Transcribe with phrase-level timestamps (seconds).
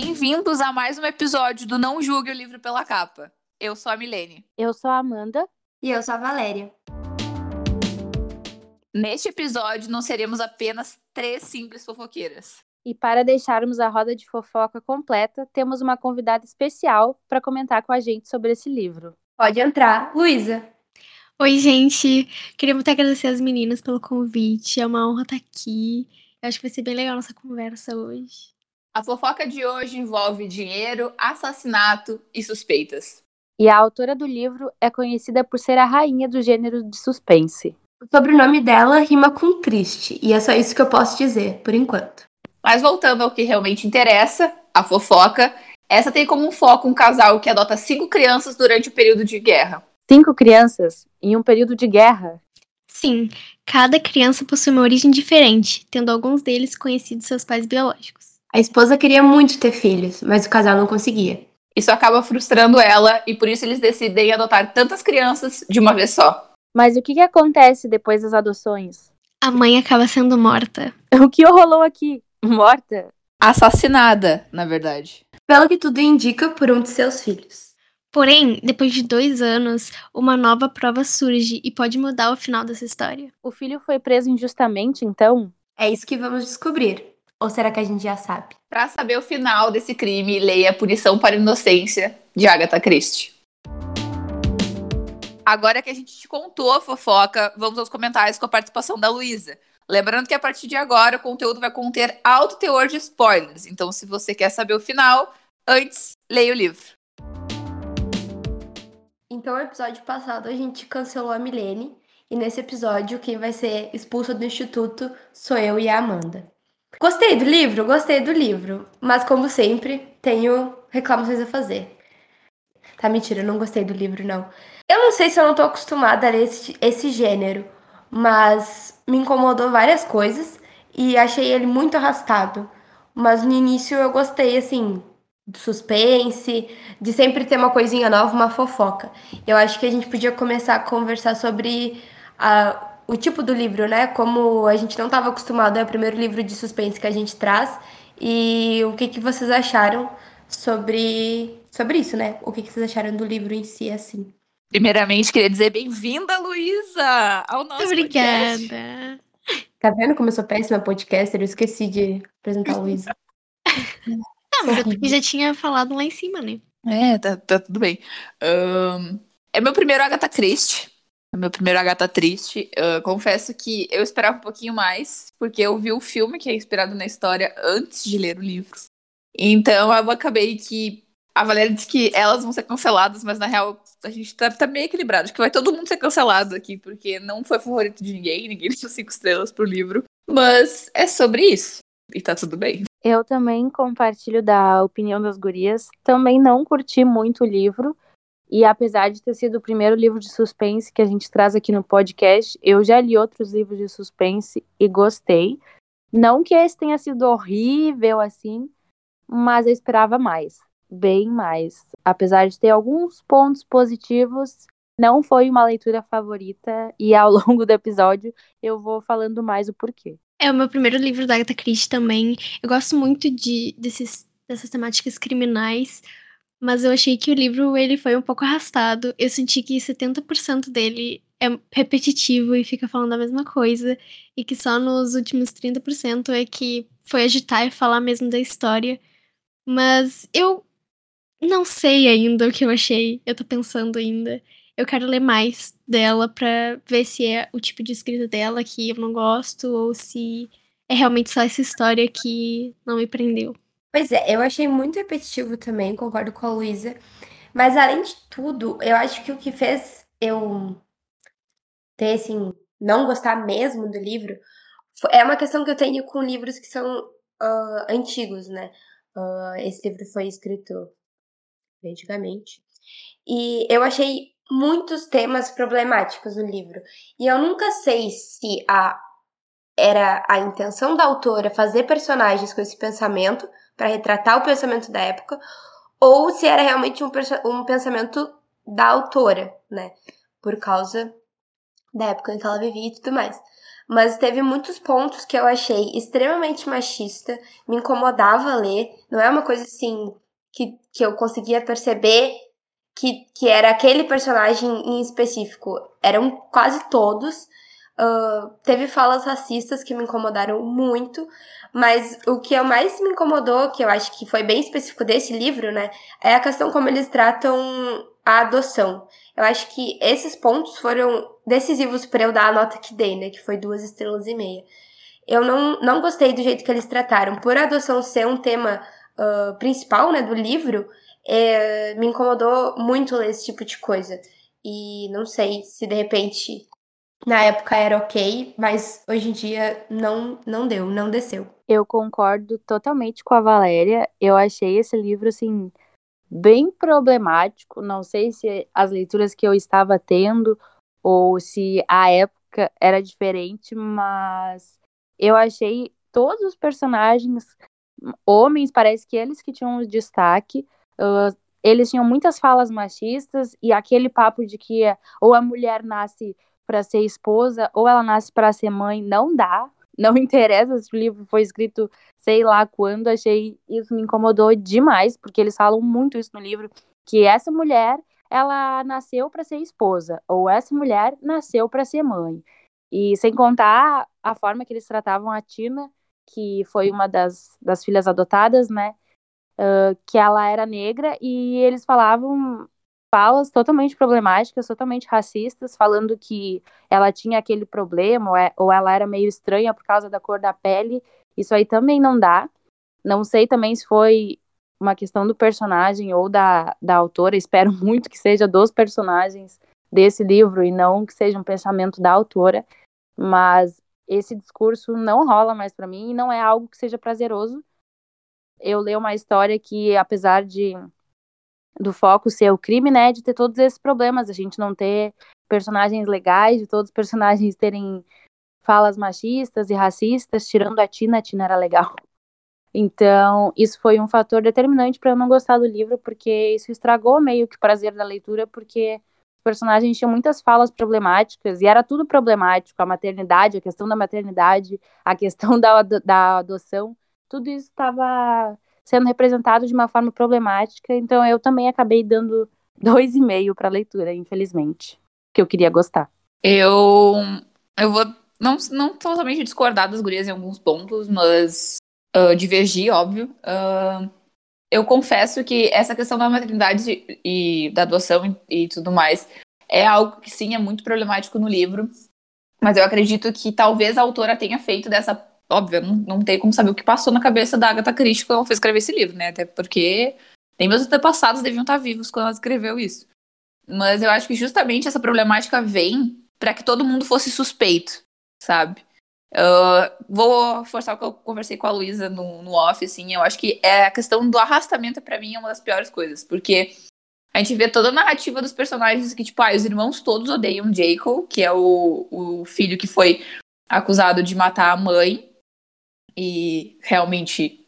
[0.00, 3.32] Bem-vindos a mais um episódio do Não Julgue o Livro pela Capa.
[3.58, 4.46] Eu sou a Milene.
[4.56, 5.44] Eu sou a Amanda.
[5.82, 6.72] E eu sou a Valéria.
[8.94, 12.62] Neste episódio, não seremos apenas três simples fofoqueiras.
[12.86, 17.92] E para deixarmos a roda de fofoca completa, temos uma convidada especial para comentar com
[17.92, 19.16] a gente sobre esse livro.
[19.36, 20.64] Pode entrar, Luísa.
[21.40, 22.28] Oi, gente.
[22.56, 24.80] Queria muito agradecer as meninas pelo convite.
[24.80, 26.06] É uma honra estar aqui.
[26.40, 28.56] Eu acho que vai ser bem legal a nossa conversa hoje.
[28.98, 33.22] A fofoca de hoje envolve dinheiro, assassinato e suspeitas.
[33.56, 37.76] E a autora do livro é conhecida por ser a rainha do gênero de suspense.
[38.02, 41.74] O sobrenome dela rima com triste, e é só isso que eu posso dizer, por
[41.74, 42.24] enquanto.
[42.60, 45.54] Mas voltando ao que realmente interessa, a fofoca,
[45.88, 49.38] essa tem como um foco um casal que adota cinco crianças durante o período de
[49.38, 49.80] guerra.
[50.10, 52.42] Cinco crianças em um período de guerra?
[52.88, 53.28] Sim,
[53.64, 58.17] cada criança possui uma origem diferente, tendo alguns deles conhecido seus pais biológicos.
[58.52, 61.46] A esposa queria muito ter filhos, mas o casal não conseguia.
[61.76, 66.10] Isso acaba frustrando ela e por isso eles decidem adotar tantas crianças de uma vez
[66.10, 66.50] só.
[66.74, 69.12] Mas o que, que acontece depois das adoções?
[69.42, 70.92] A mãe acaba sendo morta.
[71.20, 72.22] O que rolou aqui?
[72.44, 73.08] Morta?
[73.40, 75.20] Assassinada, na verdade.
[75.46, 77.74] Pelo que tudo indica, por um de seus filhos.
[78.12, 82.84] Porém, depois de dois anos, uma nova prova surge e pode mudar o final dessa
[82.84, 83.30] história.
[83.42, 85.52] O filho foi preso injustamente, então?
[85.78, 87.17] É isso que vamos descobrir.
[87.40, 88.56] Ou será que a gente já sabe?
[88.68, 93.32] Para saber o final desse crime, leia Punição para Inocência, de Agatha Christie.
[95.46, 99.08] Agora que a gente te contou a fofoca, vamos aos comentários com a participação da
[99.08, 99.56] Luísa.
[99.88, 103.66] Lembrando que a partir de agora o conteúdo vai conter alto teor de spoilers.
[103.66, 105.32] Então, se você quer saber o final,
[105.66, 106.84] antes leia o livro.
[109.30, 111.96] Então, no episódio passado, a gente cancelou a Milene.
[112.28, 116.57] E nesse episódio, quem vai ser expulsa do instituto sou eu e a Amanda.
[117.00, 117.84] Gostei do livro?
[117.84, 118.88] Gostei do livro.
[119.00, 121.96] Mas, como sempre, tenho reclamações a fazer.
[122.98, 124.48] Tá, mentira, eu não gostei do livro, não.
[124.88, 127.64] Eu não sei se eu não tô acostumada a ler esse, esse gênero,
[128.10, 130.58] mas me incomodou várias coisas
[130.96, 132.68] e achei ele muito arrastado.
[133.14, 135.02] Mas no início eu gostei, assim,
[135.46, 136.68] do suspense,
[137.00, 139.10] de sempre ter uma coisinha nova, uma fofoca.
[139.46, 142.02] Eu acho que a gente podia começar a conversar sobre
[142.38, 144.06] a, o tipo do livro, né?
[144.08, 147.34] Como a gente não estava acostumado, é o primeiro livro de suspense que a gente
[147.34, 147.76] traz.
[148.20, 150.10] E o que, que vocês acharam
[150.46, 152.38] sobre, sobre isso, né?
[152.42, 154.32] O que, que vocês acharam do livro em si, assim?
[154.68, 158.58] Primeiramente, queria dizer bem-vinda, Luísa, ao nosso Obrigada.
[158.58, 159.18] podcast.
[159.80, 161.40] Tá vendo como eu sou péssima podcaster?
[161.40, 163.16] Eu esqueci de apresentar a Luísa.
[164.06, 166.60] Não, mas porque já tinha falado lá em cima, né?
[166.86, 168.00] É, tá, tá tudo bem.
[168.42, 169.18] Ahn,
[169.52, 170.97] é meu primeiro Agatha Christie.
[171.34, 172.70] É meu primeiro Agatha Triste.
[172.76, 176.54] Ah, confesso que eu esperava um pouquinho mais, porque eu vi o filme que é
[176.54, 178.78] inspirado na história antes de ler o livro.
[179.36, 181.04] Então eu acabei que.
[181.34, 184.66] A Valéria disse que elas vão ser canceladas, mas na real a gente tá, tá
[184.66, 185.24] meio equilibrado.
[185.24, 188.70] Acho que vai todo mundo ser cancelado aqui, porque não foi favorito de ninguém, ninguém
[188.74, 190.02] deu cinco estrelas pro livro.
[190.28, 191.78] Mas é sobre isso.
[192.12, 192.82] E tá tudo bem.
[193.04, 195.86] Eu também compartilho da opinião das gurias.
[196.02, 197.96] Também não curti muito o livro.
[198.50, 201.70] E apesar de ter sido o primeiro livro de suspense que a gente traz aqui
[201.70, 205.58] no podcast, eu já li outros livros de suspense e gostei.
[206.12, 208.70] Não que esse tenha sido horrível assim,
[209.26, 210.58] mas eu esperava mais,
[210.90, 211.86] bem mais.
[212.02, 214.66] Apesar de ter alguns pontos positivos,
[214.98, 219.74] não foi uma leitura favorita e ao longo do episódio eu vou falando mais o
[219.74, 220.18] porquê.
[220.40, 222.36] É o meu primeiro livro da Agatha Christie também.
[222.62, 226.00] Eu gosto muito de, desses, dessas temáticas criminais,
[226.60, 229.14] mas eu achei que o livro ele foi um pouco arrastado.
[229.18, 233.96] Eu senti que 70% dele é repetitivo e fica falando a mesma coisa,
[234.36, 239.00] e que só nos últimos 30% é que foi agitar e falar mesmo da história.
[239.66, 240.64] Mas eu
[241.40, 243.20] não sei ainda o que eu achei.
[243.26, 244.42] Eu tô pensando ainda.
[244.76, 248.90] Eu quero ler mais dela pra ver se é o tipo de escrita dela que
[248.90, 250.48] eu não gosto ou se
[250.88, 253.54] é realmente só essa história que não me prendeu.
[253.92, 256.94] Pois é, eu achei muito repetitivo também, concordo com a Luísa.
[257.54, 260.76] Mas além de tudo, eu acho que o que fez eu
[261.96, 264.38] ter, assim, não gostar mesmo do livro
[265.10, 267.08] é uma questão que eu tenho com livros que são
[267.40, 268.70] ah, antigos, né?
[269.16, 270.74] Ah, esse livro foi escrito
[271.84, 272.62] antigamente.
[273.26, 276.80] E eu achei muitos temas problemáticos no livro.
[277.18, 278.98] E eu nunca sei se a
[279.78, 285.00] era a intenção da autora fazer personagens com esse pensamento para retratar o pensamento da
[285.00, 285.40] época,
[286.00, 287.10] ou se era realmente um,
[287.46, 288.30] um pensamento
[288.66, 289.92] da autora, né?
[290.42, 291.14] Por causa
[291.94, 293.40] da época em que ela vivia e tudo mais.
[293.88, 299.40] mas teve muitos pontos que eu achei extremamente machista, me incomodava ler, não é uma
[299.40, 300.14] coisa assim
[300.52, 302.34] que, que eu conseguia perceber
[302.94, 307.48] que, que era aquele personagem em específico, eram quase todos.
[308.00, 311.26] Uh, teve falas racistas que me incomodaram muito,
[311.72, 315.36] mas o que eu mais me incomodou, que eu acho que foi bem específico desse
[315.36, 315.90] livro, né,
[316.22, 319.08] é a questão como eles tratam a adoção.
[319.34, 323.30] Eu acho que esses pontos foram decisivos para eu dar a nota que dei, né?
[323.30, 324.62] Que foi duas estrelas e meia.
[325.26, 327.36] Eu não, não gostei do jeito que eles trataram.
[327.36, 328.82] Por a adoção ser um tema
[329.18, 330.86] uh, principal, né, do livro,
[331.26, 334.20] é, me incomodou muito esse tipo de coisa.
[334.62, 336.67] E não sei se de repente
[337.26, 341.46] na época era ok, mas hoje em dia não, não deu, não desceu.
[341.66, 344.08] Eu concordo totalmente com a Valéria.
[344.20, 345.70] Eu achei esse livro, assim,
[346.30, 347.82] bem problemático.
[347.82, 350.58] Não sei se as leituras que eu estava tendo
[351.02, 354.78] ou se a época era diferente, mas
[355.18, 357.56] eu achei todos os personagens
[358.24, 360.66] homens, parece que eles que tinham o destaque.
[360.98, 364.82] Uh, eles tinham muitas falas machistas e aquele papo de que
[365.20, 366.36] ou a mulher nasce
[366.68, 369.70] para ser esposa ou ela nasce para ser mãe não dá.
[369.98, 375.16] Não interessa se o livro foi escrito sei lá quando, achei isso me incomodou demais,
[375.16, 376.70] porque eles falam muito isso no livro,
[377.06, 377.98] que essa mulher,
[378.30, 382.42] ela nasceu para ser esposa, ou essa mulher nasceu para ser mãe.
[382.92, 385.90] E sem contar a forma que eles tratavam a Tina,
[386.26, 388.94] que foi uma das, das filhas adotadas, né?
[389.58, 392.68] Uh, que ela era negra e eles falavam
[393.14, 398.92] falas totalmente problemáticas, totalmente racistas, falando que ela tinha aquele problema ou, é, ou ela
[398.92, 401.02] era meio estranha por causa da cor da pele
[401.38, 402.50] isso aí também não dá.
[403.04, 404.40] Não sei também se foi
[404.80, 407.36] uma questão do personagem ou da, da autora.
[407.36, 412.10] Espero muito que seja dos personagens desse livro e não que seja um pensamento da
[412.10, 412.66] autora.
[413.16, 417.64] Mas esse discurso não rola mais para mim e não é algo que seja prazeroso.
[418.58, 420.74] Eu leio uma história que, apesar de
[421.78, 425.14] do foco ser o crime, né, de ter todos esses problemas, a gente não ter
[425.48, 428.04] personagens legais, de todos os personagens terem
[428.62, 431.94] falas machistas e racistas, tirando a Tina, a Tina era legal.
[432.74, 437.20] Então, isso foi um fator determinante para eu não gostar do livro, porque isso estragou
[437.20, 439.00] meio que o prazer da leitura, porque
[439.38, 443.96] os personagens tinham muitas falas problemáticas, e era tudo problemático, a maternidade, a questão da
[443.96, 446.96] maternidade, a questão da, da adoção,
[447.28, 448.58] tudo isso estava
[448.88, 452.48] sendo representado de uma forma problemática, então eu também acabei dando
[452.80, 454.98] dois e meio para a leitura, infelizmente,
[455.34, 456.10] que eu queria gostar.
[456.42, 457.14] Eu,
[457.78, 458.06] eu vou
[458.40, 461.76] não, não totalmente discordar das gurias em alguns pontos, mas
[462.16, 463.26] uh, divergir, óbvio.
[463.42, 464.08] Uh,
[464.70, 469.28] eu confesso que essa questão da maternidade e da adoção e, e tudo mais
[469.68, 471.90] é algo que sim é muito problemático no livro,
[472.62, 475.27] mas eu acredito que talvez a autora tenha feito dessa.
[475.50, 478.38] Óbvio, não, não tem como saber o que passou na cabeça da Agatha Christie quando
[478.38, 479.28] ela foi escrever esse livro, né?
[479.28, 480.14] Até porque
[480.58, 483.06] nem meus antepassados deviam estar vivos quando ela escreveu isso.
[483.66, 488.02] Mas eu acho que justamente essa problemática vem para que todo mundo fosse suspeito
[488.42, 488.82] sabe?
[489.34, 493.20] Uh, vou forçar o que eu conversei com a Luísa no, no off, assim, eu
[493.20, 496.74] acho que é a questão do arrastamento para mim é uma das piores coisas, porque
[497.34, 500.72] a gente vê toda a narrativa dos personagens que, tipo, ah, os irmãos todos odeiam
[500.72, 503.22] Jacob, que é o, o filho que foi
[503.68, 505.27] acusado de matar a mãe
[506.18, 507.64] e realmente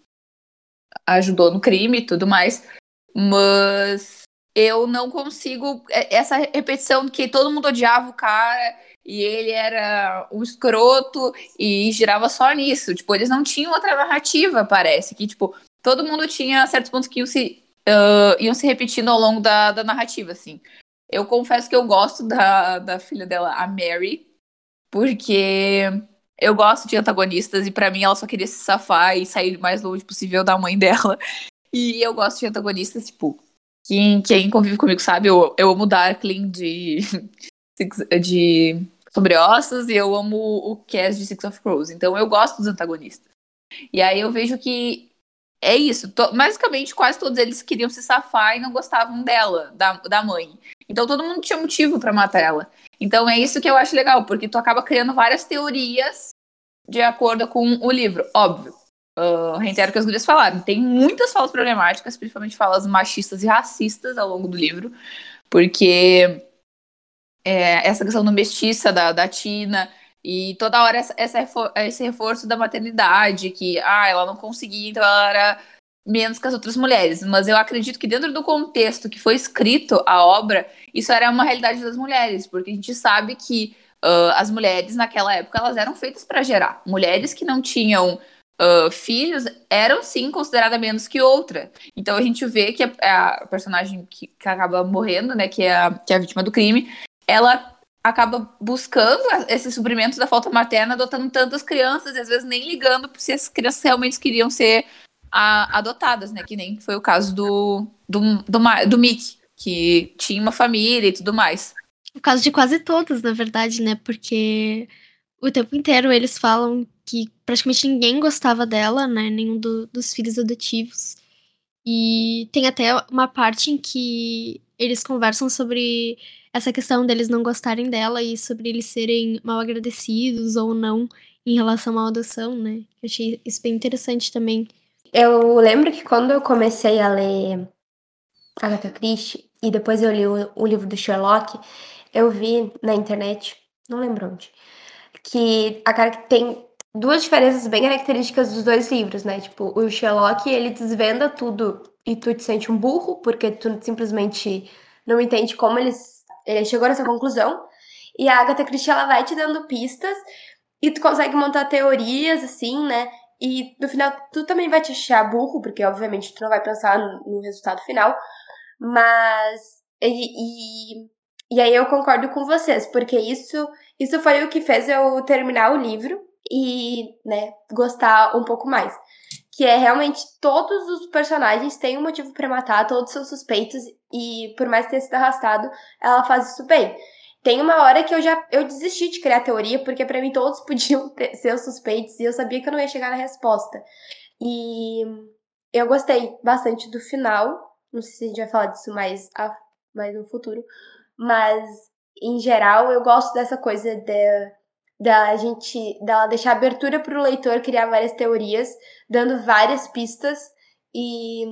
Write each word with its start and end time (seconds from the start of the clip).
ajudou 1.06 1.52
no 1.52 1.60
crime 1.60 1.98
e 1.98 2.06
tudo 2.06 2.26
mais, 2.26 2.66
mas 3.14 4.22
eu 4.56 4.88
não 4.88 5.08
consigo 5.08 5.84
é, 5.88 6.16
essa 6.16 6.36
repetição 6.36 7.08
que 7.08 7.28
todo 7.28 7.52
mundo 7.52 7.68
odiava 7.68 8.10
o 8.10 8.14
cara 8.14 8.76
e 9.06 9.22
ele 9.22 9.52
era 9.52 10.28
um 10.32 10.42
escroto 10.42 11.32
e 11.56 11.92
girava 11.92 12.28
só 12.28 12.50
nisso. 12.50 12.92
Tipo, 12.92 13.14
eles 13.14 13.28
não 13.28 13.44
tinham 13.44 13.72
outra 13.72 13.94
narrativa, 13.94 14.64
parece. 14.64 15.14
Que, 15.14 15.28
tipo, 15.28 15.54
todo 15.80 16.04
mundo 16.04 16.26
tinha 16.26 16.66
certos 16.66 16.90
pontos 16.90 17.08
que 17.08 17.20
iam 17.20 17.26
se, 17.26 17.62
uh, 17.88 18.42
iam 18.42 18.52
se 18.52 18.66
repetindo 18.66 19.10
ao 19.10 19.20
longo 19.20 19.40
da, 19.40 19.70
da 19.70 19.84
narrativa, 19.84 20.32
assim. 20.32 20.60
Eu 21.08 21.24
confesso 21.24 21.68
que 21.68 21.76
eu 21.76 21.86
gosto 21.86 22.26
da, 22.26 22.80
da 22.80 22.98
filha 22.98 23.26
dela, 23.26 23.54
a 23.54 23.66
Mary, 23.68 24.28
porque 24.90 25.84
eu 26.40 26.54
gosto 26.54 26.88
de 26.88 26.96
antagonistas 26.96 27.66
e 27.66 27.70
para 27.70 27.90
mim 27.90 28.02
ela 28.02 28.16
só 28.16 28.26
queria 28.26 28.46
se 28.46 28.58
safar 28.58 29.16
e 29.16 29.26
sair 29.26 29.56
o 29.56 29.60
mais 29.60 29.82
longe 29.82 30.04
possível 30.04 30.42
da 30.42 30.56
mãe 30.58 30.76
dela. 30.78 31.18
E 31.72 32.02
eu 32.02 32.14
gosto 32.14 32.40
de 32.40 32.46
antagonistas, 32.46 33.06
tipo, 33.06 33.38
quem, 33.86 34.22
quem 34.22 34.50
convive 34.50 34.76
comigo 34.76 35.00
sabe, 35.00 35.28
eu, 35.28 35.54
eu 35.56 35.70
amo 35.70 35.86
Darkling 35.86 36.50
de, 36.50 36.98
de 38.20 38.82
Sobre 39.12 39.36
Ossos 39.36 39.88
e 39.88 39.94
eu 39.94 40.14
amo 40.14 40.36
o 40.36 40.76
cast 40.76 41.20
de 41.20 41.26
Six 41.26 41.44
of 41.44 41.60
Crows. 41.60 41.90
Então 41.90 42.16
eu 42.16 42.28
gosto 42.28 42.58
dos 42.58 42.66
antagonistas. 42.66 43.28
E 43.92 44.02
aí 44.02 44.20
eu 44.20 44.32
vejo 44.32 44.58
que 44.58 45.10
é 45.62 45.76
isso. 45.76 46.12
basicamente, 46.34 46.94
quase 46.94 47.18
todos 47.18 47.38
eles 47.38 47.62
queriam 47.62 47.90
se 47.90 48.02
safar 48.02 48.56
e 48.56 48.60
não 48.60 48.72
gostavam 48.72 49.22
dela, 49.22 49.72
da, 49.74 49.94
da 49.94 50.22
mãe. 50.22 50.58
Então 50.90 51.06
todo 51.06 51.22
mundo 51.22 51.40
tinha 51.40 51.56
motivo 51.56 52.00
para 52.00 52.12
matar 52.12 52.40
ela. 52.40 52.68
Então 53.00 53.30
é 53.30 53.38
isso 53.38 53.60
que 53.60 53.70
eu 53.70 53.76
acho 53.76 53.94
legal, 53.94 54.24
porque 54.26 54.48
tu 54.48 54.58
acaba 54.58 54.82
criando 54.82 55.14
várias 55.14 55.44
teorias 55.44 56.30
de 56.88 57.00
acordo 57.00 57.46
com 57.46 57.78
o 57.80 57.92
livro. 57.92 58.28
Óbvio. 58.34 58.74
Uh, 59.16 59.56
reitero 59.58 59.90
o 59.90 59.92
que 59.92 59.98
as 60.00 60.04
gurias 60.04 60.24
falaram. 60.24 60.60
Tem 60.60 60.80
muitas 60.80 61.32
falas 61.32 61.52
problemáticas, 61.52 62.16
principalmente 62.16 62.56
falas 62.56 62.88
machistas 62.88 63.44
e 63.44 63.46
racistas 63.46 64.18
ao 64.18 64.28
longo 64.28 64.48
do 64.48 64.56
livro. 64.56 64.92
Porque 65.48 66.44
é, 67.44 67.86
essa 67.86 68.04
questão 68.04 68.24
do 68.24 68.32
mestiça 68.32 68.92
da, 68.92 69.12
da 69.12 69.28
Tina 69.28 69.88
e 70.24 70.56
toda 70.58 70.82
hora 70.82 70.98
essa, 70.98 71.14
essa, 71.16 71.72
esse 71.76 72.02
reforço 72.02 72.48
da 72.48 72.56
maternidade, 72.56 73.50
que 73.50 73.78
ah, 73.78 74.08
ela 74.08 74.26
não 74.26 74.34
conseguia, 74.34 74.90
então 74.90 75.02
ela 75.04 75.30
era 75.30 75.60
menos 76.10 76.38
que 76.38 76.46
as 76.46 76.54
outras 76.54 76.76
mulheres. 76.76 77.22
Mas 77.22 77.48
eu 77.48 77.56
acredito 77.56 77.98
que 77.98 78.06
dentro 78.06 78.32
do 78.32 78.42
contexto 78.42 79.08
que 79.08 79.20
foi 79.20 79.34
escrito 79.34 80.02
a 80.06 80.24
obra, 80.24 80.68
isso 80.92 81.12
era 81.12 81.30
uma 81.30 81.44
realidade 81.44 81.80
das 81.80 81.96
mulheres, 81.96 82.46
porque 82.46 82.70
a 82.70 82.74
gente 82.74 82.94
sabe 82.94 83.36
que 83.36 83.76
uh, 84.04 84.32
as 84.34 84.50
mulheres 84.50 84.96
naquela 84.96 85.34
época 85.34 85.58
elas 85.58 85.76
eram 85.76 85.94
feitas 85.94 86.24
para 86.24 86.42
gerar. 86.42 86.82
Mulheres 86.86 87.32
que 87.32 87.44
não 87.44 87.62
tinham 87.62 88.20
uh, 88.60 88.90
filhos 88.90 89.44
eram 89.70 90.02
sim 90.02 90.30
consideradas 90.30 90.80
menos 90.80 91.06
que 91.06 91.20
outra. 91.20 91.70
Então 91.96 92.16
a 92.16 92.22
gente 92.22 92.44
vê 92.44 92.72
que 92.72 92.82
a, 92.82 92.88
a 93.00 93.46
personagem 93.46 94.06
que, 94.10 94.26
que, 94.26 94.48
acaba 94.48 94.82
morrendo, 94.82 95.34
né, 95.34 95.48
que 95.48 95.62
é, 95.62 95.76
a, 95.76 95.92
que 95.92 96.12
é 96.12 96.16
a 96.16 96.20
vítima 96.20 96.42
do 96.42 96.52
crime, 96.52 96.90
ela 97.26 97.76
acaba 98.02 98.50
buscando 98.58 99.22
esse 99.48 99.70
suprimento 99.70 100.18
da 100.18 100.26
falta 100.26 100.48
materna, 100.48 100.94
adotando 100.94 101.30
tantas 101.30 101.62
crianças 101.62 102.16
e 102.16 102.18
às 102.18 102.28
vezes 102.28 102.44
nem 102.44 102.66
ligando 102.66 103.10
se 103.18 103.30
as 103.30 103.46
crianças 103.46 103.82
realmente 103.82 104.18
queriam 104.18 104.48
ser 104.48 104.86
a, 105.30 105.78
adotadas, 105.78 106.32
né? 106.32 106.42
Que 106.42 106.56
nem 106.56 106.78
foi 106.78 106.96
o 106.96 107.00
caso 107.00 107.34
do, 107.34 107.86
do, 108.08 108.20
do, 108.42 108.58
do 108.88 108.98
Mickey, 108.98 109.36
que 109.56 110.14
tinha 110.18 110.40
uma 110.40 110.52
família 110.52 111.08
e 111.08 111.12
tudo 111.12 111.32
mais. 111.32 111.74
O 112.14 112.20
caso 112.20 112.42
de 112.42 112.50
quase 112.50 112.78
todos, 112.80 113.22
na 113.22 113.32
verdade, 113.32 113.82
né? 113.82 113.94
Porque 113.94 114.88
o 115.40 115.50
tempo 115.50 115.74
inteiro 115.76 116.12
eles 116.12 116.38
falam 116.38 116.86
que 117.06 117.28
praticamente 117.46 117.88
ninguém 117.88 118.20
gostava 118.20 118.66
dela, 118.66 119.06
né? 119.06 119.30
Nenhum 119.30 119.58
do, 119.58 119.86
dos 119.86 120.12
filhos 120.12 120.38
adotivos. 120.38 121.16
E 121.84 122.48
tem 122.52 122.66
até 122.66 122.94
uma 123.10 123.26
parte 123.26 123.70
em 123.70 123.78
que 123.78 124.60
eles 124.78 125.02
conversam 125.02 125.48
sobre 125.48 126.18
essa 126.52 126.72
questão 126.72 127.06
deles 127.06 127.28
não 127.28 127.42
gostarem 127.42 127.88
dela 127.88 128.22
e 128.22 128.36
sobre 128.36 128.68
eles 128.68 128.86
serem 128.86 129.40
mal 129.42 129.60
agradecidos 129.60 130.56
ou 130.56 130.74
não 130.74 131.08
em 131.46 131.54
relação 131.54 131.98
à 131.98 132.08
adoção, 132.08 132.56
né? 132.56 132.84
Eu 133.02 133.06
achei 133.06 133.40
isso 133.44 133.62
bem 133.62 133.74
interessante 133.74 134.32
também. 134.32 134.68
Eu 135.12 135.56
lembro 135.56 135.90
que 135.90 136.04
quando 136.04 136.32
eu 136.32 136.40
comecei 136.40 137.00
a 137.00 137.08
ler 137.08 137.68
Agatha 138.60 138.90
Christie 138.90 139.50
e 139.62 139.70
depois 139.70 140.02
eu 140.02 140.12
li 140.12 140.26
o, 140.26 140.50
o 140.54 140.66
livro 140.66 140.86
do 140.86 140.96
Sherlock, 140.96 141.58
eu 142.14 142.30
vi 142.30 142.72
na 142.82 142.94
internet, 142.94 143.56
não 143.88 143.98
lembro 143.98 144.28
onde, 144.28 144.52
que 145.24 145.82
a 145.84 145.92
cara 145.92 146.10
que 146.10 146.28
tem 146.28 146.64
duas 146.94 147.22
diferenças 147.22 147.66
bem 147.66 147.82
características 147.82 148.52
dos 148.52 148.64
dois 148.64 148.90
livros, 148.90 149.24
né? 149.24 149.40
Tipo, 149.40 149.72
o 149.78 149.90
Sherlock, 149.90 150.48
ele 150.48 150.70
desvenda 150.70 151.28
tudo 151.28 151.82
e 152.06 152.16
tu 152.16 152.34
te 152.34 152.42
sente 152.42 152.70
um 152.70 152.76
burro, 152.76 153.16
porque 153.16 153.50
tu 153.50 153.78
simplesmente 153.82 154.70
não 155.06 155.20
entende 155.20 155.56
como 155.56 155.78
eles 155.78 156.20
ele 156.46 156.64
chegou 156.64 156.88
nessa 156.88 157.04
conclusão. 157.04 157.64
E 158.18 158.28
a 158.28 158.40
Agatha 158.40 158.64
Christie, 158.64 158.90
ela 158.90 159.06
vai 159.06 159.24
te 159.24 159.34
dando 159.34 159.66
pistas 159.66 160.16
e 160.82 160.90
tu 160.90 161.00
consegue 161.00 161.34
montar 161.36 161.66
teorias, 161.66 162.42
assim, 162.42 162.86
né? 162.86 163.10
E 163.40 163.74
no 163.80 163.88
final, 163.88 164.12
tu 164.32 164.44
também 164.44 164.68
vai 164.68 164.82
te 164.82 164.92
achar 164.92 165.30
burro, 165.30 165.62
porque 165.62 165.84
obviamente 165.84 166.34
tu 166.34 166.42
não 166.42 166.50
vai 166.50 166.62
pensar 166.62 166.98
no, 166.98 167.40
resultado 167.40 167.80
final. 167.82 168.14
Mas. 168.78 169.80
E, 170.02 170.08
e, 170.08 171.10
e, 171.50 171.60
aí 171.60 171.74
eu 171.74 171.86
concordo 171.86 172.28
com 172.30 172.44
vocês, 172.44 172.86
porque 172.86 173.18
isso, 173.18 173.68
isso 173.98 174.20
foi 174.20 174.44
o 174.44 174.48
que 174.48 174.60
fez 174.60 174.88
eu 174.88 175.22
terminar 175.22 175.72
o 175.72 175.76
livro 175.76 176.20
e, 176.50 177.04
né, 177.24 177.52
gostar 177.72 178.36
um 178.36 178.44
pouco 178.44 178.68
mais. 178.68 178.94
Que 179.52 179.64
é 179.64 179.76
realmente 179.76 180.20
todos 180.40 180.88
os 180.88 181.06
personagens 181.08 181.76
têm 181.76 181.98
um 181.98 182.02
motivo 182.02 182.32
para 182.32 182.48
matar, 182.48 182.86
todos 182.86 183.12
são 183.12 183.24
suspeitos 183.24 183.82
e 184.12 184.54
por 184.56 184.68
mais 184.68 184.86
que 184.86 185.00
sido 185.00 185.14
arrastado, 185.14 185.70
ela 186.00 186.24
faz 186.24 186.52
isso 186.52 186.66
bem. 186.66 186.96
Tem 187.42 187.60
uma 187.60 187.82
hora 187.84 188.04
que 188.04 188.14
eu 188.14 188.20
já 188.20 188.46
eu 188.52 188.64
desisti 188.64 189.08
de 189.08 189.20
criar 189.20 189.40
teoria, 189.40 189.82
porque 189.82 190.04
para 190.04 190.20
mim 190.20 190.32
todos 190.32 190.60
podiam 190.66 191.08
ter, 191.10 191.34
ser 191.34 191.54
os 191.54 191.62
suspeitos 191.62 192.18
e 192.20 192.24
eu 192.24 192.32
sabia 192.32 192.60
que 192.60 192.68
eu 192.68 192.72
não 192.72 192.80
ia 192.80 192.88
chegar 192.88 193.10
na 193.10 193.16
resposta. 193.16 193.82
E 194.40 195.02
eu 195.72 195.86
gostei 195.86 196.36
bastante 196.42 196.90
do 196.90 197.00
final. 197.00 197.58
Não 197.92 198.02
sei 198.02 198.12
se 198.12 198.24
a 198.24 198.28
gente 198.28 198.40
vai 198.40 198.48
falar 198.48 198.66
disso 198.66 198.92
mais, 198.92 199.30
a, 199.36 199.54
mais 199.94 200.14
no 200.14 200.24
futuro. 200.24 200.62
Mas, 201.18 201.68
em 202.22 202.38
geral, 202.38 202.90
eu 202.90 203.02
gosto 203.02 203.32
dessa 203.34 203.56
coisa 203.56 203.94
de, 203.96 204.52
da 204.98 205.36
gente 205.36 205.98
dela 206.04 206.26
deixar 206.26 206.52
abertura 206.52 207.00
para 207.00 207.18
o 207.18 207.22
leitor 207.22 207.60
criar 207.60 207.86
várias 207.86 208.12
teorias, 208.12 208.68
dando 209.08 209.44
várias 209.44 209.88
pistas 209.88 210.38
e 210.94 211.44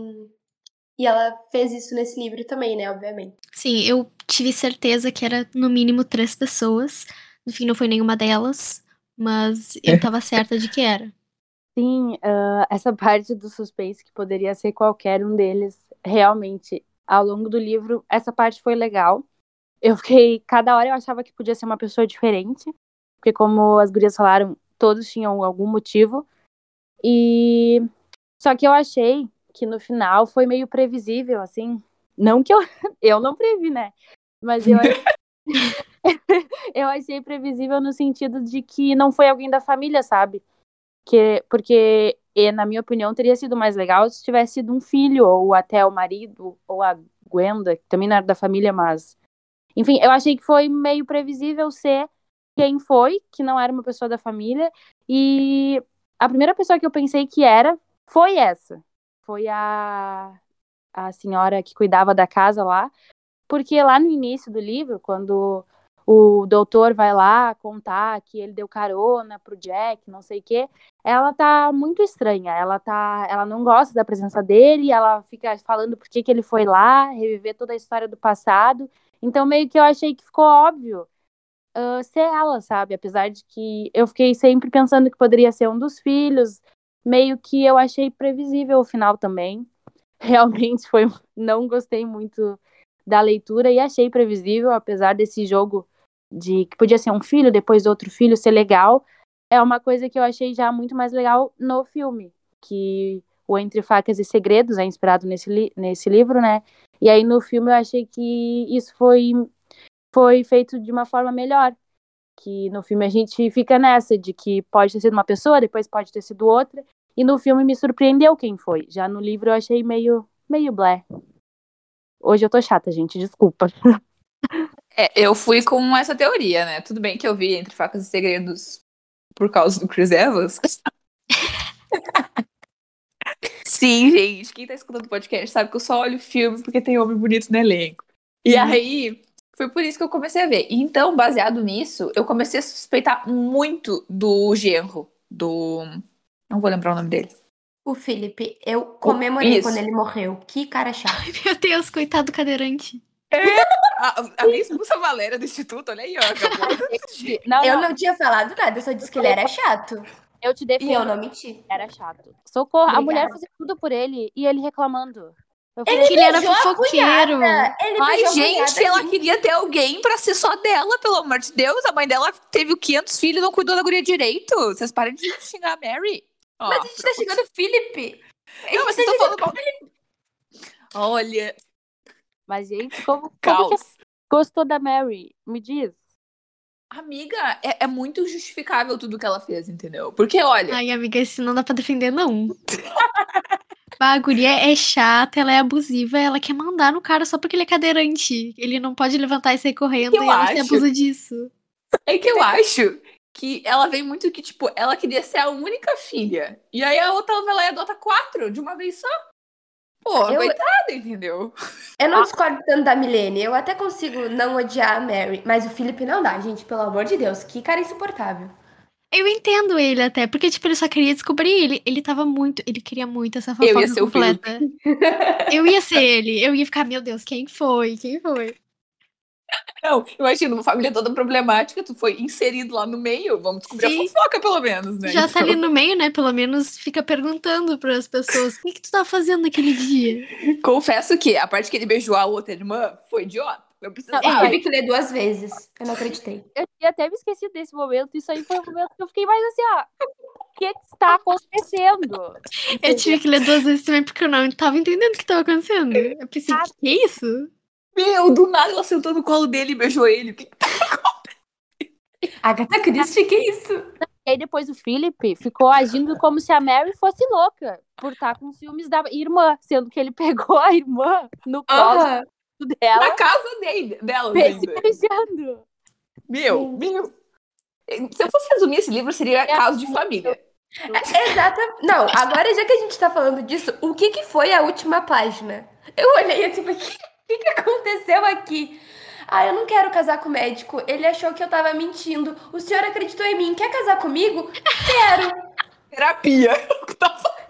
e 0.99 1.07
ela 1.07 1.37
fez 1.53 1.73
isso 1.73 1.95
nesse 1.95 2.21
livro 2.21 2.45
também, 2.45 2.77
né, 2.77 2.91
obviamente. 2.91 3.37
Sim, 3.53 3.83
eu 3.85 4.11
tive 4.27 4.53
certeza 4.53 5.13
que 5.13 5.25
era 5.25 5.49
no 5.55 5.71
mínimo 5.71 6.03
três 6.03 6.35
pessoas. 6.35 7.07
No 7.47 7.53
fim, 7.53 7.65
não 7.67 7.75
foi 7.75 7.87
nenhuma 7.87 8.17
delas, 8.17 8.83
mas 9.17 9.79
eu 9.85 9.99
tava 10.01 10.21
certa 10.21 10.59
de 10.59 10.69
que 10.69 10.81
era. 10.81 11.13
Sim, 11.79 12.15
uh, 12.15 12.67
essa 12.69 12.93
parte 12.93 13.35
do 13.37 13.49
suspense 13.49 14.05
que 14.05 14.13
poderia 14.13 14.53
ser 14.55 14.73
qualquer 14.73 15.25
um 15.25 15.37
deles, 15.37 15.79
realmente, 16.05 16.85
ao 17.07 17.25
longo 17.25 17.49
do 17.49 17.59
livro, 17.59 18.05
essa 18.09 18.33
parte 18.33 18.61
foi 18.61 18.75
legal. 18.75 19.25
Eu 19.81 19.97
fiquei, 19.97 20.41
cada 20.41 20.77
hora 20.77 20.89
eu 20.89 20.95
achava 20.95 21.23
que 21.23 21.33
podia 21.33 21.55
ser 21.55 21.65
uma 21.67 21.79
pessoa 21.79 22.05
diferente, 22.05 22.75
porque 23.21 23.33
como 23.33 23.79
as 23.79 23.93
gurias 23.93 24.17
falaram, 24.17 24.57
todos 24.77 25.09
tinham 25.09 25.45
algum 25.45 25.69
motivo. 25.69 26.27
E 27.03 27.81
só 28.43 28.57
que 28.57 28.67
eu 28.67 28.73
achei 28.73 29.29
que 29.59 29.67
no 29.67 29.81
final 29.81 30.25
foi 30.25 30.47
meio 30.47 30.69
previsível, 30.69 31.43
assim. 31.43 31.83
Não 32.17 32.43
que 32.43 32.55
eu, 32.55 32.59
eu 33.03 33.21
não 33.21 33.35
previ, 33.35 33.71
né? 33.71 33.93
Mas 34.43 34.67
eu, 34.69 34.79
eu 36.75 36.87
achei 36.87 37.21
previsível 37.21 37.81
no 37.81 37.93
sentido 37.93 38.41
de 38.41 38.63
que 38.63 38.95
não 38.95 39.11
foi 39.11 39.29
alguém 39.29 39.51
da 39.51 39.61
família, 39.61 40.01
sabe? 40.03 40.43
Que, 41.05 41.45
porque, 41.51 42.17
na 42.55 42.65
minha 42.65 42.81
opinião, 42.81 43.13
teria 43.15 43.35
sido 43.35 43.57
mais 43.57 43.75
legal 43.75 44.09
se 44.09 44.23
tivesse 44.23 44.55
sido 44.55 44.73
um 44.73 44.81
filho, 44.81 45.27
ou 45.27 45.53
até 45.55 45.85
o 45.85 45.91
marido, 45.91 46.57
ou 46.69 46.83
a 46.83 46.97
Gwenda, 47.29 47.77
que 47.77 47.85
também 47.89 48.09
não 48.09 48.17
era 48.17 48.27
da 48.27 48.35
família, 48.37 48.73
mas. 48.73 49.19
Enfim, 49.75 49.99
eu 50.01 50.11
achei 50.11 50.37
que 50.37 50.45
foi 50.45 50.69
meio 50.69 51.05
previsível 51.05 51.71
ser 51.71 52.09
quem 52.57 52.79
foi, 52.79 53.21
que 53.33 53.43
não 53.43 53.59
era 53.59 53.73
uma 53.73 53.83
pessoa 53.83 54.09
da 54.09 54.19
família. 54.19 54.71
E 55.09 55.83
a 56.19 56.29
primeira 56.29 56.55
pessoa 56.55 56.79
que 56.79 56.87
eu 56.87 56.91
pensei 56.91 57.27
que 57.27 57.43
era 57.43 57.79
foi 58.07 58.37
essa 58.37 58.83
foi 59.29 59.47
a, 59.47 60.41
a 60.95 61.13
senhora 61.13 61.63
que 61.63 61.75
cuidava 61.75 62.15
da 62.15 62.27
casa 62.27 62.65
lá, 62.65 62.91
porque 63.47 63.83
lá 63.83 64.01
no 64.01 64.07
início 64.11 64.51
do 64.51 64.59
livro, 64.59 64.99
quando 64.99 65.67
o 66.07 66.47
doutor 66.47 66.95
vai 66.95 67.13
lá 67.13 67.55
contar 67.57 68.23
que 68.23 68.41
ele 68.41 68.55
deu 68.55 68.67
carona 68.67 69.39
pro 69.39 69.55
Jack, 69.55 70.11
não 70.11 70.23
sei 70.23 70.39
o 70.39 70.43
quê, 70.43 70.67
ela 71.05 71.35
tá 71.35 71.71
muito 71.75 72.03
estranha. 72.03 72.53
Ela 72.55 72.79
tá, 72.79 73.27
ela 73.31 73.45
não 73.45 73.63
gosta 73.63 73.93
da 73.93 74.05
presença 74.05 74.43
dele, 74.43 74.91
ela 74.91 75.23
fica 75.25 75.59
falando 75.59 75.95
por 75.95 76.09
que, 76.09 76.23
que 76.23 76.31
ele 76.31 76.43
foi 76.43 76.65
lá, 76.65 77.11
reviver 77.11 77.55
toda 77.55 77.75
a 77.75 77.77
história 77.77 78.09
do 78.09 78.17
passado. 78.17 78.91
Então 79.21 79.45
meio 79.45 79.69
que 79.69 79.79
eu 79.79 79.83
achei 79.83 80.15
que 80.15 80.25
ficou 80.25 80.47
óbvio 80.47 81.07
uh, 81.77 82.03
ser 82.03 82.21
ela, 82.21 82.63
sabe? 82.63 82.95
Apesar 82.95 83.29
de 83.29 83.45
que 83.45 83.91
eu 83.93 84.07
fiquei 84.07 84.35
sempre 84.35 84.71
pensando 84.71 85.11
que 85.11 85.19
poderia 85.19 85.53
ser 85.53 85.69
um 85.69 85.79
dos 85.79 86.01
filhos, 86.01 86.63
meio 87.05 87.39
que 87.39 87.65
eu 87.65 87.79
achei 87.79 88.11
previsível 88.11 88.81
o 88.81 88.85
final 88.85 89.17
também. 89.17 89.67
Realmente 90.21 90.89
foi, 90.89 91.07
não 91.37 91.69
gostei 91.69 92.05
muito 92.05 92.59
da 93.07 93.21
leitura 93.21 93.71
e 93.71 93.79
achei 93.79 94.11
previsível, 94.11 94.71
apesar 94.71 95.15
desse 95.15 95.47
jogo 95.47 95.89
de 96.31 96.67
que 96.67 96.77
podia 96.77 96.99
ser 96.99 97.11
um 97.11 97.23
filho, 97.23 97.51
depois 97.51 97.87
outro 97.87 98.11
filho 98.11 98.37
ser 98.37 98.51
legal. 98.51 99.05
É 99.51 99.63
uma 99.63 99.81
coisa 99.81 100.11
que 100.11 100.19
eu 100.19 100.23
achei 100.23 100.53
já 100.53 100.71
muito 100.71 100.95
mais 100.95 101.13
legal 101.13 101.55
no 101.59 101.85
filme, 101.85 102.33
que 102.61 103.23
o 103.47 103.59
Entre 103.59 103.81
Facas 103.81 104.19
e 104.19 104.25
Segredos 104.25 104.77
é 104.77 104.85
inspirado 104.85 105.27
nesse, 105.27 105.49
li 105.49 105.73
nesse 105.75 106.11
livro, 106.11 106.41
né? 106.41 106.63
E 107.01 107.09
aí 107.09 107.25
no 107.25 107.41
filme 107.41 107.71
eu 107.71 107.75
achei 107.75 108.05
que 108.05 108.67
isso 108.77 108.95
foi, 108.95 109.33
foi 110.15 110.45
feito 110.45 110.79
de 110.79 110.93
uma 110.93 111.07
forma 111.07 111.33
melhor. 111.33 111.75
Que 112.41 112.71
no 112.71 112.83
filme 112.83 113.05
a 113.05 113.09
gente 113.09 113.51
fica 113.51 113.79
nessa, 113.79 114.17
de 114.17 114.33
que 114.33 114.63
pode 114.63 114.93
ter 114.93 115.01
sido 115.01 115.13
uma 115.13 115.25
pessoa, 115.25 115.61
depois 115.61 115.89
pode 115.89 116.13
ter 116.13 116.23
sido 116.23 116.47
outra, 116.47 116.85
e 117.17 117.25
no 117.25 117.37
filme 117.39 117.65
me 117.65 117.75
surpreendeu 117.75 118.37
quem 118.37 118.57
foi. 118.57 118.87
Já 118.89 119.09
no 119.09 119.21
livro 119.21 119.51
eu 119.51 119.55
achei 119.55 119.83
meio, 119.83 120.29
meio 120.49 120.71
blé. 120.71 121.05
Hoje 122.21 122.45
eu 122.45 122.51
tô 122.51 122.61
chata, 122.63 122.93
gente, 122.93 123.19
desculpa. 123.19 123.67
É, 124.97 125.11
eu 125.15 125.35
fui 125.35 125.63
com 125.63 125.97
essa 125.97 126.15
teoria, 126.15 126.65
né? 126.65 126.81
Tudo 126.81 127.01
bem 127.01 127.17
que 127.17 127.27
eu 127.27 127.37
vi 127.37 127.55
Entre 127.55 127.75
Facas 127.75 128.07
e 128.07 128.11
Segredos 128.11 128.81
por 129.35 129.51
causa 129.51 129.79
do 129.79 129.87
Chris 129.87 130.11
Evans. 130.11 130.61
Sim, 133.65 134.11
gente, 134.11 134.53
quem 134.53 134.67
tá 134.67 134.75
escutando 134.75 135.07
o 135.07 135.09
podcast 135.09 135.51
sabe 135.51 135.71
que 135.71 135.77
eu 135.77 135.81
só 135.81 136.01
olho 136.01 136.19
filme 136.19 136.61
porque 136.63 136.81
tem 136.81 136.99
homem 136.99 137.17
bonito 137.17 137.49
no 137.51 137.59
elenco. 137.59 138.05
E 138.45 138.55
uhum. 138.55 138.63
aí, 138.63 139.23
foi 139.59 139.69
por 139.69 139.83
isso 139.83 139.99
que 139.99 140.05
eu 140.05 140.09
comecei 140.09 140.45
a 140.45 140.47
ver. 140.47 140.69
Então, 140.71 141.17
baseado 141.17 141.61
nisso, 141.65 142.13
eu 142.15 142.25
comecei 142.25 142.61
a 142.61 142.63
suspeitar 142.63 143.29
muito 143.29 144.07
do 144.09 144.55
genro, 144.55 145.11
do 145.29 145.85
não 146.49 146.61
vou 146.61 146.71
lembrar 146.71 146.93
o 146.93 146.95
nome 146.95 147.09
dele. 147.09 147.29
O 147.85 147.93
Felipe, 147.93 148.57
eu 148.65 148.85
comemorei 148.85 149.61
quando 149.61 149.79
ele 149.79 149.91
morreu. 149.91 150.39
Que 150.47 150.65
cara 150.65 150.93
chato. 150.93 151.13
Ai, 151.19 151.33
meu 151.45 151.57
Deus, 151.57 151.91
coitado 151.91 152.31
do 152.31 152.33
cadeirante. 152.33 153.03
É, 153.33 153.61
a, 153.99 154.45
a 154.45 154.47
expulsa 154.47 154.97
Valéria 154.97 155.39
do 155.39 155.45
instituto, 155.45 155.91
olha 155.91 156.05
aí, 156.05 156.15
ó. 156.17 156.21
não, 157.49 157.65
eu 157.65 157.75
não. 157.75 157.89
não 157.89 157.95
tinha 157.97 158.15
falado 158.15 158.55
nada, 158.57 158.79
eu 158.79 158.83
só 158.83 158.93
disse 158.93 159.11
que 159.11 159.19
ele 159.19 159.27
era 159.27 159.49
chato. 159.49 160.01
Eu 160.41 160.55
te 160.55 160.65
defendo. 160.65 160.89
E 160.89 160.95
eu 160.95 161.05
não 161.05 161.17
menti. 161.17 161.65
Era 161.69 161.89
chato. 161.89 162.33
Socorro. 162.47 162.85
Obrigada. 162.85 162.99
A 162.99 163.03
mulher 163.03 163.29
fazia 163.29 163.49
tudo 163.59 163.77
por 163.77 163.91
ele 163.91 164.31
e 164.37 164.47
ele 164.47 164.61
reclamando. 164.61 165.35
É 165.87 165.91
falei, 165.93 166.09
que 166.09 166.13
ele 166.15 166.23
era 166.23 166.43
fofoqueiro. 166.43 167.43
Ele 167.81 167.99
Ai, 168.01 168.27
gente, 168.33 168.83
ela 168.83 169.05
queria 169.09 169.41
ter 169.41 169.51
alguém 169.51 170.01
pra 170.01 170.19
ser 170.19 170.35
só 170.35 170.57
dela, 170.57 170.99
pelo 170.99 171.17
amor 171.17 171.39
de 171.39 171.53
Deus. 171.53 171.85
A 171.85 171.93
mãe 171.93 172.07
dela 172.09 172.33
teve 172.51 172.77
500 172.77 173.21
filhos 173.21 173.39
e 173.39 173.41
não 173.41 173.53
cuidou 173.53 173.77
da 173.77 173.83
guria 173.83 174.03
direito. 174.03 174.55
Vocês 174.57 174.91
parem 174.91 175.15
de 175.15 175.31
xingar 175.41 175.75
a 175.75 175.77
Mary. 175.77 176.25
Ó, 176.59 176.69
Mas 176.69 176.79
a 176.79 176.87
gente 176.87 177.03
tá 177.03 177.15
chegando 177.15 177.39
o 177.41 177.47
Felipe. 177.55 178.21
Não, 178.73 178.85
mas 178.85 178.97
vocês 178.97 179.07
estão 179.09 179.19
falando 179.19 179.41
mal. 179.41 179.55
Olha, 180.95 181.55
Mas, 182.47 182.69
gente, 182.69 183.03
como, 183.03 183.21
como 183.23 183.31
que 183.31 183.39
caos. 183.41 183.97
gostou 184.31 184.65
da 184.65 184.79
Mary? 184.79 185.35
Me 185.47 185.61
diz. 185.61 185.93
Amiga, 186.91 187.61
é, 187.63 187.85
é 187.85 187.87
muito 187.87 188.27
justificável 188.27 188.99
tudo 188.99 189.19
que 189.19 189.27
ela 189.27 189.39
fez, 189.39 189.69
entendeu? 189.69 190.11
Porque, 190.11 190.43
olha, 190.43 190.75
Ai, 190.75 190.91
amiga, 190.91 191.19
esse 191.19 191.43
não 191.43 191.55
dá 191.55 191.63
pra 191.63 191.75
defender, 191.75 192.11
não. 192.11 192.49
a 193.99 194.19
guria 194.19 194.71
é 194.71 194.75
chata, 194.77 195.41
ela 195.41 195.53
é 195.53 195.59
abusiva, 195.59 196.19
ela 196.19 196.39
quer 196.41 196.53
mandar 196.53 196.93
no 196.93 197.01
cara 197.01 197.25
só 197.25 197.37
porque 197.39 197.57
ele 197.57 197.63
é 197.65 197.67
cadeirante. 197.67 198.55
Ele 198.57 198.79
não 198.81 198.95
pode 198.95 199.17
levantar 199.19 199.55
e 199.55 199.59
sair 199.59 199.75
correndo 199.75 200.17
Eu 200.17 200.23
e 200.25 200.29
ela 200.29 200.47
se 200.49 200.61
abusa 200.61 200.91
disso. 200.91 201.35
é 202.07 202.17
que 202.19 202.29
eu 202.29 202.41
acho 202.43 202.99
que 203.35 203.63
ela 203.65 203.87
vem 203.89 204.03
muito 204.03 204.31
que, 204.31 204.43
tipo, 204.43 204.71
ela 204.75 204.97
queria 204.97 205.23
ser 205.23 205.39
a 205.39 205.49
única 205.51 205.97
filha. 205.97 206.61
E 206.73 206.83
aí 206.83 206.99
a 206.99 207.13
outra 207.13 207.41
vai 207.43 207.55
lá 207.55 207.65
e 207.67 207.69
adota 207.69 207.95
quatro 207.95 208.51
de 208.51 208.61
uma 208.61 208.75
vez 208.77 209.01
só. 209.01 209.09
Pô, 210.03 210.29
Eu- 210.31 210.37
coitada, 210.37 210.93
entendeu? 210.93 211.53
Eu 211.99 212.09
não 212.09 212.23
discordo 212.23 212.59
tanto 212.67 212.85
da 212.85 212.95
Milene. 212.97 213.43
Eu 213.43 213.55
até 213.55 213.75
consigo 213.75 214.29
não 214.29 214.57
odiar 214.57 214.97
a 214.97 215.01
Mary. 215.01 215.43
Mas 215.45 215.67
o 215.67 215.71
Felipe 215.71 216.05
não 216.07 216.23
dá, 216.23 216.39
gente. 216.41 216.65
Pelo 216.65 216.83
amor 216.83 217.05
de 217.05 217.17
Deus. 217.17 217.43
Que 217.45 217.61
cara 217.61 217.81
insuportável. 217.81 218.49
Eu 219.11 219.27
entendo 219.27 219.79
ele 219.79 220.03
até, 220.03 220.27
porque, 220.27 220.51
tipo, 220.51 220.67
ele 220.67 220.77
só 220.77 220.87
queria 220.87 221.15
descobrir 221.15 221.51
ele. 221.51 221.83
Ele 221.87 222.03
tava 222.03 222.27
muito. 222.27 222.63
Ele 222.67 222.81
queria 222.81 223.07
muito 223.07 223.39
essa 223.39 223.55
fofoca 223.55 223.73
Eu 223.73 223.81
ia 223.81 223.89
ser 223.89 224.01
completa. 224.01 224.61
eu 225.53 225.67
ia 225.67 225.81
ser 225.81 226.03
ele. 226.03 226.45
Eu 226.45 226.55
ia 226.55 226.65
ficar, 226.67 226.85
meu 226.85 227.01
Deus, 227.01 227.25
quem 227.25 227.47
foi? 227.47 227.97
Quem 227.97 228.21
foi? 228.21 228.55
Não, 229.83 230.05
imagina, 230.19 230.55
uma 230.55 230.63
família 230.63 230.93
toda 230.93 231.11
problemática, 231.13 231.83
tu 231.83 231.95
foi 231.95 232.21
inserido 232.21 232.75
lá 232.75 232.85
no 232.87 232.99
meio, 232.99 233.41
vamos 233.41 233.61
descobrir 233.61 233.89
Sim. 233.89 234.05
a 234.05 234.09
fofoca, 234.09 234.41
pelo 234.41 234.61
menos, 234.61 234.99
né? 234.99 235.09
Já 235.09 235.23
tá 235.23 235.41
Então, 235.41 235.43
ali 235.43 235.57
no 235.57 235.71
meio, 235.71 235.97
né? 235.97 236.11
Pelo 236.11 236.33
menos 236.33 236.77
fica 236.77 237.03
perguntando 237.03 237.79
pras 237.79 238.09
pessoas: 238.09 238.57
o 238.57 238.63
que, 238.63 238.73
que 238.73 238.83
tu 238.83 238.91
tava 238.91 239.05
fazendo 239.05 239.43
naquele 239.43 239.73
dia? 239.73 240.27
Confesso 240.63 241.17
que 241.17 241.37
a 241.37 241.47
parte 241.47 241.71
que 241.71 241.77
ele 241.77 241.87
beijou 241.87 242.17
a 242.17 242.27
outra 242.27 242.53
irmã 242.53 242.93
foi 243.09 243.23
idiota. 243.23 243.68
Eu 243.81 243.93
precisava. 243.93 244.27
Não, 244.27 244.41
Eu 244.45 244.51
tive 244.51 244.63
que 244.63 244.69
ler 244.71 244.83
duas 244.87 245.13
vezes. 245.13 245.53
Eu 245.79 245.87
não 245.87 245.95
acreditei. 245.95 246.45
Eu 246.57 246.67
tinha 246.79 246.91
até 246.91 247.09
me 247.09 247.15
esquecido 247.15 247.53
desse 247.53 247.75
momento. 247.75 248.11
Isso 248.17 248.31
aí 248.33 248.43
foi 248.43 248.59
um 248.59 248.65
momento 248.65 248.89
que 248.97 249.03
eu 249.03 249.07
fiquei 249.09 249.25
mais 249.25 249.45
assim, 249.47 249.63
ó. 249.75 249.85
O 250.05 250.59
que 250.59 250.73
que 250.73 250.81
está 250.93 251.15
acontecendo? 251.15 252.37
Eu 252.83 252.97
tive 252.97 253.21
que 253.21 253.29
ler 253.29 253.41
duas 253.45 253.63
vezes 253.63 253.85
também 253.85 254.03
porque 254.03 254.25
eu 254.25 254.29
não 254.29 254.51
tava 254.51 254.77
entendendo 254.77 255.15
o 255.15 255.19
que 255.19 255.25
tava 255.25 255.43
acontecendo. 255.43 255.97
Eu 255.97 256.27
pensei, 256.27 256.55
Ah. 256.55 256.65
que, 256.65 256.71
que 256.81 256.89
é 256.89 257.05
isso? 257.05 257.51
Meu, 257.97 258.33
do 258.35 258.49
nada 258.49 258.73
ela 258.73 258.83
sentou 258.85 259.15
no 259.15 259.23
colo 259.23 259.47
dele 259.47 259.73
e 259.73 259.77
beijou 259.77 260.07
ele. 260.09 260.33
Que- 260.33 260.49
Agatha 262.43 262.81
Christie, 262.83 263.25
que 263.27 263.37
isso? 263.51 263.73
E 264.27 264.31
aí 264.33 264.39
depois 264.39 264.69
o 264.69 264.75
Philip 264.75 265.37
ficou 265.37 265.69
agindo 265.69 266.17
como 266.19 266.41
se 266.41 266.53
a 266.53 266.61
Mary 266.61 266.93
fosse 266.99 267.25
louca 267.31 267.81
por 267.97 268.13
estar 268.13 268.39
com 268.39 268.53
ciúmes 268.53 268.89
da 268.89 269.03
irmã, 269.11 269.57
sendo 269.61 269.89
que 269.89 269.99
ele 269.99 270.11
pegou 270.51 270.59
a 270.59 270.75
irmã 270.75 271.29
no 271.47 271.65
colo 271.65 272.01
Aham. 272.01 272.23
dela, 272.81 273.09
Na 273.09 273.11
casa 273.13 273.61
dele, 273.61 273.99
dela 274.03 274.33
se 274.33 274.67
beijando. 274.67 275.65
Meu, 276.29 276.69
meu. 276.73 277.13
Se 277.89 278.23
eu 278.23 278.29
fosse 278.31 278.55
resumir 278.55 278.79
esse 278.79 278.91
livro, 278.91 279.13
seria 279.13 279.47
caso 279.47 279.79
de 279.79 279.93
família. 279.93 280.39
Exata. 281.31 281.61
Não, 281.83 282.07
agora 282.15 282.55
já 282.55 282.65
que 282.65 282.73
a 282.73 282.81
gente 282.81 282.99
tá 282.99 283.09
falando 283.11 283.43
disso, 283.43 283.73
o 283.81 283.95
que 283.95 284.11
que 284.11 284.25
foi 284.25 284.53
a 284.53 284.63
última 284.63 285.01
página? 285.01 285.67
Eu 285.97 286.09
olhei 286.17 286.45
assim, 286.45 286.61
o 286.69 286.75
que, 286.75 286.99
que 287.27 287.39
que 287.39 287.49
aconteceu 287.49 288.25
aqui? 288.27 288.81
Ah, 289.27 289.47
eu 289.47 289.53
não 289.53 289.67
quero 289.67 289.91
casar 289.91 290.19
com 290.21 290.29
o 290.29 290.33
médico. 290.33 290.83
Ele 290.87 291.07
achou 291.07 291.35
que 291.35 291.43
eu 291.43 291.49
tava 291.49 291.75
mentindo. 291.75 292.35
O 292.51 292.59
senhor 292.61 292.83
acreditou 292.83 293.27
em 293.27 293.37
mim. 293.37 293.55
Quer 293.55 293.71
casar 293.71 293.99
comigo? 293.99 294.51
Quero. 294.87 295.31
Terapia. 295.91 296.53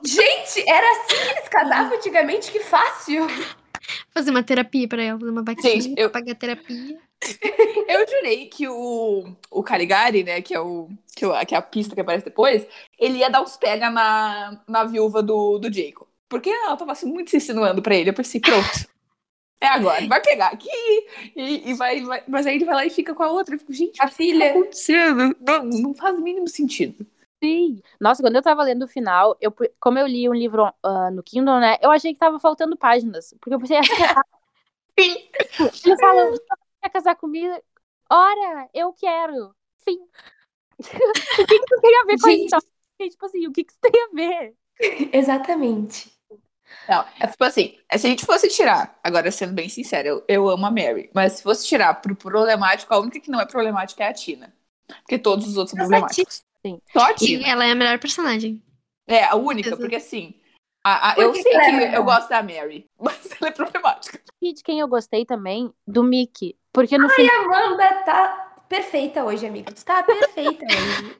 Gente, 0.04 0.68
era 0.68 0.90
assim 0.90 1.24
que 1.24 1.30
eles 1.30 1.48
casavam 1.48 1.96
antigamente? 1.96 2.50
Que 2.50 2.60
fácil. 2.60 3.26
Fazer 4.10 4.30
uma 4.30 4.42
terapia 4.42 4.86
pra 4.88 5.02
ela, 5.02 5.18
fazer 5.18 5.30
uma 5.32 5.42
vaquinha 5.42 5.80
Gente, 5.80 5.94
eu- 6.00 6.10
pagar 6.10 6.34
terapia. 6.34 6.98
Eu 7.88 8.06
jurei 8.08 8.46
que 8.46 8.68
o, 8.68 9.32
o 9.50 9.62
Caligari, 9.62 10.22
né, 10.22 10.40
que 10.40 10.54
é, 10.54 10.60
o, 10.60 10.88
que, 11.16 11.24
é 11.24 11.28
o- 11.28 11.46
que 11.46 11.54
é 11.54 11.58
a 11.58 11.62
pista 11.62 11.94
que 11.94 12.00
aparece 12.00 12.24
depois, 12.24 12.64
ele 12.98 13.18
ia 13.18 13.28
dar 13.30 13.42
uns 13.42 13.56
pega 13.56 13.90
na, 13.90 14.60
na 14.68 14.84
viúva 14.84 15.20
do, 15.22 15.58
do 15.58 15.72
Jacob. 15.72 16.06
Porque 16.28 16.48
ela 16.50 16.76
tava 16.76 16.92
assim, 16.92 17.10
muito 17.10 17.30
se 17.30 17.38
insinuando 17.38 17.82
pra 17.82 17.96
ele. 17.96 18.10
Eu 18.10 18.14
pensei, 18.14 18.40
pronto. 18.40 18.86
É 19.60 19.66
agora, 19.66 20.06
vai 20.06 20.20
pegar 20.22 20.48
aqui 20.48 20.68
e, 21.34 21.70
e 21.70 21.74
vai, 21.74 22.00
vai- 22.04 22.22
Mas 22.28 22.46
aí 22.46 22.54
ele 22.54 22.64
vai 22.64 22.74
lá 22.76 22.86
e 22.86 22.90
fica 22.90 23.12
com 23.14 23.22
a 23.24 23.32
outra. 23.32 23.54
Eu 23.54 23.58
fico, 23.58 23.72
gente, 23.72 23.98
o 23.98 24.02
A 24.02 24.06
que 24.06 24.10
tá 24.12 24.16
filha. 24.16 24.50
acontecendo? 24.50 25.36
Não, 25.40 25.64
não 25.64 25.94
faz 25.94 26.16
o 26.16 26.22
mínimo 26.22 26.46
sentido. 26.46 27.04
Sim. 27.42 27.80
Nossa, 28.00 28.22
quando 28.22 28.36
eu 28.36 28.42
tava 28.42 28.62
lendo 28.62 28.84
o 28.84 28.88
final, 28.88 29.36
eu, 29.40 29.54
como 29.78 29.98
eu 29.98 30.06
li 30.06 30.28
um 30.28 30.34
livro 30.34 30.72
ah, 30.82 31.10
no 31.10 31.22
Kindle, 31.22 31.60
né, 31.60 31.78
eu 31.80 31.90
achei 31.90 32.12
que 32.12 32.18
tava 32.18 32.38
faltando 32.38 32.76
páginas. 32.76 33.34
Porque 33.40 33.54
eu 33.54 33.60
pensei, 33.60 33.78
Sim. 34.98 35.28
ele 35.84 35.96
falou, 35.98 36.34
quer 36.82 36.90
casar 36.90 37.14
comigo? 37.16 37.54
Ora, 38.10 38.68
eu 38.74 38.92
quero. 38.92 39.54
Fim. 39.84 39.98
o 40.80 41.46
que 41.46 41.58
que 41.58 41.74
isso 41.74 41.80
tem 41.80 42.00
a 42.00 42.04
ver 42.04 42.18
com 42.20 42.26
a 42.26 42.30
Gente. 42.30 42.44
história? 42.44 42.68
Tipo 43.10 43.26
assim, 43.26 43.46
o 43.46 43.52
que 43.52 43.64
que 43.64 43.72
isso 43.72 43.80
tem 43.80 44.02
a 44.02 44.08
ver? 44.14 44.54
Exatamente. 45.12 46.12
Não, 46.88 47.04
é 47.20 47.26
tipo 47.26 47.44
assim, 47.44 47.78
se 47.96 48.06
a 48.06 48.10
gente 48.10 48.26
fosse 48.26 48.48
tirar, 48.48 48.98
agora 49.02 49.30
sendo 49.30 49.54
bem 49.54 49.68
sincera, 49.68 50.08
eu, 50.08 50.24
eu 50.28 50.48
amo 50.48 50.66
a 50.66 50.70
Mary, 50.70 51.10
mas 51.14 51.34
se 51.34 51.42
fosse 51.42 51.66
tirar 51.66 51.94
pro 51.94 52.14
problemático, 52.14 52.92
a 52.92 52.98
única 52.98 53.20
que 53.20 53.30
não 53.30 53.40
é 53.40 53.46
problemática 53.46 54.04
é 54.04 54.08
a 54.08 54.12
Tina. 54.12 54.54
Porque 55.02 55.18
todos 55.18 55.46
os 55.46 55.56
outros 55.56 55.70
são 55.70 55.78
Mas 55.78 55.88
problemáticos. 55.88 56.44
Sim. 56.64 56.80
Só 56.92 57.04
a 57.06 57.12
E 57.12 57.14
Tina. 57.14 57.46
ela 57.48 57.64
é 57.64 57.70
a 57.72 57.74
melhor 57.74 57.98
personagem. 57.98 58.62
É, 59.06 59.24
a 59.24 59.34
única, 59.36 59.68
Exato. 59.70 59.80
porque 59.80 59.96
assim, 59.96 60.34
a- 60.84 61.10
a- 61.10 61.14
Por 61.14 61.22
eu 61.24 61.34
sei 61.34 61.42
que 61.44 61.48
é 61.56 61.64
que 61.64 61.72
melhor? 61.72 61.94
eu 61.94 62.04
gosto 62.04 62.28
da 62.28 62.42
Mary, 62.42 62.86
mas 63.00 63.30
ela 63.40 63.48
é 63.48 63.52
problemática. 63.52 64.20
E 64.40 64.52
de 64.52 64.62
quem 64.62 64.80
eu 64.80 64.88
gostei 64.88 65.24
também, 65.24 65.72
do 65.86 66.02
Mickey. 66.04 66.56
Porque 66.72 66.98
no 66.98 67.06
E 67.06 67.10
final. 67.10 67.34
a 67.34 67.44
Amanda 67.44 68.02
tá 68.04 68.64
perfeita 68.68 69.24
hoje, 69.24 69.46
amiga. 69.46 69.72
Tu 69.72 69.84
tá 69.84 70.02
perfeita 70.02 70.64
hoje. 70.76 71.16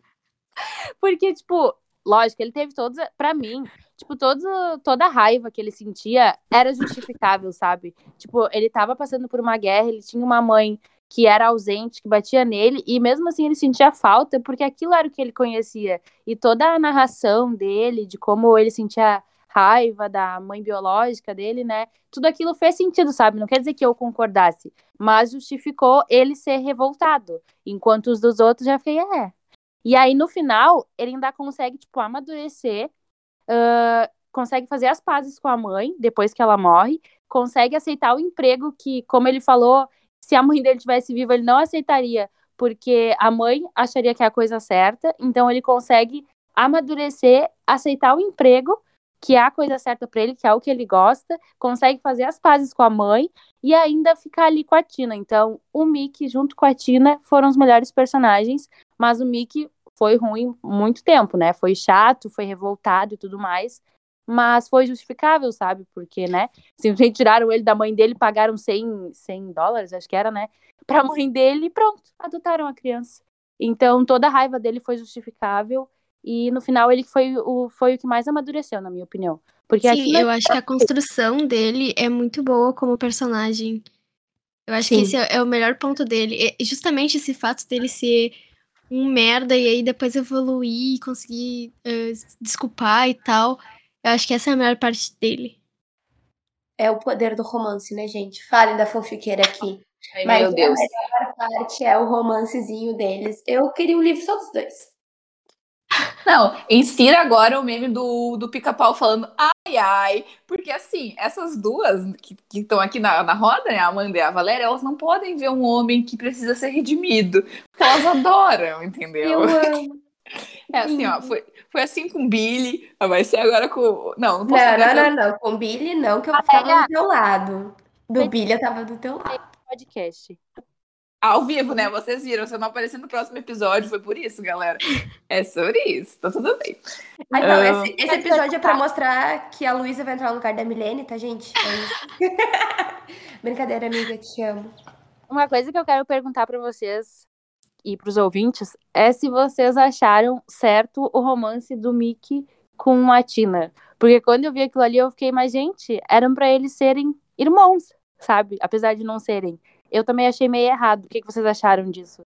Porque, 1.00 1.32
tipo, 1.34 1.74
lógico, 2.06 2.42
ele 2.42 2.52
teve 2.52 2.74
todos. 2.74 2.98
Pra 3.16 3.32
mim, 3.34 3.64
tipo, 3.96 4.16
todo, 4.16 4.78
toda 4.82 5.06
a 5.06 5.08
raiva 5.08 5.50
que 5.50 5.60
ele 5.60 5.70
sentia 5.70 6.36
era 6.52 6.74
justificável, 6.74 7.52
sabe? 7.52 7.94
Tipo, 8.18 8.48
ele 8.52 8.68
tava 8.68 8.94
passando 8.96 9.28
por 9.28 9.40
uma 9.40 9.56
guerra, 9.56 9.88
ele 9.88 10.02
tinha 10.02 10.24
uma 10.24 10.42
mãe 10.42 10.78
que 11.08 11.26
era 11.26 11.48
ausente, 11.48 12.02
que 12.02 12.08
batia 12.08 12.44
nele, 12.44 12.82
e 12.86 13.00
mesmo 13.00 13.28
assim 13.28 13.46
ele 13.46 13.54
sentia 13.54 13.90
falta, 13.92 14.38
porque 14.40 14.62
aquilo 14.62 14.94
era 14.94 15.08
o 15.08 15.10
que 15.10 15.20
ele 15.22 15.32
conhecia. 15.32 16.00
E 16.26 16.36
toda 16.36 16.66
a 16.66 16.78
narração 16.78 17.54
dele, 17.54 18.06
de 18.06 18.18
como 18.18 18.56
ele 18.58 18.70
sentia 18.70 19.22
raiva 19.48 20.08
da 20.08 20.38
mãe 20.40 20.62
biológica 20.62 21.34
dele, 21.34 21.64
né? 21.64 21.86
Tudo 22.10 22.26
aquilo 22.26 22.54
fez 22.54 22.76
sentido, 22.76 23.12
sabe? 23.12 23.40
Não 23.40 23.46
quer 23.46 23.58
dizer 23.58 23.74
que 23.74 23.84
eu 23.84 23.94
concordasse, 23.94 24.72
mas 24.98 25.30
justificou 25.32 26.04
ele 26.08 26.36
ser 26.36 26.58
revoltado. 26.58 27.40
Enquanto 27.64 28.08
os 28.08 28.20
dos 28.20 28.40
outros 28.40 28.66
já 28.66 28.78
fiquei, 28.78 28.98
é. 28.98 29.32
E 29.84 29.96
aí, 29.96 30.14
no 30.14 30.28
final, 30.28 30.86
ele 30.98 31.12
ainda 31.12 31.32
consegue, 31.32 31.78
tipo, 31.78 31.98
amadurecer, 32.00 32.90
ah, 33.48 34.10
consegue 34.32 34.66
fazer 34.66 34.86
as 34.86 35.00
pazes 35.00 35.38
com 35.38 35.48
a 35.48 35.56
mãe, 35.56 35.94
depois 35.98 36.32
que 36.34 36.42
ela 36.42 36.56
morre, 36.56 37.00
consegue 37.28 37.76
aceitar 37.76 38.14
o 38.14 38.20
emprego 38.20 38.72
que, 38.78 39.02
como 39.04 39.28
ele 39.28 39.40
falou, 39.40 39.88
se 40.28 40.36
a 40.36 40.42
mãe 40.42 40.60
dele 40.60 40.78
tivesse 40.78 41.14
viva, 41.14 41.32
ele 41.32 41.42
não 41.42 41.56
aceitaria, 41.56 42.28
porque 42.54 43.16
a 43.18 43.30
mãe 43.30 43.62
acharia 43.74 44.14
que 44.14 44.22
é 44.22 44.26
a 44.26 44.30
coisa 44.30 44.60
certa, 44.60 45.14
então 45.18 45.50
ele 45.50 45.62
consegue 45.62 46.26
amadurecer, 46.54 47.48
aceitar 47.66 48.14
o 48.14 48.20
emprego, 48.20 48.78
que 49.22 49.36
é 49.36 49.40
a 49.40 49.50
coisa 49.50 49.78
certa 49.78 50.06
para 50.06 50.20
ele, 50.20 50.34
que 50.34 50.46
é 50.46 50.52
o 50.52 50.60
que 50.60 50.70
ele 50.70 50.84
gosta, 50.84 51.40
consegue 51.58 51.98
fazer 52.02 52.24
as 52.24 52.38
pazes 52.38 52.74
com 52.74 52.82
a 52.82 52.90
mãe 52.90 53.30
e 53.62 53.72
ainda 53.72 54.14
ficar 54.14 54.44
ali 54.44 54.64
com 54.64 54.74
a 54.74 54.82
Tina. 54.82 55.16
Então, 55.16 55.58
o 55.72 55.86
Mickey 55.86 56.28
junto 56.28 56.54
com 56.54 56.66
a 56.66 56.74
Tina 56.74 57.18
foram 57.22 57.48
os 57.48 57.56
melhores 57.56 57.90
personagens, 57.90 58.68
mas 58.98 59.22
o 59.22 59.24
Mickey 59.24 59.70
foi 59.94 60.16
ruim 60.16 60.54
muito 60.62 61.02
tempo, 61.02 61.38
né? 61.38 61.54
Foi 61.54 61.74
chato, 61.74 62.28
foi 62.28 62.44
revoltado 62.44 63.14
e 63.14 63.16
tudo 63.16 63.38
mais, 63.38 63.80
mas 64.28 64.68
foi 64.68 64.86
justificável, 64.86 65.50
sabe? 65.50 65.86
Porque, 65.94 66.26
né? 66.26 66.50
Simplesmente 66.76 67.16
tiraram 67.16 67.50
ele 67.50 67.62
da 67.62 67.74
mãe 67.74 67.94
dele, 67.94 68.14
pagaram 68.14 68.56
100, 68.58 69.10
100 69.14 69.52
dólares, 69.52 69.92
acho 69.94 70.06
que 70.06 70.14
era, 70.14 70.30
né? 70.30 70.48
Pra 70.86 71.02
mãe 71.02 71.30
dele 71.30 71.66
e 71.66 71.70
pronto, 71.70 72.02
adotaram 72.18 72.66
a 72.66 72.74
criança. 72.74 73.22
Então, 73.58 74.04
toda 74.04 74.26
a 74.26 74.30
raiva 74.30 74.60
dele 74.60 74.80
foi 74.80 74.98
justificável 74.98 75.88
e 76.22 76.50
no 76.50 76.60
final 76.60 76.92
ele 76.92 77.04
foi 77.04 77.36
o, 77.38 77.70
foi 77.70 77.94
o 77.94 77.98
que 77.98 78.06
mais 78.06 78.28
amadureceu, 78.28 78.80
na 78.80 78.90
minha 78.90 79.04
opinião. 79.04 79.40
Porque 79.66 79.88
Sim, 79.88 80.16
eu 80.16 80.28
acho 80.28 80.46
que 80.46 80.56
a 80.56 80.62
construção 80.62 81.46
dele 81.46 81.94
é 81.96 82.08
muito 82.08 82.42
boa 82.42 82.72
como 82.72 82.98
personagem. 82.98 83.82
Eu 84.66 84.74
acho 84.74 84.90
que 84.90 84.96
Sim. 84.96 85.02
esse 85.02 85.16
é 85.16 85.36
é 85.36 85.42
o 85.42 85.46
melhor 85.46 85.76
ponto 85.76 86.04
dele. 86.04 86.54
Justamente 86.60 87.16
esse 87.16 87.32
fato 87.32 87.66
dele 87.66 87.88
ser 87.88 88.32
um 88.90 89.06
merda 89.06 89.56
e 89.56 89.66
aí 89.66 89.82
depois 89.82 90.16
evoluir 90.16 90.96
e 90.96 91.00
conseguir 91.00 91.72
se 92.14 92.36
desculpar 92.40 93.08
e 93.08 93.14
tal. 93.14 93.58
Eu 94.08 94.14
acho 94.14 94.26
que 94.26 94.32
essa 94.32 94.48
é 94.50 94.52
a 94.54 94.56
melhor 94.56 94.76
parte 94.76 95.14
dele. 95.20 95.58
é 96.78 96.90
o 96.90 96.98
poder 96.98 97.34
do 97.34 97.42
romance, 97.42 97.94
né, 97.94 98.06
gente? 98.08 98.42
Falem 98.46 98.76
da 98.76 98.86
fanfiqueira 98.86 99.42
aqui. 99.42 99.82
Ai, 100.14 100.24
Mas 100.24 100.42
meu 100.42 100.54
Deus. 100.54 100.78
a 100.78 100.82
melhor 100.82 101.34
parte 101.36 101.84
é 101.84 101.98
o 101.98 102.08
romancezinho 102.08 102.96
deles. 102.96 103.42
Eu 103.46 103.70
queria 103.72 103.98
um 103.98 104.02
livro 104.02 104.24
só 104.24 104.36
dos 104.36 104.52
dois. 104.52 104.88
Não, 106.24 106.56
insira 106.70 107.20
agora 107.20 107.58
o 107.58 107.64
meme 107.64 107.88
do, 107.88 108.36
do 108.36 108.48
pica-pau 108.50 108.94
falando 108.94 109.30
ai, 109.36 109.76
ai. 109.76 110.24
Porque 110.46 110.70
assim, 110.70 111.14
essas 111.18 111.56
duas 111.56 112.00
que 112.22 112.36
estão 112.54 112.78
aqui 112.80 113.00
na, 113.00 113.22
na 113.22 113.34
roda, 113.34 113.64
né, 113.70 113.78
a 113.78 113.88
Amanda 113.88 114.16
e 114.16 114.20
a 114.20 114.30
Valéria, 114.30 114.64
elas 114.64 114.82
não 114.82 114.96
podem 114.96 115.36
ver 115.36 115.50
um 115.50 115.62
homem 115.64 116.02
que 116.02 116.16
precisa 116.16 116.54
ser 116.54 116.68
redimido. 116.68 117.42
Porque 117.42 117.82
elas 117.82 118.06
adoram, 118.06 118.82
entendeu? 118.82 119.30
Eu 119.30 119.42
amo. 119.42 120.00
É 120.72 120.80
assim, 120.80 121.06
ó, 121.06 121.20
foi, 121.22 121.44
foi 121.72 121.82
assim 121.82 122.08
com 122.08 122.24
o 122.26 122.28
Billy, 122.28 122.90
vai 123.00 123.24
ser 123.24 123.38
agora 123.38 123.68
com. 123.68 124.12
Não, 124.18 124.40
não 124.40 124.46
posso 124.46 124.62
Não, 124.62 124.78
não, 124.78 124.94
não, 124.94 125.16
não. 125.30 125.38
Com 125.38 125.52
o 125.54 125.58
Billy, 125.58 125.94
não, 125.94 126.20
que 126.20 126.28
eu 126.28 126.34
Valéria. 126.34 126.66
tava 126.66 126.82
do 126.82 126.88
teu 126.88 127.06
lado. 127.06 127.76
Do 128.10 128.28
Billy, 128.28 128.52
eu 128.52 128.60
tava 128.60 128.84
do 128.84 128.96
teu 128.98 129.16
lado. 129.18 129.40
Podcast. 129.68 130.38
Ao 131.20 131.44
vivo, 131.44 131.74
né? 131.74 131.90
Vocês 131.90 132.22
viram, 132.22 132.46
se 132.46 132.54
eu 132.54 132.58
não 132.60 132.68
aparecer 132.68 132.96
no 132.96 133.08
próximo 133.08 133.36
episódio, 133.38 133.88
foi 133.88 133.98
por 133.98 134.16
isso, 134.16 134.40
galera. 134.40 134.78
É 135.28 135.42
sobre 135.42 135.78
isso, 135.84 136.16
tá 136.18 136.30
tudo 136.30 136.56
bem. 136.58 136.76
Ah, 137.32 137.38
então, 137.38 137.50
Ah. 137.50 137.84
esse, 137.86 137.94
esse 137.98 138.14
episódio 138.14 138.54
é 138.56 138.58
pra 138.58 138.74
mostrar 138.74 139.50
que 139.50 139.66
a 139.66 139.72
Luísa 139.72 140.04
vai 140.04 140.14
entrar 140.14 140.28
no 140.28 140.36
lugar 140.36 140.54
da 140.54 140.64
Milene, 140.64 141.04
tá, 141.04 141.18
gente? 141.18 141.52
É 141.58 141.74
isso. 141.74 142.08
Brincadeira, 143.42 143.86
amiga, 143.86 144.16
te 144.16 144.42
amo. 144.42 144.72
Uma 145.28 145.48
coisa 145.48 145.70
que 145.70 145.78
eu 145.78 145.84
quero 145.84 146.06
perguntar 146.06 146.46
pra 146.46 146.58
vocês 146.58 147.27
e 147.92 147.96
pros 147.96 148.16
ouvintes 148.16 148.76
é 148.92 149.10
se 149.12 149.30
vocês 149.30 149.76
acharam 149.76 150.42
certo 150.46 151.10
o 151.12 151.20
romance 151.20 151.74
do 151.74 151.92
Mickey 151.92 152.46
com 152.76 153.10
a 153.10 153.22
Tina. 153.22 153.72
Porque 153.98 154.20
quando 154.20 154.44
eu 154.44 154.52
vi 154.52 154.62
aquilo 154.62 154.84
ali, 154.84 154.98
eu 154.98 155.10
fiquei, 155.10 155.32
mas 155.32 155.52
gente, 155.52 155.98
eram 156.08 156.34
pra 156.34 156.50
eles 156.50 156.72
serem 156.72 157.14
irmãos, 157.38 157.84
sabe? 158.18 158.56
Apesar 158.60 158.94
de 158.94 159.02
não 159.02 159.18
serem. 159.18 159.58
Eu 159.90 160.04
também 160.04 160.26
achei 160.26 160.48
meio 160.48 160.70
errado. 160.70 161.06
O 161.06 161.08
que 161.08 161.20
que 161.20 161.26
vocês 161.26 161.44
acharam 161.46 161.90
disso? 161.90 162.22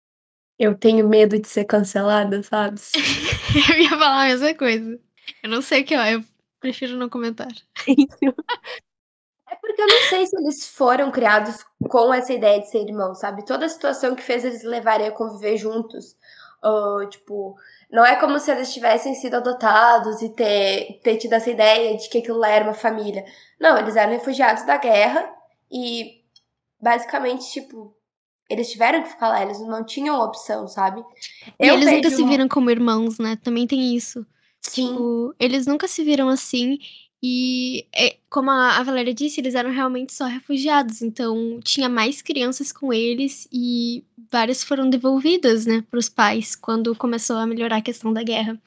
Eu 0.57 0.75
tenho 0.75 1.07
medo 1.07 1.39
de 1.39 1.47
ser 1.47 1.65
cancelada, 1.65 2.41
sabe? 2.43 2.79
Eu 3.71 3.79
ia 3.79 3.89
falar 3.89 4.23
a 4.23 4.27
mesma 4.27 4.53
coisa. 4.55 4.99
Eu 5.43 5.49
não 5.49 5.61
sei 5.61 5.81
o 5.81 5.85
que, 5.85 5.95
ó. 5.95 6.05
Eu 6.05 6.23
prefiro 6.59 6.97
não 6.97 7.09
comentar. 7.09 7.47
Eu 9.81 9.87
não 9.87 10.01
sei 10.09 10.25
se 10.27 10.37
eles 10.37 10.67
foram 10.67 11.09
criados 11.09 11.65
com 11.89 12.13
essa 12.13 12.31
ideia 12.31 12.59
de 12.59 12.69
ser 12.69 12.87
irmãos, 12.87 13.19
sabe? 13.19 13.43
Toda 13.43 13.65
a 13.65 13.69
situação 13.69 14.15
que 14.15 14.21
fez 14.21 14.45
eles 14.45 14.63
levarem 14.63 15.07
a 15.07 15.11
conviver 15.11 15.57
juntos. 15.57 16.15
ou, 16.61 17.09
tipo, 17.09 17.55
não 17.91 18.05
é 18.05 18.15
como 18.17 18.39
se 18.39 18.51
eles 18.51 18.71
tivessem 18.71 19.15
sido 19.15 19.35
adotados 19.35 20.21
e 20.21 20.29
ter, 20.29 20.99
ter 21.03 21.17
tido 21.17 21.33
essa 21.33 21.49
ideia 21.49 21.97
de 21.97 22.07
que 22.07 22.19
aquilo 22.19 22.37
lá 22.37 22.49
era 22.49 22.65
uma 22.65 22.73
família. 22.73 23.25
Não, 23.59 23.77
eles 23.77 23.95
eram 23.95 24.11
refugiados 24.13 24.63
da 24.65 24.77
guerra 24.77 25.27
e 25.71 26.21
basicamente, 26.79 27.51
tipo, 27.51 27.95
eles 28.47 28.69
tiveram 28.69 29.01
que 29.01 29.09
ficar 29.09 29.29
lá, 29.29 29.41
eles 29.41 29.59
não 29.61 29.83
tinham 29.83 30.19
opção, 30.19 30.67
sabe? 30.67 31.03
E 31.59 31.67
eles 31.67 31.91
nunca 31.91 32.09
se 32.11 32.23
viram 32.23 32.47
como 32.47 32.69
irmãos, 32.69 33.17
né? 33.17 33.37
Também 33.43 33.65
tem 33.65 33.95
isso. 33.95 34.25
Sim. 34.61 34.89
Tipo, 34.89 35.33
eles 35.39 35.65
nunca 35.65 35.87
se 35.87 36.03
viram 36.03 36.29
assim. 36.29 36.77
E, 37.23 37.85
é, 37.93 38.17
como 38.29 38.49
a 38.49 38.81
Valéria 38.81 39.13
disse, 39.13 39.39
eles 39.39 39.53
eram 39.53 39.69
realmente 39.69 40.13
só 40.13 40.25
refugiados. 40.25 41.01
Então, 41.01 41.59
tinha 41.63 41.87
mais 41.87 42.21
crianças 42.21 42.71
com 42.71 42.91
eles 42.91 43.47
e 43.51 44.03
várias 44.31 44.63
foram 44.63 44.89
devolvidas, 44.89 45.65
né, 45.65 45.83
pros 45.91 46.09
pais 46.09 46.55
quando 46.55 46.95
começou 46.95 47.35
a 47.37 47.45
melhorar 47.45 47.77
a 47.77 47.81
questão 47.81 48.11
da 48.11 48.23
guerra. 48.23 48.59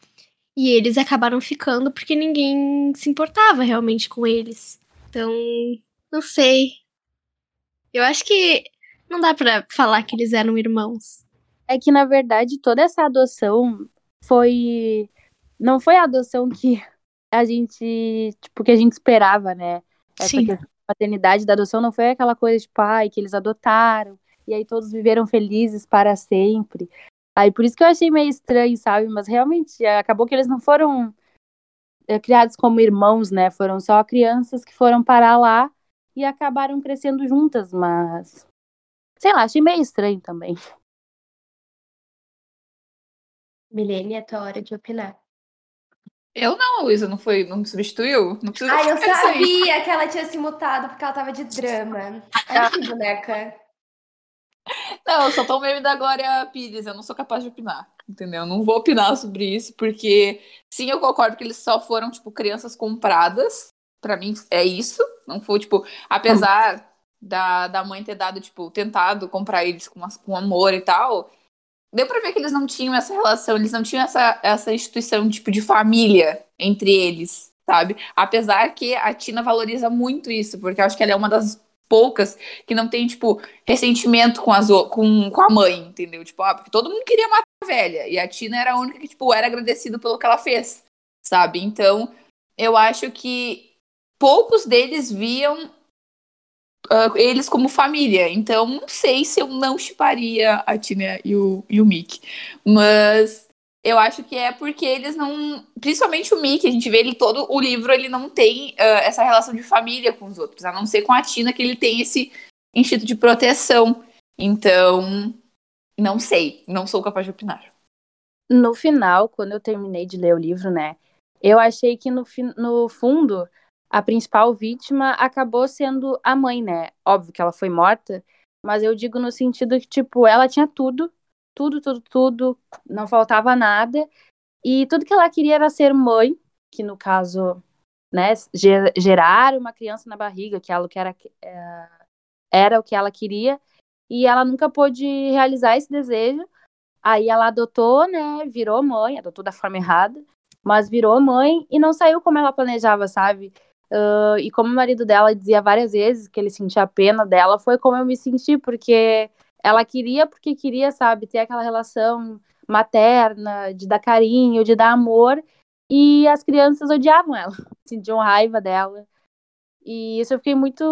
E 0.56 0.70
eles 0.70 0.96
acabaram 0.96 1.40
ficando 1.40 1.90
porque 1.90 2.14
ninguém 2.14 2.92
se 2.94 3.10
importava 3.10 3.64
realmente 3.64 4.08
com 4.08 4.24
eles. 4.24 4.78
Então, 5.08 5.32
não 6.12 6.22
sei. 6.22 6.74
Eu 7.92 8.04
acho 8.04 8.24
que 8.24 8.64
não 9.10 9.20
dá 9.20 9.34
pra 9.34 9.66
falar 9.70 10.02
que 10.04 10.14
eles 10.14 10.32
eram 10.32 10.56
irmãos. 10.56 11.24
É 11.66 11.78
que, 11.78 11.90
na 11.90 12.04
verdade, 12.04 12.58
toda 12.60 12.82
essa 12.82 13.04
adoção 13.04 13.88
foi. 14.22 15.08
Não 15.58 15.80
foi 15.80 15.96
a 15.96 16.04
adoção 16.04 16.48
que 16.48 16.80
a 17.34 17.44
gente. 17.44 18.30
Tipo, 18.40 18.64
que 18.64 18.70
a 18.70 18.76
gente 18.76 18.92
esperava, 18.92 19.54
né? 19.54 19.82
Essa 20.18 20.28
Sim. 20.28 20.46
questão 20.46 20.66
da 20.66 20.94
paternidade 20.94 21.44
da 21.46 21.52
adoção 21.54 21.80
não 21.80 21.92
foi 21.92 22.10
aquela 22.10 22.34
coisa 22.36 22.58
de 22.58 22.68
pai 22.68 23.10
que 23.10 23.20
eles 23.20 23.34
adotaram 23.34 24.18
e 24.46 24.54
aí 24.54 24.64
todos 24.64 24.92
viveram 24.92 25.26
felizes 25.26 25.86
para 25.86 26.14
sempre. 26.16 26.88
Aí 27.36 27.50
por 27.50 27.64
isso 27.64 27.76
que 27.76 27.82
eu 27.82 27.88
achei 27.88 28.10
meio 28.10 28.28
estranho, 28.28 28.76
sabe? 28.76 29.08
Mas 29.08 29.26
realmente 29.26 29.84
é, 29.84 29.98
acabou 29.98 30.26
que 30.26 30.34
eles 30.34 30.46
não 30.46 30.60
foram 30.60 31.12
é, 32.06 32.18
criados 32.18 32.54
como 32.56 32.80
irmãos, 32.80 33.30
né? 33.30 33.50
Foram 33.50 33.80
só 33.80 34.02
crianças 34.04 34.64
que 34.64 34.74
foram 34.74 35.02
parar 35.02 35.36
lá 35.36 35.70
e 36.14 36.24
acabaram 36.24 36.80
crescendo 36.80 37.26
juntas, 37.26 37.72
mas 37.72 38.46
sei 39.18 39.32
lá, 39.32 39.42
achei 39.44 39.60
meio 39.60 39.80
estranho 39.80 40.20
também. 40.20 40.54
Milene, 43.70 44.14
é 44.14 44.22
tua 44.22 44.42
hora 44.42 44.62
de 44.62 44.74
opinar. 44.74 45.23
Eu 46.34 46.56
não, 46.56 46.82
Luísa, 46.82 47.06
não 47.06 47.16
foi, 47.16 47.44
não 47.44 47.58
me 47.58 47.66
substituiu? 47.66 48.38
Não 48.42 48.50
precisa 48.50 48.72
Ai, 48.72 48.90
eu 48.90 48.96
aí. 48.96 49.02
sabia 49.02 49.80
que 49.82 49.90
ela 49.90 50.08
tinha 50.08 50.24
se 50.24 50.36
mutado 50.36 50.88
porque 50.88 51.04
ela 51.04 51.12
tava 51.12 51.32
de 51.32 51.44
drama. 51.44 52.22
Ai, 52.48 52.70
que 52.70 52.80
boneca. 52.88 53.54
Não, 55.06 55.26
eu 55.26 55.32
sou 55.32 55.44
tão 55.44 55.60
meme 55.60 55.80
da 55.80 55.94
Glória 55.94 56.46
Pires, 56.46 56.86
eu 56.86 56.94
não 56.94 57.02
sou 57.02 57.14
capaz 57.14 57.42
de 57.42 57.50
opinar, 57.50 57.86
entendeu? 58.08 58.40
Eu 58.40 58.46
não 58.46 58.64
vou 58.64 58.78
opinar 58.78 59.16
sobre 59.16 59.54
isso, 59.54 59.74
porque 59.74 60.40
sim, 60.70 60.90
eu 60.90 60.98
concordo 60.98 61.36
que 61.36 61.44
eles 61.44 61.58
só 61.58 61.78
foram, 61.78 62.10
tipo, 62.10 62.32
crianças 62.32 62.74
compradas. 62.74 63.72
Pra 64.00 64.16
mim 64.16 64.34
é 64.50 64.64
isso. 64.64 65.02
Não 65.26 65.40
foi, 65.40 65.58
tipo, 65.60 65.86
apesar 66.08 66.90
da, 67.20 67.68
da 67.68 67.84
mãe 67.84 68.02
ter 68.02 68.14
dado, 68.14 68.40
tipo, 68.40 68.70
tentado 68.70 69.28
comprar 69.28 69.64
eles 69.64 69.86
com, 69.88 70.00
com 70.24 70.36
amor 70.36 70.74
e 70.74 70.80
tal. 70.80 71.30
Deu 71.94 72.06
pra 72.06 72.20
ver 72.20 72.32
que 72.32 72.40
eles 72.40 72.50
não 72.50 72.66
tinham 72.66 72.94
essa 72.94 73.14
relação, 73.14 73.56
eles 73.56 73.70
não 73.70 73.82
tinham 73.82 74.02
essa, 74.02 74.40
essa 74.42 74.74
instituição, 74.74 75.30
tipo, 75.30 75.50
de 75.50 75.62
família 75.62 76.44
entre 76.58 76.90
eles, 76.90 77.52
sabe? 77.64 77.96
Apesar 78.16 78.68
que 78.74 78.96
a 78.96 79.14
Tina 79.14 79.44
valoriza 79.44 79.88
muito 79.88 80.28
isso, 80.30 80.58
porque 80.58 80.80
eu 80.80 80.84
acho 80.84 80.96
que 80.96 81.04
ela 81.04 81.12
é 81.12 81.16
uma 81.16 81.28
das 81.28 81.62
poucas 81.88 82.36
que 82.66 82.74
não 82.74 82.88
tem, 82.88 83.06
tipo, 83.06 83.40
ressentimento 83.64 84.42
com, 84.42 84.52
as, 84.52 84.66
com, 84.90 85.30
com 85.30 85.40
a 85.40 85.48
mãe, 85.48 85.78
entendeu? 85.78 86.24
Tipo, 86.24 86.42
ah, 86.42 86.54
porque 86.54 86.70
todo 86.70 86.90
mundo 86.90 87.04
queria 87.04 87.28
matar 87.28 87.44
a 87.62 87.66
velha. 87.66 88.08
E 88.08 88.18
a 88.18 88.26
Tina 88.26 88.60
era 88.60 88.72
a 88.72 88.80
única 88.80 88.98
que, 88.98 89.06
tipo, 89.06 89.32
era 89.32 89.46
agradecida 89.46 89.96
pelo 89.96 90.18
que 90.18 90.26
ela 90.26 90.38
fez, 90.38 90.84
sabe? 91.24 91.62
Então, 91.62 92.12
eu 92.58 92.76
acho 92.76 93.08
que 93.12 93.70
poucos 94.18 94.66
deles 94.66 95.12
viam 95.12 95.70
ah, 96.90 97.12
eles 97.16 97.48
como 97.48 97.68
família. 97.68 98.28
Então, 98.28 98.66
não 98.66 98.88
sei 98.88 99.24
se 99.24 99.40
eu 99.40 99.48
não 99.48 99.78
chiparia 99.78 100.56
a 100.66 100.78
Tina 100.78 101.18
e 101.24 101.34
o, 101.34 101.64
e 101.68 101.80
o 101.80 101.86
Mickey. 101.86 102.20
Mas 102.64 103.48
eu 103.82 103.98
acho 103.98 104.24
que 104.24 104.36
é 104.36 104.52
porque 104.52 104.84
eles 104.84 105.16
não. 105.16 105.64
Principalmente 105.80 106.34
o 106.34 106.40
Mickey, 106.40 106.68
a 106.68 106.70
gente 106.70 106.88
vê 106.90 106.98
ele 106.98 107.14
todo 107.14 107.46
o 107.50 107.60
livro, 107.60 107.92
ele 107.92 108.08
não 108.08 108.30
tem 108.30 108.74
ah, 108.78 109.00
essa 109.00 109.22
relação 109.22 109.54
de 109.54 109.62
família 109.62 110.12
com 110.12 110.26
os 110.26 110.38
outros, 110.38 110.64
a 110.64 110.72
não 110.72 110.86
ser 110.86 111.02
com 111.02 111.12
a 111.12 111.22
Tina, 111.22 111.52
que 111.52 111.62
ele 111.62 111.76
tem 111.76 112.00
esse 112.00 112.32
instinto 112.74 113.06
de 113.06 113.14
proteção. 113.14 114.04
Então, 114.38 115.34
não 115.98 116.18
sei, 116.18 116.64
não 116.66 116.86
sou 116.86 117.02
capaz 117.02 117.26
de 117.26 117.30
opinar. 117.30 117.72
No 118.50 118.74
final, 118.74 119.28
quando 119.28 119.52
eu 119.52 119.60
terminei 119.60 120.04
de 120.06 120.16
ler 120.16 120.34
o 120.34 120.38
livro, 120.38 120.70
né, 120.70 120.96
eu 121.42 121.58
achei 121.58 121.96
que 121.96 122.10
no, 122.10 122.24
no 122.56 122.88
fundo 122.88 123.48
a 123.94 124.02
principal 124.02 124.54
vítima 124.54 125.12
acabou 125.12 125.68
sendo 125.68 126.18
a 126.24 126.34
mãe, 126.36 126.62
né? 126.62 126.90
Óbvio 127.04 127.32
que 127.32 127.40
ela 127.42 127.52
foi 127.52 127.68
morta, 127.68 128.24
mas 128.64 128.82
eu 128.82 128.94
digo 128.94 129.18
no 129.20 129.30
sentido 129.32 129.78
que, 129.80 129.86
tipo, 129.86 130.26
ela 130.26 130.48
tinha 130.48 130.66
tudo, 130.66 131.12
tudo, 131.54 131.80
tudo, 131.80 132.00
tudo, 132.02 132.58
não 132.88 133.06
faltava 133.06 133.54
nada, 133.56 134.08
e 134.64 134.86
tudo 134.88 135.04
que 135.04 135.12
ela 135.14 135.30
queria 135.30 135.56
era 135.56 135.70
ser 135.70 135.94
mãe, 135.94 136.38
que 136.72 136.82
no 136.82 136.96
caso, 136.96 137.62
né, 138.12 138.34
ge- 138.54 138.92
gerar 138.98 139.54
uma 139.58 139.72
criança 139.72 140.08
na 140.10 140.16
barriga, 140.16 140.60
que 140.60 140.72
ela 140.72 140.88
que 140.88 140.98
era, 140.98 141.16
eh, 141.42 141.88
era 142.52 142.78
o 142.80 142.82
que 142.82 142.94
ela 142.94 143.10
queria, 143.10 143.60
e 144.10 144.26
ela 144.26 144.44
nunca 144.44 144.70
pôde 144.70 145.04
realizar 145.32 145.76
esse 145.76 145.90
desejo. 145.90 146.44
Aí 147.02 147.28
ela 147.28 147.48
adotou, 147.48 148.08
né? 148.08 148.46
Virou 148.48 148.82
mãe, 148.82 149.18
adotou 149.18 149.44
da 149.44 149.52
forma 149.52 149.76
errada, 149.78 150.22
mas 150.64 150.88
virou 150.90 151.20
mãe 151.20 151.66
e 151.70 151.78
não 151.78 151.92
saiu 151.92 152.20
como 152.20 152.38
ela 152.38 152.52
planejava, 152.52 153.08
sabe? 153.08 153.52
Ah, 153.90 154.36
e 154.38 154.50
como 154.50 154.70
o 154.70 154.74
marido 154.74 155.04
dela 155.06 155.34
dizia 155.34 155.62
várias 155.62 155.92
vezes 155.92 156.28
que 156.28 156.40
ele 156.40 156.50
sentia 156.50 156.86
pena 156.86 157.24
dela, 157.26 157.58
foi 157.58 157.78
como 157.78 157.96
eu 157.96 158.04
me 158.04 158.16
senti, 158.16 158.58
porque 158.58 159.30
ela 159.62 159.84
queria, 159.84 160.26
porque 160.26 160.54
queria, 160.54 160.90
sabe, 160.92 161.26
ter 161.26 161.38
aquela 161.38 161.62
relação 161.62 162.40
materna, 162.68 163.72
de 163.72 163.86
dar 163.86 163.98
carinho, 164.00 164.64
de 164.64 164.74
dar 164.76 164.92
amor, 164.92 165.42
e 165.90 166.26
as 166.28 166.42
crianças 166.42 166.90
odiavam 166.90 167.36
ela, 167.36 167.52
sentiam 167.86 168.18
raiva 168.18 168.60
dela. 168.60 169.06
E 169.84 170.20
isso 170.20 170.34
eu 170.34 170.38
fiquei 170.38 170.54
muito. 170.54 170.84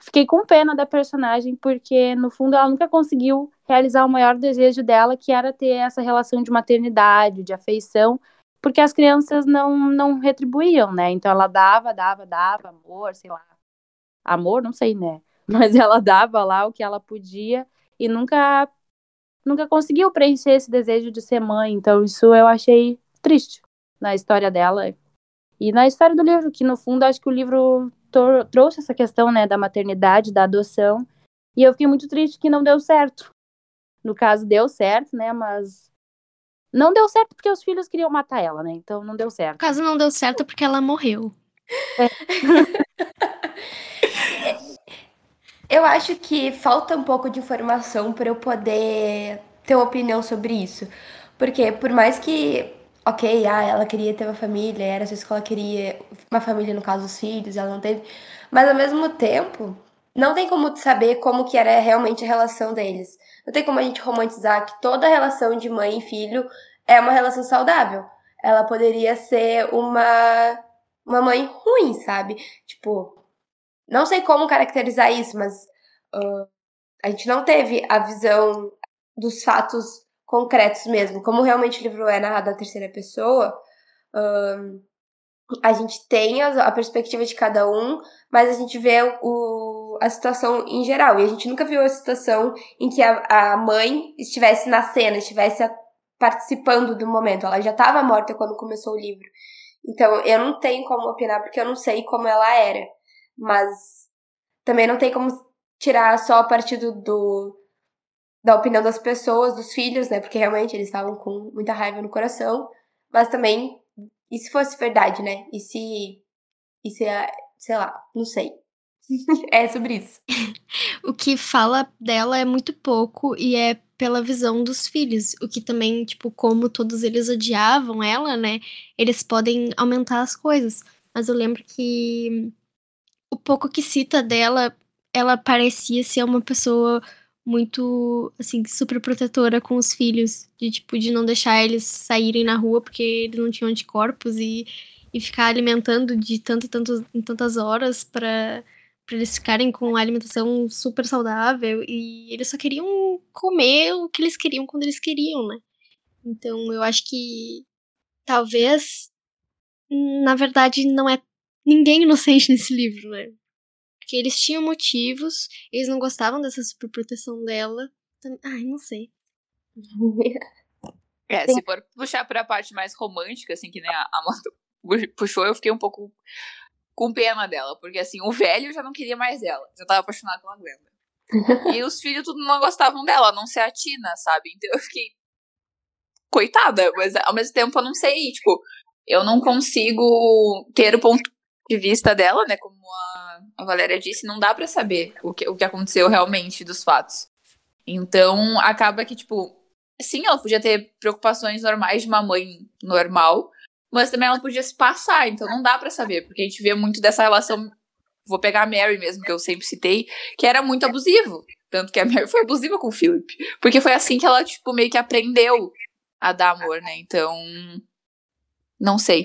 Fiquei 0.00 0.26
com 0.26 0.44
pena 0.46 0.74
da 0.74 0.84
personagem, 0.86 1.54
porque 1.56 2.14
no 2.16 2.30
fundo 2.30 2.56
ela 2.56 2.68
nunca 2.68 2.88
conseguiu 2.88 3.52
realizar 3.68 4.04
o 4.04 4.08
maior 4.08 4.36
desejo 4.36 4.82
dela, 4.82 5.16
que 5.16 5.32
era 5.32 5.52
ter 5.52 5.68
essa 5.76 6.02
relação 6.02 6.42
de 6.42 6.50
maternidade, 6.50 7.44
de 7.44 7.52
afeição, 7.52 8.20
porque 8.62 8.80
as 8.80 8.92
crianças 8.92 9.44
não, 9.44 9.76
não 9.76 10.20
retribuíam, 10.20 10.92
né? 10.92 11.10
Então 11.10 11.30
ela 11.30 11.48
dava, 11.48 11.92
dava, 11.92 12.24
dava 12.24 12.68
amor, 12.68 13.14
sei 13.14 13.30
lá. 13.30 13.44
amor, 14.24 14.62
não 14.62 14.72
sei, 14.72 14.94
né? 14.94 15.20
Mas 15.46 15.74
ela 15.74 16.00
dava 16.00 16.44
lá 16.44 16.64
o 16.66 16.72
que 16.72 16.82
ela 16.82 17.00
podia 17.00 17.66
e 17.98 18.08
nunca 18.08 18.70
nunca 19.44 19.66
conseguiu 19.66 20.12
preencher 20.12 20.52
esse 20.52 20.70
desejo 20.70 21.10
de 21.10 21.20
ser 21.20 21.40
mãe. 21.40 21.72
Então 21.72 22.04
isso 22.04 22.26
eu 22.32 22.46
achei 22.46 22.98
triste 23.20 23.60
na 24.00 24.14
história 24.14 24.50
dela 24.50 24.94
e 25.60 25.72
na 25.72 25.86
história 25.86 26.14
do 26.14 26.22
livro, 26.22 26.50
que 26.50 26.64
no 26.64 26.76
fundo 26.76 27.02
acho 27.04 27.20
que 27.20 27.28
o 27.28 27.32
livro 27.32 27.92
trouxe 28.50 28.80
essa 28.80 28.94
questão, 28.94 29.32
né, 29.32 29.46
da 29.46 29.58
maternidade, 29.58 30.32
da 30.32 30.44
adoção. 30.44 31.06
E 31.56 31.62
eu 31.62 31.72
fiquei 31.72 31.86
muito 31.86 32.08
triste 32.08 32.38
que 32.38 32.50
não 32.50 32.62
deu 32.62 32.78
certo. 32.80 33.30
No 34.02 34.14
caso 34.14 34.46
deu 34.46 34.68
certo, 34.68 35.16
né, 35.16 35.32
mas 35.32 35.91
não 36.72 36.92
deu 36.92 37.08
certo 37.08 37.34
porque 37.34 37.50
os 37.50 37.62
filhos 37.62 37.88
queriam 37.88 38.08
matar 38.08 38.40
ela, 38.40 38.62
né? 38.62 38.72
Então 38.72 39.04
não 39.04 39.14
deu 39.16 39.30
certo. 39.30 39.58
Caso 39.58 39.82
não 39.82 39.96
deu 39.96 40.10
certo 40.10 40.44
porque 40.44 40.64
ela 40.64 40.80
morreu. 40.80 41.32
É. 41.98 42.08
eu 45.76 45.84
acho 45.84 46.16
que 46.16 46.52
falta 46.52 46.96
um 46.96 47.02
pouco 47.02 47.28
de 47.30 47.38
informação 47.40 48.12
para 48.12 48.28
eu 48.28 48.36
poder 48.36 49.40
ter 49.64 49.74
uma 49.74 49.84
opinião 49.84 50.22
sobre 50.22 50.54
isso. 50.54 50.88
Porque 51.38 51.72
por 51.72 51.90
mais 51.90 52.18
que, 52.18 52.72
ok, 53.04 53.46
ah, 53.46 53.62
ela 53.62 53.86
queria 53.86 54.14
ter 54.14 54.24
uma 54.24 54.34
família, 54.34 54.84
era 54.84 55.04
isso 55.04 55.26
que 55.26 55.32
ela 55.32 55.42
queria, 55.42 55.98
uma 56.30 56.40
família 56.40 56.74
no 56.74 56.82
caso 56.82 57.04
dos 57.04 57.18
filhos, 57.18 57.56
ela 57.56 57.70
não 57.70 57.80
teve. 57.80 58.02
Mas 58.50 58.68
ao 58.68 58.74
mesmo 58.74 59.08
tempo, 59.10 59.76
não 60.14 60.34
tem 60.34 60.48
como 60.48 60.76
saber 60.76 61.16
como 61.16 61.44
que 61.44 61.56
era 61.56 61.80
realmente 61.80 62.24
a 62.24 62.28
relação 62.28 62.74
deles. 62.74 63.16
Não 63.46 63.52
tem 63.52 63.64
como 63.64 63.78
a 63.78 63.82
gente 63.82 64.00
romantizar 64.00 64.66
que 64.66 64.80
toda 64.80 65.08
relação 65.08 65.56
de 65.56 65.70
mãe 65.70 65.98
e 65.98 66.02
filho 66.02 66.48
é 66.86 67.00
uma 67.00 67.12
relação 67.12 67.42
saudável. 67.42 68.04
Ela 68.42 68.64
poderia 68.64 69.16
ser 69.16 69.72
uma, 69.72 70.64
uma 71.06 71.22
mãe 71.22 71.48
ruim, 71.50 71.94
sabe? 71.94 72.36
Tipo, 72.66 73.24
não 73.88 74.04
sei 74.04 74.20
como 74.20 74.46
caracterizar 74.46 75.10
isso, 75.12 75.38
mas 75.38 75.64
uh, 76.14 76.46
a 77.02 77.10
gente 77.10 77.26
não 77.26 77.44
teve 77.44 77.84
a 77.88 78.00
visão 78.00 78.70
dos 79.16 79.42
fatos 79.42 80.06
concretos 80.26 80.86
mesmo. 80.86 81.22
Como 81.22 81.42
realmente 81.42 81.80
o 81.80 81.82
livro 81.82 82.06
é 82.06 82.20
narrado 82.20 82.50
na 82.50 82.56
terceira 82.56 82.88
pessoa, 82.92 83.58
uh, 84.14 84.82
a 85.62 85.72
gente 85.72 86.06
tem 86.08 86.42
a, 86.42 86.66
a, 86.66 86.72
perspectiva 86.72 87.24
de 87.24 87.34
cada 87.34 87.68
um, 87.68 88.00
mas 88.30 88.48
a 88.48 88.58
gente 88.58 88.78
vê 88.78 89.02
o, 89.22 89.98
a 90.00 90.08
situação 90.08 90.64
em 90.66 90.84
geral. 90.84 91.18
E 91.18 91.24
a 91.24 91.26
gente 91.26 91.48
nunca 91.48 91.64
viu 91.64 91.80
a 91.80 91.88
situação 91.88 92.54
em 92.80 92.88
que 92.88 93.02
a, 93.02 93.22
a 93.28 93.56
mãe 93.56 94.14
estivesse 94.18 94.68
na 94.68 94.82
cena, 94.82 95.18
estivesse 95.18 95.68
participando 96.18 96.96
do 96.96 97.06
momento. 97.06 97.46
Ela 97.46 97.60
já 97.60 97.72
estava 97.72 98.02
morta 98.02 98.34
quando 98.34 98.56
começou 98.56 98.94
o 98.94 99.00
livro. 99.00 99.26
Então 99.86 100.20
eu 100.20 100.38
não 100.38 100.60
tenho 100.60 100.84
como 100.84 101.08
opinar 101.08 101.42
porque 101.42 101.60
eu 101.60 101.64
não 101.64 101.74
sei 101.74 102.04
como 102.04 102.28
ela 102.28 102.54
era. 102.54 102.86
Mas 103.36 103.68
também 104.64 104.86
não 104.86 104.98
tem 104.98 105.12
como 105.12 105.28
tirar 105.78 106.16
só 106.18 106.34
a 106.34 106.44
partir 106.44 106.76
do, 106.76 106.92
do 106.92 107.58
da 108.44 108.54
opinião 108.54 108.82
das 108.82 108.98
pessoas, 108.98 109.56
dos 109.56 109.72
filhos, 109.72 110.08
né? 110.08 110.20
Porque 110.20 110.38
realmente 110.38 110.76
eles 110.76 110.88
estavam 110.88 111.16
com 111.16 111.50
muita 111.52 111.72
raiva 111.72 112.00
no 112.00 112.08
coração. 112.08 112.68
Mas 113.12 113.28
também 113.28 113.81
e 114.32 114.38
se 114.38 114.50
fosse 114.50 114.78
verdade, 114.78 115.22
né? 115.22 115.46
E 115.52 115.60
se. 115.60 116.18
E 116.82 116.90
se. 116.90 117.04
Sei 117.58 117.76
lá, 117.76 117.94
não 118.16 118.24
sei. 118.24 118.50
é 119.52 119.68
sobre 119.68 119.96
isso. 119.98 120.20
o 121.04 121.12
que 121.12 121.36
fala 121.36 121.92
dela 122.00 122.38
é 122.38 122.44
muito 122.44 122.72
pouco 122.72 123.36
e 123.36 123.54
é 123.54 123.74
pela 123.98 124.22
visão 124.22 124.64
dos 124.64 124.88
filhos. 124.88 125.34
O 125.42 125.46
que 125.46 125.60
também, 125.60 126.04
tipo, 126.06 126.30
como 126.30 126.70
todos 126.70 127.02
eles 127.02 127.28
odiavam 127.28 128.02
ela, 128.02 128.34
né? 128.34 128.60
Eles 128.96 129.22
podem 129.22 129.70
aumentar 129.76 130.22
as 130.22 130.34
coisas. 130.34 130.82
Mas 131.14 131.28
eu 131.28 131.34
lembro 131.34 131.62
que 131.62 132.50
o 133.30 133.36
pouco 133.36 133.68
que 133.68 133.82
cita 133.82 134.22
dela, 134.22 134.74
ela 135.12 135.36
parecia 135.36 136.02
ser 136.02 136.24
uma 136.24 136.40
pessoa 136.40 137.02
muito, 137.44 138.32
assim, 138.38 138.62
super 138.66 139.00
protetora 139.00 139.60
com 139.60 139.76
os 139.76 139.92
filhos. 139.92 140.48
De, 140.58 140.70
tipo, 140.70 140.98
de 140.98 141.10
não 141.10 141.24
deixar 141.24 141.62
eles 141.64 141.84
saírem 141.84 142.44
na 142.44 142.56
rua 142.56 142.80
porque 142.80 143.02
eles 143.02 143.38
não 143.38 143.50
tinham 143.50 143.70
anticorpos 143.70 144.36
e, 144.38 144.66
e 145.12 145.20
ficar 145.20 145.46
alimentando 145.46 146.16
de 146.16 146.38
tanto, 146.38 146.68
tanto, 146.68 147.04
em 147.14 147.22
tantas 147.22 147.56
horas 147.56 148.04
para 148.04 148.64
para 149.04 149.16
eles 149.16 149.34
ficarem 149.36 149.72
com 149.72 149.88
uma 149.88 150.00
alimentação 150.00 150.68
super 150.70 151.04
saudável 151.04 151.84
e 151.88 152.32
eles 152.32 152.48
só 152.48 152.56
queriam 152.56 153.20
comer 153.32 153.92
o 153.94 154.08
que 154.08 154.22
eles 154.22 154.36
queriam 154.36 154.64
quando 154.64 154.84
eles 154.84 155.00
queriam, 155.00 155.46
né? 155.48 155.58
Então 156.24 156.72
eu 156.72 156.82
acho 156.82 157.04
que 157.08 157.64
talvez 158.24 159.10
na 159.90 160.34
verdade 160.34 160.86
não 160.86 161.08
é 161.08 161.20
ninguém 161.66 162.02
inocente 162.02 162.48
nesse 162.52 162.74
livro, 162.74 163.10
né? 163.10 163.32
Porque 164.12 164.18
eles 164.18 164.38
tinham 164.38 164.62
motivos, 164.62 165.48
eles 165.72 165.88
não 165.88 165.98
gostavam 165.98 166.38
dessa 166.38 166.62
superproteção 166.62 167.42
dela. 167.46 167.88
Ai, 168.44 168.64
não 168.64 168.76
sei. 168.76 169.10
É, 171.28 171.46
se 171.46 171.62
for 171.64 171.82
puxar 171.96 172.26
pra 172.26 172.44
parte 172.44 172.74
mais 172.74 172.94
romântica, 172.94 173.54
assim, 173.54 173.70
que 173.70 173.80
nem 173.80 173.90
a 173.90 174.06
Amanda 174.12 174.50
puxou, 175.16 175.46
eu 175.46 175.54
fiquei 175.54 175.72
um 175.72 175.78
pouco 175.78 176.12
com 176.94 177.10
pena 177.10 177.46
dela. 177.46 177.74
Porque, 177.80 177.98
assim, 177.98 178.20
o 178.20 178.30
velho 178.30 178.70
já 178.70 178.82
não 178.82 178.92
queria 178.92 179.16
mais 179.16 179.42
ela. 179.42 179.66
Já 179.78 179.86
tava 179.86 180.00
apaixonado 180.00 180.42
pela 180.42 180.58
Glenda. 180.58 181.74
e 181.74 181.82
os 181.82 182.02
filhos 182.02 182.24
tudo 182.24 182.44
não 182.44 182.60
gostavam 182.60 183.02
dela, 183.06 183.30
a 183.30 183.32
não 183.32 183.46
ser 183.46 183.60
a 183.60 183.70
Tina, 183.70 184.14
sabe? 184.16 184.52
Então 184.54 184.72
eu 184.74 184.78
fiquei. 184.78 185.06
Coitada, 186.30 186.92
mas 186.96 187.16
ao 187.16 187.32
mesmo 187.32 187.54
tempo 187.54 187.78
eu 187.78 187.82
não 187.82 187.94
sei, 187.94 188.30
tipo, 188.32 188.62
eu 189.06 189.24
não 189.24 189.40
consigo 189.40 190.70
ter 190.74 190.94
o 190.96 191.00
ponto 191.00 191.30
de 191.68 191.76
vista 191.78 192.14
dela, 192.14 192.44
né? 192.46 192.56
Como 192.56 192.76
a, 192.76 193.40
a 193.58 193.64
Valéria 193.64 193.98
disse, 193.98 194.26
não 194.26 194.38
dá 194.38 194.54
para 194.54 194.66
saber 194.66 195.14
o 195.22 195.32
que, 195.32 195.48
o 195.48 195.56
que 195.56 195.64
aconteceu 195.64 196.08
realmente 196.08 196.64
dos 196.64 196.82
fatos. 196.82 197.28
Então, 197.86 198.60
acaba 198.60 199.04
que, 199.04 199.16
tipo, 199.16 199.56
sim, 200.00 200.26
ela 200.26 200.38
podia 200.38 200.60
ter 200.60 200.92
preocupações 201.00 201.62
normais 201.62 202.02
de 202.02 202.08
uma 202.08 202.22
mãe 202.22 202.60
normal, 202.82 203.50
mas 203.90 204.10
também 204.10 204.28
ela 204.28 204.40
podia 204.40 204.62
se 204.62 204.74
passar, 204.74 205.28
então 205.28 205.46
não 205.48 205.62
dá 205.62 205.76
para 205.78 205.90
saber, 205.90 206.22
porque 206.22 206.42
a 206.42 206.44
gente 206.44 206.62
vê 206.62 206.74
muito 206.74 207.00
dessa 207.00 207.22
relação. 207.22 207.70
Vou 208.24 208.38
pegar 208.38 208.62
a 208.62 208.66
Mary 208.66 208.98
mesmo, 208.98 209.22
que 209.22 209.32
eu 209.32 209.38
sempre 209.38 209.66
citei, 209.66 210.06
que 210.38 210.46
era 210.46 210.62
muito 210.62 210.86
abusivo. 210.86 211.44
Tanto 211.68 211.92
que 211.92 211.98
a 211.98 212.04
Mary 212.04 212.28
foi 212.28 212.42
abusiva 212.42 212.78
com 212.78 212.88
o 212.88 212.92
Philip. 212.92 213.26
Porque 213.60 213.80
foi 213.80 213.92
assim 213.92 214.16
que 214.18 214.24
ela, 214.24 214.44
tipo, 214.44 214.72
meio 214.72 214.88
que 214.88 214.98
aprendeu 214.98 215.72
a 216.20 216.32
dar 216.32 216.50
amor, 216.50 216.80
né? 216.80 216.98
Então. 216.98 217.36
Não 218.78 218.98
sei 218.98 219.24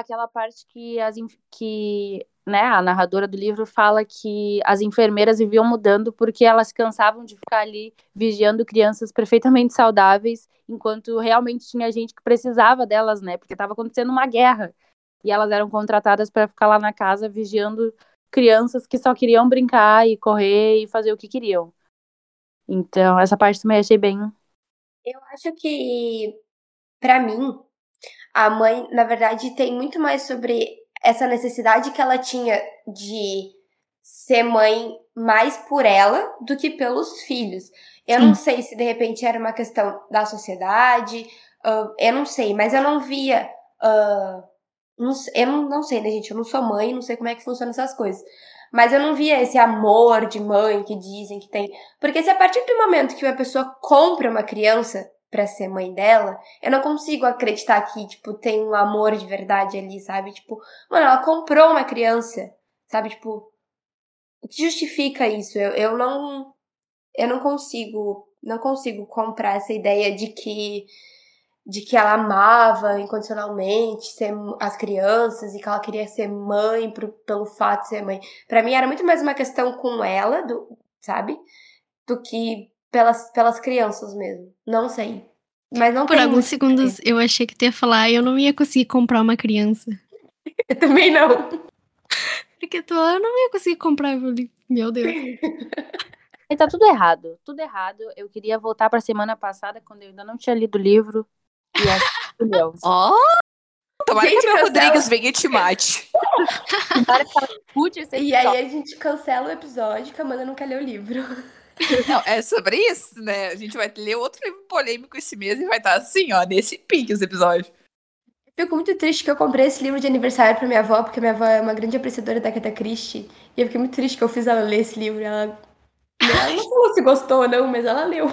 aquela 0.00 0.28
parte 0.28 0.66
que, 0.66 0.98
as, 1.00 1.16
que 1.50 2.26
né, 2.46 2.60
a 2.60 2.80
narradora 2.80 3.26
do 3.26 3.36
livro 3.36 3.66
fala 3.66 4.04
que 4.04 4.60
as 4.64 4.80
enfermeiras 4.80 5.38
viviam 5.38 5.64
mudando 5.64 6.12
porque 6.12 6.44
elas 6.44 6.72
cansavam 6.72 7.24
de 7.24 7.36
ficar 7.36 7.60
ali 7.60 7.92
vigiando 8.14 8.64
crianças 8.64 9.10
perfeitamente 9.10 9.74
saudáveis, 9.74 10.48
enquanto 10.68 11.18
realmente 11.18 11.66
tinha 11.66 11.90
gente 11.90 12.14
que 12.14 12.22
precisava 12.22 12.86
delas, 12.86 13.20
né? 13.20 13.36
Porque 13.36 13.54
estava 13.54 13.72
acontecendo 13.72 14.10
uma 14.10 14.26
guerra. 14.26 14.74
E 15.24 15.30
elas 15.30 15.50
eram 15.50 15.68
contratadas 15.68 16.30
para 16.30 16.46
ficar 16.46 16.68
lá 16.68 16.78
na 16.78 16.92
casa 16.92 17.28
vigiando 17.28 17.92
crianças 18.30 18.86
que 18.86 18.98
só 18.98 19.14
queriam 19.14 19.48
brincar 19.48 20.06
e 20.06 20.16
correr 20.16 20.82
e 20.82 20.86
fazer 20.86 21.12
o 21.12 21.16
que 21.16 21.26
queriam. 21.26 21.72
Então, 22.68 23.18
essa 23.18 23.36
parte 23.36 23.62
também 23.62 23.78
achei 23.78 23.98
bem. 23.98 24.18
Eu 25.04 25.20
acho 25.32 25.52
que, 25.54 26.38
para 27.00 27.20
mim, 27.20 27.60
a 28.36 28.50
mãe, 28.50 28.86
na 28.92 29.04
verdade, 29.04 29.56
tem 29.56 29.72
muito 29.72 29.98
mais 29.98 30.22
sobre 30.22 30.68
essa 31.02 31.26
necessidade 31.26 31.90
que 31.90 32.02
ela 32.02 32.18
tinha 32.18 32.62
de 32.86 33.50
ser 34.02 34.42
mãe 34.42 34.94
mais 35.14 35.56
por 35.56 35.86
ela 35.86 36.36
do 36.42 36.54
que 36.54 36.68
pelos 36.68 37.22
filhos. 37.22 37.64
Eu 38.06 38.20
Sim. 38.20 38.26
não 38.26 38.34
sei 38.34 38.60
se 38.60 38.76
de 38.76 38.84
repente 38.84 39.24
era 39.24 39.38
uma 39.38 39.54
questão 39.54 40.02
da 40.10 40.26
sociedade, 40.26 41.26
uh, 41.64 41.94
eu 41.98 42.12
não 42.12 42.26
sei, 42.26 42.52
mas 42.52 42.74
eu 42.74 42.82
não 42.82 43.00
via. 43.00 43.48
Uh, 43.82 44.42
não, 44.98 45.12
eu 45.34 45.46
não, 45.46 45.68
não 45.70 45.82
sei, 45.82 46.02
né, 46.02 46.10
gente? 46.10 46.30
Eu 46.30 46.36
não 46.36 46.44
sou 46.44 46.60
mãe, 46.60 46.92
não 46.92 47.00
sei 47.00 47.16
como 47.16 47.30
é 47.30 47.34
que 47.34 47.42
funcionam 47.42 47.70
essas 47.70 47.94
coisas. 47.94 48.22
Mas 48.70 48.92
eu 48.92 49.00
não 49.00 49.14
via 49.14 49.40
esse 49.40 49.56
amor 49.56 50.26
de 50.26 50.40
mãe 50.40 50.82
que 50.82 50.94
dizem 50.94 51.40
que 51.40 51.48
tem. 51.48 51.70
Porque 51.98 52.22
se 52.22 52.28
a 52.28 52.34
partir 52.34 52.60
do 52.66 52.76
momento 52.76 53.16
que 53.16 53.24
uma 53.24 53.34
pessoa 53.34 53.64
compra 53.80 54.30
uma 54.30 54.42
criança, 54.42 55.10
para 55.30 55.46
ser 55.46 55.68
mãe 55.68 55.92
dela, 55.92 56.38
eu 56.62 56.70
não 56.70 56.80
consigo 56.80 57.26
acreditar 57.26 57.80
que, 57.82 58.06
tipo, 58.06 58.34
tem 58.34 58.62
um 58.62 58.74
amor 58.74 59.16
de 59.16 59.26
verdade 59.26 59.78
ali, 59.78 60.00
sabe? 60.00 60.32
Tipo, 60.32 60.60
mano, 60.90 61.04
ela 61.04 61.22
comprou 61.22 61.70
uma 61.70 61.84
criança, 61.84 62.54
sabe? 62.86 63.10
Tipo, 63.10 63.52
o 64.40 64.48
que 64.48 64.62
justifica 64.62 65.26
isso? 65.26 65.58
Eu, 65.58 65.70
eu 65.72 65.98
não. 65.98 66.54
Eu 67.16 67.28
não 67.28 67.40
consigo. 67.40 68.28
Não 68.42 68.58
consigo 68.58 69.06
comprar 69.06 69.56
essa 69.56 69.72
ideia 69.72 70.14
de 70.14 70.28
que. 70.28 70.86
De 71.66 71.80
que 71.80 71.96
ela 71.96 72.12
amava 72.12 73.00
incondicionalmente 73.00 74.06
ser 74.12 74.32
as 74.60 74.76
crianças 74.76 75.52
e 75.52 75.58
que 75.58 75.68
ela 75.68 75.80
queria 75.80 76.06
ser 76.06 76.28
mãe 76.28 76.88
pro, 76.92 77.08
pelo 77.26 77.44
fato 77.44 77.82
de 77.82 77.88
ser 77.88 78.04
mãe. 78.04 78.20
Para 78.46 78.62
mim 78.62 78.72
era 78.72 78.86
muito 78.86 79.04
mais 79.04 79.20
uma 79.20 79.34
questão 79.34 79.72
com 79.72 80.04
ela, 80.04 80.42
do, 80.42 80.78
sabe? 81.00 81.36
Do 82.06 82.22
que 82.22 82.70
pelas, 82.96 83.30
pelas 83.30 83.60
crianças 83.60 84.14
mesmo. 84.14 84.54
Não 84.66 84.88
sei. 84.88 85.28
Mas 85.76 85.94
não 85.94 86.06
Por 86.06 86.16
alguns 86.16 86.46
segundos 86.46 86.98
eu 87.04 87.18
achei 87.18 87.46
que 87.46 87.54
tu 87.54 87.66
ia 87.66 87.72
falar 87.72 88.10
eu 88.10 88.22
não 88.22 88.38
ia 88.38 88.54
conseguir 88.54 88.86
comprar 88.86 89.20
uma 89.20 89.36
criança. 89.36 89.90
eu 90.66 90.76
também 90.76 91.10
não. 91.10 91.30
É 92.62 92.66
que 92.66 92.82
tua 92.82 93.12
eu 93.12 93.20
não 93.20 93.38
ia 93.38 93.50
conseguir 93.50 93.76
comprar 93.76 94.16
o 94.16 94.30
livro. 94.30 94.52
Meu 94.68 94.90
Deus. 94.90 95.12
E 96.48 96.56
tá 96.56 96.68
tudo 96.68 96.86
errado, 96.86 97.36
tudo 97.44 97.58
errado. 97.58 98.04
Eu 98.16 98.28
queria 98.28 98.56
voltar 98.56 98.88
pra 98.88 99.00
semana 99.00 99.34
passada, 99.34 99.82
quando 99.84 100.02
eu 100.02 100.10
ainda 100.10 100.22
não 100.22 100.36
tinha 100.36 100.54
lido 100.54 100.78
o 100.78 100.80
livro. 100.80 101.26
E 101.76 101.82
é 101.82 102.44
meu. 102.44 102.72
Ó! 102.84 103.12
Tomara 104.06 104.28
Gente, 104.28 104.42
que 104.42 104.46
meu 104.46 104.56
cancela. 104.58 104.84
Rodrigues 104.84 105.08
venha 105.08 105.28
e 105.28 105.32
te 105.32 105.48
mate. 105.48 106.08
Tomara 107.04 107.24
que 107.24 107.32
ela 107.36 107.48
escute 107.66 107.98
esse 107.98 108.16
E 108.16 108.32
aí 108.32 108.64
a 108.64 108.68
gente 108.68 108.94
cancela 108.94 109.48
o 109.48 109.50
episódio 109.50 110.14
que 110.14 110.20
a 110.20 110.24
Amanda 110.24 110.44
não 110.44 110.54
quer 110.54 110.66
ler 110.66 110.80
o 110.80 110.84
livro. 110.84 111.24
Não, 112.08 112.22
é 112.24 112.40
sobre 112.40 112.76
isso, 112.76 113.20
né? 113.22 113.48
A 113.48 113.54
gente 113.54 113.76
vai 113.76 113.92
ler 113.96 114.16
outro 114.16 114.40
livro 114.44 114.62
polêmico 114.68 115.16
esse 115.16 115.36
mês 115.36 115.60
e 115.60 115.66
vai 115.66 115.78
estar 115.78 115.94
assim, 115.94 116.32
ó, 116.32 116.42
nesse 116.44 116.78
pique 116.78 117.12
os 117.12 117.20
episódios. 117.22 117.70
Fico 118.58 118.74
muito 118.74 118.94
triste 118.96 119.22
que 119.22 119.30
eu 119.30 119.36
comprei 119.36 119.66
esse 119.66 119.82
livro 119.82 120.00
de 120.00 120.06
aniversário 120.06 120.58
pra 120.58 120.66
minha 120.66 120.80
avó, 120.80 121.02
porque 121.02 121.20
minha 121.20 121.32
avó 121.32 121.44
é 121.44 121.60
uma 121.60 121.74
grande 121.74 121.96
apreciadora 121.96 122.40
da 122.40 122.48
Agatha 122.48 122.70
Christie. 122.70 123.28
E 123.54 123.60
eu 123.60 123.66
fiquei 123.66 123.78
muito 123.78 123.94
triste 123.94 124.16
que 124.16 124.24
eu 124.24 124.28
fiz 124.30 124.46
ela 124.46 124.62
ler 124.62 124.80
esse 124.80 124.98
livro. 124.98 125.22
Ela, 125.22 125.60
ela 126.22 126.50
não 126.50 126.64
falou 126.70 126.94
se 126.94 127.02
gostou 127.02 127.42
ou 127.42 127.48
não, 127.48 127.66
mas 127.66 127.84
ela 127.84 128.06
leu. 128.06 128.32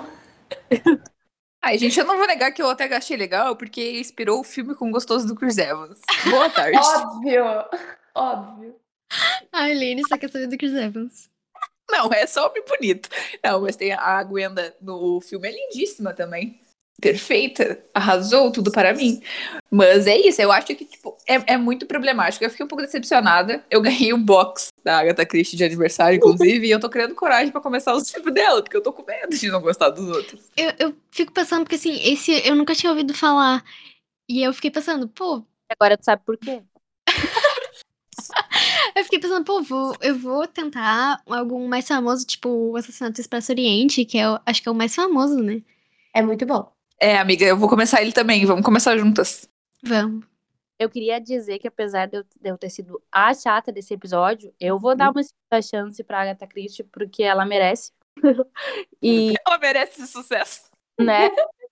Ai, 1.62 1.78
gente, 1.78 2.00
eu 2.00 2.06
não 2.06 2.18
vou 2.18 2.26
negar 2.26 2.54
que 2.54 2.62
eu 2.62 2.70
até 2.70 2.86
achei 2.96 3.18
legal, 3.18 3.58
porque 3.58 4.00
inspirou 4.00 4.40
o 4.40 4.46
filme 4.46 4.76
com 4.76 4.92
Gostoso 4.92 5.28
do 5.28 5.36
Chris 5.36 5.58
Evans. 5.58 6.00
Boa 6.30 6.50
tarde. 6.50 6.78
Óbvio! 6.80 7.44
Óbvio. 8.16 8.76
A 9.52 9.70
Helene 9.70 10.08
só 10.08 10.18
quer 10.18 10.30
saber 10.30 10.48
do 10.48 10.58
Chris 10.58 10.74
Evans. 10.74 11.33
Não, 11.90 12.12
é 12.12 12.26
só 12.26 12.48
homem 12.48 12.64
bonito. 12.68 13.10
Não, 13.44 13.62
mas 13.62 13.76
tem 13.76 13.92
a 13.92 14.24
Gwenda 14.24 14.76
no 14.82 15.22
filme, 15.22 15.48
é 15.48 15.52
lindíssima 15.52 16.14
também. 16.14 16.60
Perfeita, 17.02 17.84
arrasou 17.94 18.52
tudo 18.52 18.72
para 18.72 18.94
mim. 18.94 19.22
Mas 19.70 20.08
é 20.08 20.16
isso, 20.18 20.42
eu 20.42 20.52
acho 20.52 20.68
que 20.68 20.86
tipo, 20.86 21.18
é, 21.28 21.54
é 21.54 21.58
muito 21.58 21.86
problemático. 21.86 22.44
Eu 22.44 22.50
fiquei 22.50 22.66
um 22.66 22.70
pouco 22.70 22.84
decepcionada. 22.84 23.64
Eu 23.70 23.82
ganhei 23.82 24.14
um 24.14 24.24
box 24.24 24.70
da 24.84 25.00
Agatha 25.00 25.26
Christie 25.26 25.58
de 25.58 25.64
aniversário, 25.64 26.18
inclusive, 26.18 26.68
e 26.68 26.72
eu 26.72 26.80
tô 26.80 26.90
criando 26.90 27.16
coragem 27.16 27.52
pra 27.52 27.60
começar 27.60 27.94
os 27.94 28.14
livros 28.14 28.34
dela, 28.34 28.62
porque 28.62 28.78
eu 28.78 28.82
tô 28.82 28.94
com 28.94 29.04
medo 29.04 29.36
de 29.36 29.50
não 29.50 29.62
gostar 29.62 29.90
dos 29.90 30.08
outros. 30.08 30.42
Eu, 30.56 30.74
eu 30.80 30.96
fico 31.12 31.34
pensando, 31.34 31.64
porque 31.64 31.76
assim, 31.76 32.00
esse 32.04 32.32
eu 32.48 32.56
nunca 32.56 32.76
tinha 32.76 32.92
ouvido 32.92 33.14
falar. 33.14 33.64
E 34.30 34.42
eu 34.42 34.54
fiquei 34.54 34.72
pensando, 34.72 35.08
pô, 35.10 35.44
Agora 35.80 35.98
tu 35.98 36.06
sabe 36.06 36.22
por 36.26 36.38
quê? 36.38 36.62
eu 38.96 39.04
fiquei 39.04 39.20
pensando, 39.20 39.46
pô, 39.46 39.62
vou, 39.62 39.96
eu 40.02 40.18
vou 40.18 40.48
tentar 40.48 41.22
algum 41.28 41.68
mais 41.68 41.88
famoso, 41.88 42.26
tipo 42.26 42.50
o 42.50 42.76
Assassinato 42.78 43.16
do 43.16 43.22
Expresso 43.22 43.52
Oriente, 43.52 44.06
que 44.06 44.18
é, 44.18 44.30
o- 44.30 44.40
acho 44.46 44.62
que 44.62 44.70
é 44.70 44.72
o 44.72 44.76
mais 44.76 44.94
famoso, 44.96 45.42
né? 45.42 45.62
É 46.14 46.22
muito 46.22 46.46
bom. 46.46 46.72
É, 47.00 47.18
amiga, 47.18 47.46
eu 47.46 47.58
vou 47.58 47.68
começar 47.70 48.02
ele 48.02 48.12
também. 48.14 48.46
Vamos 48.46 48.64
começar 48.66 48.98
juntas. 48.98 49.50
Vamos. 49.84 50.26
Eu 50.80 50.90
queria 50.90 51.20
dizer 51.20 51.60
que 51.60 51.68
apesar 51.68 52.08
de 52.08 52.18
eu, 52.18 52.24
de 52.24 52.50
eu 52.50 52.58
ter 52.58 52.70
sido 52.70 53.02
a 53.12 53.34
chata 53.34 53.72
desse 53.72 53.94
episódio, 53.94 54.54
eu 54.60 54.78
vou 54.80 54.96
dar 54.96 55.12
uma 55.12 55.24
segunda 55.24 55.62
chance 55.62 56.04
pra 56.04 56.22
Agatha 56.22 56.48
Christie, 56.48 56.84
porque 56.84 57.24
ela 57.24 57.46
merece. 57.46 57.92
e, 59.02 59.34
Ela 59.48 59.58
merece 59.60 60.02
esse 60.02 60.12
sucesso. 60.12 60.70
né? 61.00 61.30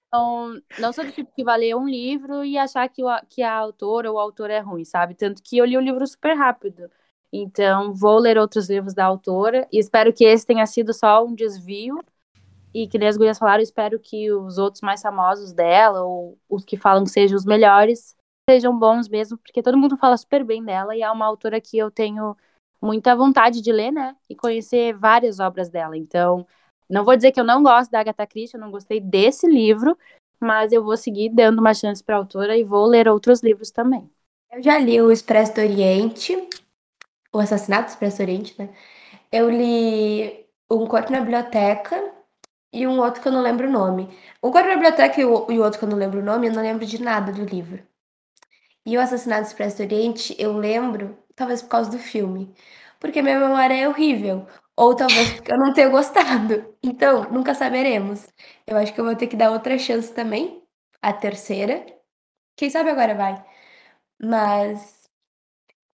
Então, 0.08 0.62
não 0.80 0.92
sou 0.94 1.06
do 1.06 1.12
tipo 1.12 1.32
que 1.34 1.44
vai 1.44 1.58
ler 1.60 1.76
um 1.76 1.88
livro 1.88 2.44
e 2.44 2.58
achar 2.58 2.88
que, 2.90 3.04
o, 3.04 3.08
que 3.30 3.42
a 3.42 3.54
autora 3.54 4.10
ou 4.12 4.18
o 4.18 4.20
autor 4.20 4.50
é 4.50 4.60
ruim, 4.60 4.84
sabe? 4.86 5.16
Tanto 5.16 5.42
que 5.42 5.58
eu 5.58 5.66
li 5.66 5.78
o 5.78 5.82
livro 5.82 6.06
super 6.06 6.34
rápido. 6.36 6.90
Então, 7.32 7.94
vou 7.94 8.20
ler 8.20 8.38
outros 8.38 8.70
livros 8.70 8.94
da 8.94 9.06
autora 9.06 9.68
e 9.72 9.80
espero 9.80 10.12
que 10.12 10.26
esse 10.26 10.46
tenha 10.46 10.66
sido 10.66 10.94
só 10.94 11.26
um 11.26 11.34
desvio. 11.34 12.00
E 12.74 12.88
que 12.88 12.98
nem 12.98 13.10
as 13.10 13.18
gurias 13.18 13.38
falaram, 13.38 13.62
espero 13.62 14.00
que 14.00 14.32
os 14.32 14.58
outros 14.58 14.82
mais 14.82 15.02
famosos 15.02 15.52
dela, 15.52 16.04
ou 16.04 16.38
os 16.50 16.64
que 16.64 16.78
falam 16.78 17.04
que 17.04 17.10
sejam 17.10 17.38
os 17.38 17.44
melhores, 17.44 18.16
sejam 18.50 18.78
bons 18.78 19.10
mesmo, 19.10 19.38
porque 19.38 19.62
todo 19.62 19.78
mundo 19.78 19.98
fala 19.98 20.16
super 20.16 20.44
bem 20.44 20.64
dela 20.64 20.96
e 20.96 21.02
é 21.02 21.12
uma 21.12 21.26
autora 21.26 21.60
que 21.60 21.78
eu 21.78 21.92
tenho 21.92 22.36
muita 22.82 23.16
vontade 23.16 23.62
de 23.62 23.72
ler, 23.72 23.92
né? 23.92 24.16
E 24.30 24.36
conhecer 24.36 24.94
várias 24.94 25.40
obras 25.40 25.70
dela. 25.70 25.98
Então, 25.98 26.48
não 26.90 27.06
vou 27.06 27.16
dizer 27.16 27.32
que 27.32 27.40
eu 27.40 27.44
não 27.44 27.62
gosto 27.62 27.92
da 27.92 28.00
Agatha 28.00 28.26
Christie, 28.26 28.56
eu 28.56 28.62
não 28.62 28.72
gostei 28.72 29.00
desse 29.00 29.48
livro, 29.48 29.98
mas 30.40 30.72
eu 30.72 30.84
vou 30.84 30.98
seguir 30.98 31.30
dando 31.30 31.60
uma 31.60 31.74
chance 31.74 32.04
para 32.04 32.16
a 32.16 32.18
autora 32.18 32.58
e 32.58 32.64
vou 32.64 32.86
ler 32.86 33.08
outros 33.08 33.42
livros 33.42 33.70
também. 33.70 34.10
Eu 34.52 34.62
já 34.62 34.78
li 34.80 35.02
o 35.02 35.12
Expresso 35.12 35.56
do 35.56 35.62
Oriente, 35.62 36.36
o 37.34 37.40
Assassinato 37.40 37.86
do 37.88 37.90
Expresso 37.90 38.22
Oriente, 38.22 38.56
né? 38.60 38.70
Eu 39.32 39.50
li 39.50 40.46
Um 40.72 40.88
Corpo 40.88 41.12
na 41.12 41.22
Biblioteca 41.22 42.14
e 42.74 42.88
um 42.88 43.00
outro 43.00 43.22
que 43.22 43.28
eu 43.30 43.32
não 43.34 43.42
lembro 43.42 43.68
o 43.68 43.72
nome. 43.72 44.10
Um 44.44 44.52
Corpo 44.52 44.68
na 44.70 44.76
Biblioteca 44.76 45.22
e 45.22 45.26
o, 45.26 45.52
e 45.52 45.60
o 45.60 45.64
outro 45.64 45.80
que 45.80 45.86
eu 45.86 45.90
não 45.90 45.98
lembro 45.98 46.20
o 46.22 46.24
nome, 46.24 46.48
eu 46.48 46.54
não 46.54 46.62
lembro 46.64 46.86
de 46.86 47.02
nada 47.02 47.32
do 47.34 47.46
livro. 47.46 47.84
E 48.86 48.98
o 48.98 49.02
Assassinato 49.02 49.44
do 49.44 49.48
Expresso 49.48 49.82
Oriente, 49.84 50.36
eu 50.40 50.54
lembro, 50.54 51.18
talvez 51.36 51.62
por 51.62 51.70
causa 51.70 51.92
do 51.92 52.00
filme. 52.00 52.54
Porque 53.00 53.22
minha 53.22 53.40
memória 53.40 53.74
é 53.76 53.88
horrível. 53.88 54.48
Ou 54.76 54.96
talvez 54.96 55.32
porque 55.32 55.52
eu 55.52 55.58
não 55.58 55.74
tenha 55.74 55.90
gostado. 55.90 56.76
Então, 56.84 57.30
nunca 57.32 57.54
saberemos. 57.54 58.28
Eu 58.66 58.78
acho 58.78 58.94
que 58.94 59.00
eu 59.00 59.06
vou 59.06 59.16
ter 59.16 59.28
que 59.28 59.36
dar 59.36 59.52
outra 59.52 59.78
chance 59.78 60.12
também. 60.14 60.64
A 61.02 61.14
terceira. 61.14 61.86
Quem 62.58 62.70
sabe 62.70 62.90
agora 62.92 63.16
vai. 63.16 63.44
Mas 64.22 65.01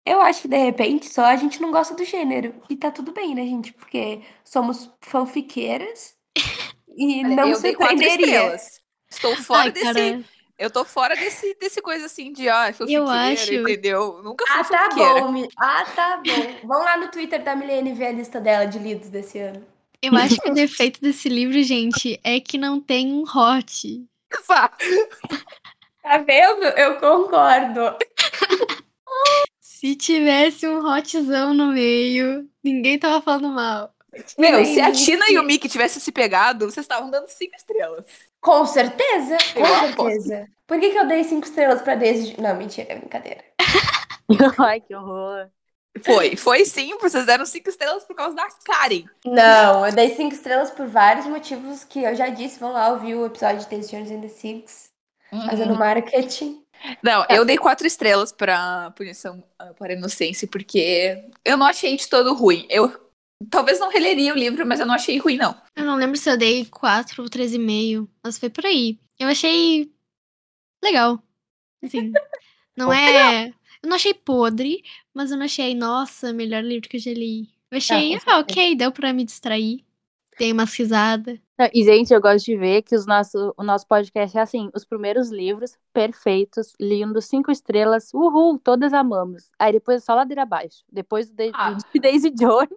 eu 0.05 0.21
acho 0.21 0.43
que 0.43 0.49
de 0.49 0.57
repente 0.57 1.09
só 1.13 1.25
a 1.25 1.37
gente 1.37 1.61
não 1.61 1.71
gosta 1.71 1.95
do 1.95 2.05
gênero. 2.05 2.55
E 2.69 2.77
tá 2.77 2.91
tudo 2.91 3.13
bem, 3.13 3.35
né, 3.35 3.43
gente? 3.45 3.73
Porque 3.73 4.21
somos 4.45 4.91
fanfiqueiras 5.01 6.15
e 6.97 7.23
não 7.25 7.49
eu 7.51 7.61
dei 7.61 7.75
quatro 7.75 7.97
surpreenderia. 7.99 8.27
estrelas. 8.27 8.81
Estou 9.11 9.37
fora 9.37 9.63
Ai, 9.65 9.71
desse. 9.73 9.85
cara, 9.87 10.25
Eu 10.59 10.71
tô 10.71 10.85
fora 10.85 11.15
desse, 11.17 11.55
desse 11.61 11.83
coisa 11.83 12.07
assim 12.07 12.33
de, 12.33 12.49
ah, 12.49 12.73
sou 12.73 12.89
Eu 12.89 13.07
acho- 13.09 13.53
entendeu? 13.53 14.23
Nunca 14.23 14.47
fui 14.47 14.61
Ah, 14.61 14.65
tá 14.65 14.79
fanfiqueira. 14.91 15.21
bom. 15.23 15.49
Ah, 15.59 15.85
tá 15.95 16.17
bom. 16.19 16.67
Vão 16.69 16.83
lá 16.85 16.97
no 16.97 17.09
Twitter 17.11 17.43
da 17.43 17.55
Milene 17.57 17.93
ver 17.93 18.07
a 18.07 18.13
lista 18.13 18.41
dela 18.41 18.65
de 18.65 18.79
lidos 18.79 19.09
desse 19.09 19.39
ano. 19.39 19.65
eu 20.03 20.15
acho 20.17 20.37
que 20.41 20.51
o 20.51 20.55
defeito 20.55 21.01
desse 21.01 21.29
livro, 21.29 21.63
gente, 21.63 22.19
é 22.25 22.41
que 22.41 22.57
não 22.59 22.81
tem 22.81 23.13
um 23.13 23.23
hot. 23.23 24.05
Tá 26.03 26.19
vendo? 26.19 26.65
Eu 26.65 26.99
concordo. 26.99 27.81
Se 29.83 29.97
tivesse 29.97 30.65
um 30.69 30.79
hotzão 30.87 31.53
no 31.53 31.73
meio, 31.73 32.49
ninguém 32.63 32.97
tava 33.01 33.21
falando 33.21 33.49
mal. 33.49 33.93
Meu, 34.39 34.65
se 34.65 34.81
a. 34.81 34.93
Tina 34.93 35.29
e 35.29 35.37
o 35.41 35.43
Mickey 35.43 35.69
tivessem 35.69 36.01
se 36.01 36.13
pegado, 36.13 36.71
vocês 36.71 36.85
estavam 36.85 37.11
dando 37.11 37.27
cinco 37.27 37.57
estrelas. 37.57 38.05
Com 38.41 38.65
certeza, 38.65 39.37
com 39.53 39.59
Eu 39.59 39.75
aposto. 39.75 40.23
certeza. 40.23 40.47
Por 40.69 40.79
que, 40.79 40.91
que 40.91 40.99
eu 40.99 41.09
dei 41.09 41.25
cinco 41.25 41.49
estrelas 41.49 41.83
pra 41.83 41.97
Daisy? 41.97 42.41
Não, 42.41 42.55
mentira, 42.55 42.93
é 42.93 42.97
brincadeira. 42.97 43.43
Ai, 44.57 44.81
que 44.81 44.95
horror. 44.95 45.49
Foi, 46.05 46.37
foi 46.37 46.65
sim, 46.65 46.97
vocês 47.01 47.27
deram 47.27 47.45
cinco 47.45 47.69
estrelas 47.69 48.05
por 48.05 48.15
causa 48.15 48.37
da 48.37 48.47
Karen. 48.65 49.03
Não, 49.27 49.85
eu 49.85 49.93
dei 49.93 50.15
cinco 50.15 50.33
estrelas 50.33 50.71
por 50.71 50.87
vários 50.87 51.27
motivos 51.27 51.83
que 51.83 52.05
eu 52.05 52.15
já 52.15 52.29
disse. 52.29 52.61
Vão 52.61 52.71
lá 52.71 52.91
ouvir 52.91 53.17
o 53.17 53.27
episódio 53.27 53.59
de 53.59 53.67
Ten 53.67 53.83
Stranger 53.83 54.17
in 54.17 54.21
the 54.21 54.29
Six, 54.29 54.93
fazendo 55.49 55.75
marketing. 55.75 56.62
Não, 57.03 57.25
eu 57.29 57.45
dei 57.45 57.57
quatro 57.57 57.87
estrelas 57.87 58.33
pra 58.33 58.91
Punição 58.93 59.43
ah, 59.59 59.73
para 59.75 59.93
a 59.93 59.97
Inocência, 59.97 60.49
porque 60.49 61.25
eu 61.45 61.57
não 61.57 61.67
achei 61.67 61.97
de 61.97 62.09
todo 62.09 62.35
ruim. 62.35 62.67
Eu 62.69 62.93
talvez 63.51 63.79
não 63.81 63.91
releria 63.91 64.33
o 64.33 64.39
livro, 64.39 64.67
mas 64.67 64.81
eu 64.81 64.87
não 64.87 64.95
achei 64.95 65.19
ruim, 65.19 65.37
não. 65.37 65.55
Eu 65.77 65.85
não 65.85 65.97
lembro 65.97 66.17
se 66.17 66.31
eu 66.31 66.37
dei 66.37 66.65
4 66.67 67.23
ou 67.23 67.29
3,5, 67.29 68.09
mas 68.23 68.39
foi 68.39 68.51
por 68.51 68.67
aí. 68.67 68.99
Eu 69.19 69.29
achei 69.29 69.91
legal. 70.83 71.23
Assim, 71.83 72.13
não 72.77 72.93
é. 72.93 73.49
Eu 73.83 73.89
não 73.89 73.97
achei 73.97 74.15
podre, 74.15 74.83
mas 75.13 75.31
eu 75.31 75.37
não 75.37 75.45
achei, 75.45 75.75
nossa, 75.75 76.33
melhor 76.33 76.63
livro 76.63 76.89
que 76.89 76.97
eu 76.97 77.01
já 77.01 77.13
li. 77.13 77.51
Eu 77.71 77.79
achei, 77.79 78.19
com 78.21 78.31
ah, 78.31 78.39
ok, 78.39 78.77
deu 78.77 78.93
pra 78.93 79.13
me 79.13 79.25
distrair. 79.25 79.85
Dei 80.43 80.51
umas 80.53 80.75
risadas. 80.77 81.39
Não, 81.57 81.69
E, 81.73 81.85
gente, 81.85 82.13
eu 82.13 82.21
gosto 82.21 82.45
de 82.47 82.57
ver 82.57 82.83
que 82.83 82.97
os 82.97 83.07
nosso, 83.07 83.55
o 83.57 83.63
nosso 83.63 83.87
podcast 83.87 84.37
é 84.37 84.41
assim: 84.41 84.71
os 84.75 84.85
primeiros 84.85 85.31
livros, 85.31 85.79
perfeitos, 85.93 86.73
lindos, 86.81 87.27
cinco 87.27 87.53
estrelas, 87.53 88.13
uhul, 88.13 88.59
todas 88.59 88.93
amamos. 88.93 89.53
Aí 89.57 89.73
depois 89.73 90.03
é 90.03 90.05
só 90.05 90.15
ladeira 90.17 90.43
abaixo. 90.43 90.83
Depois 90.91 91.29
do 91.31 91.37
Daisy, 91.37 91.55
Ah. 91.57 91.77
de 91.95 92.01
Daisy 92.01 92.31
Jones. 92.31 92.69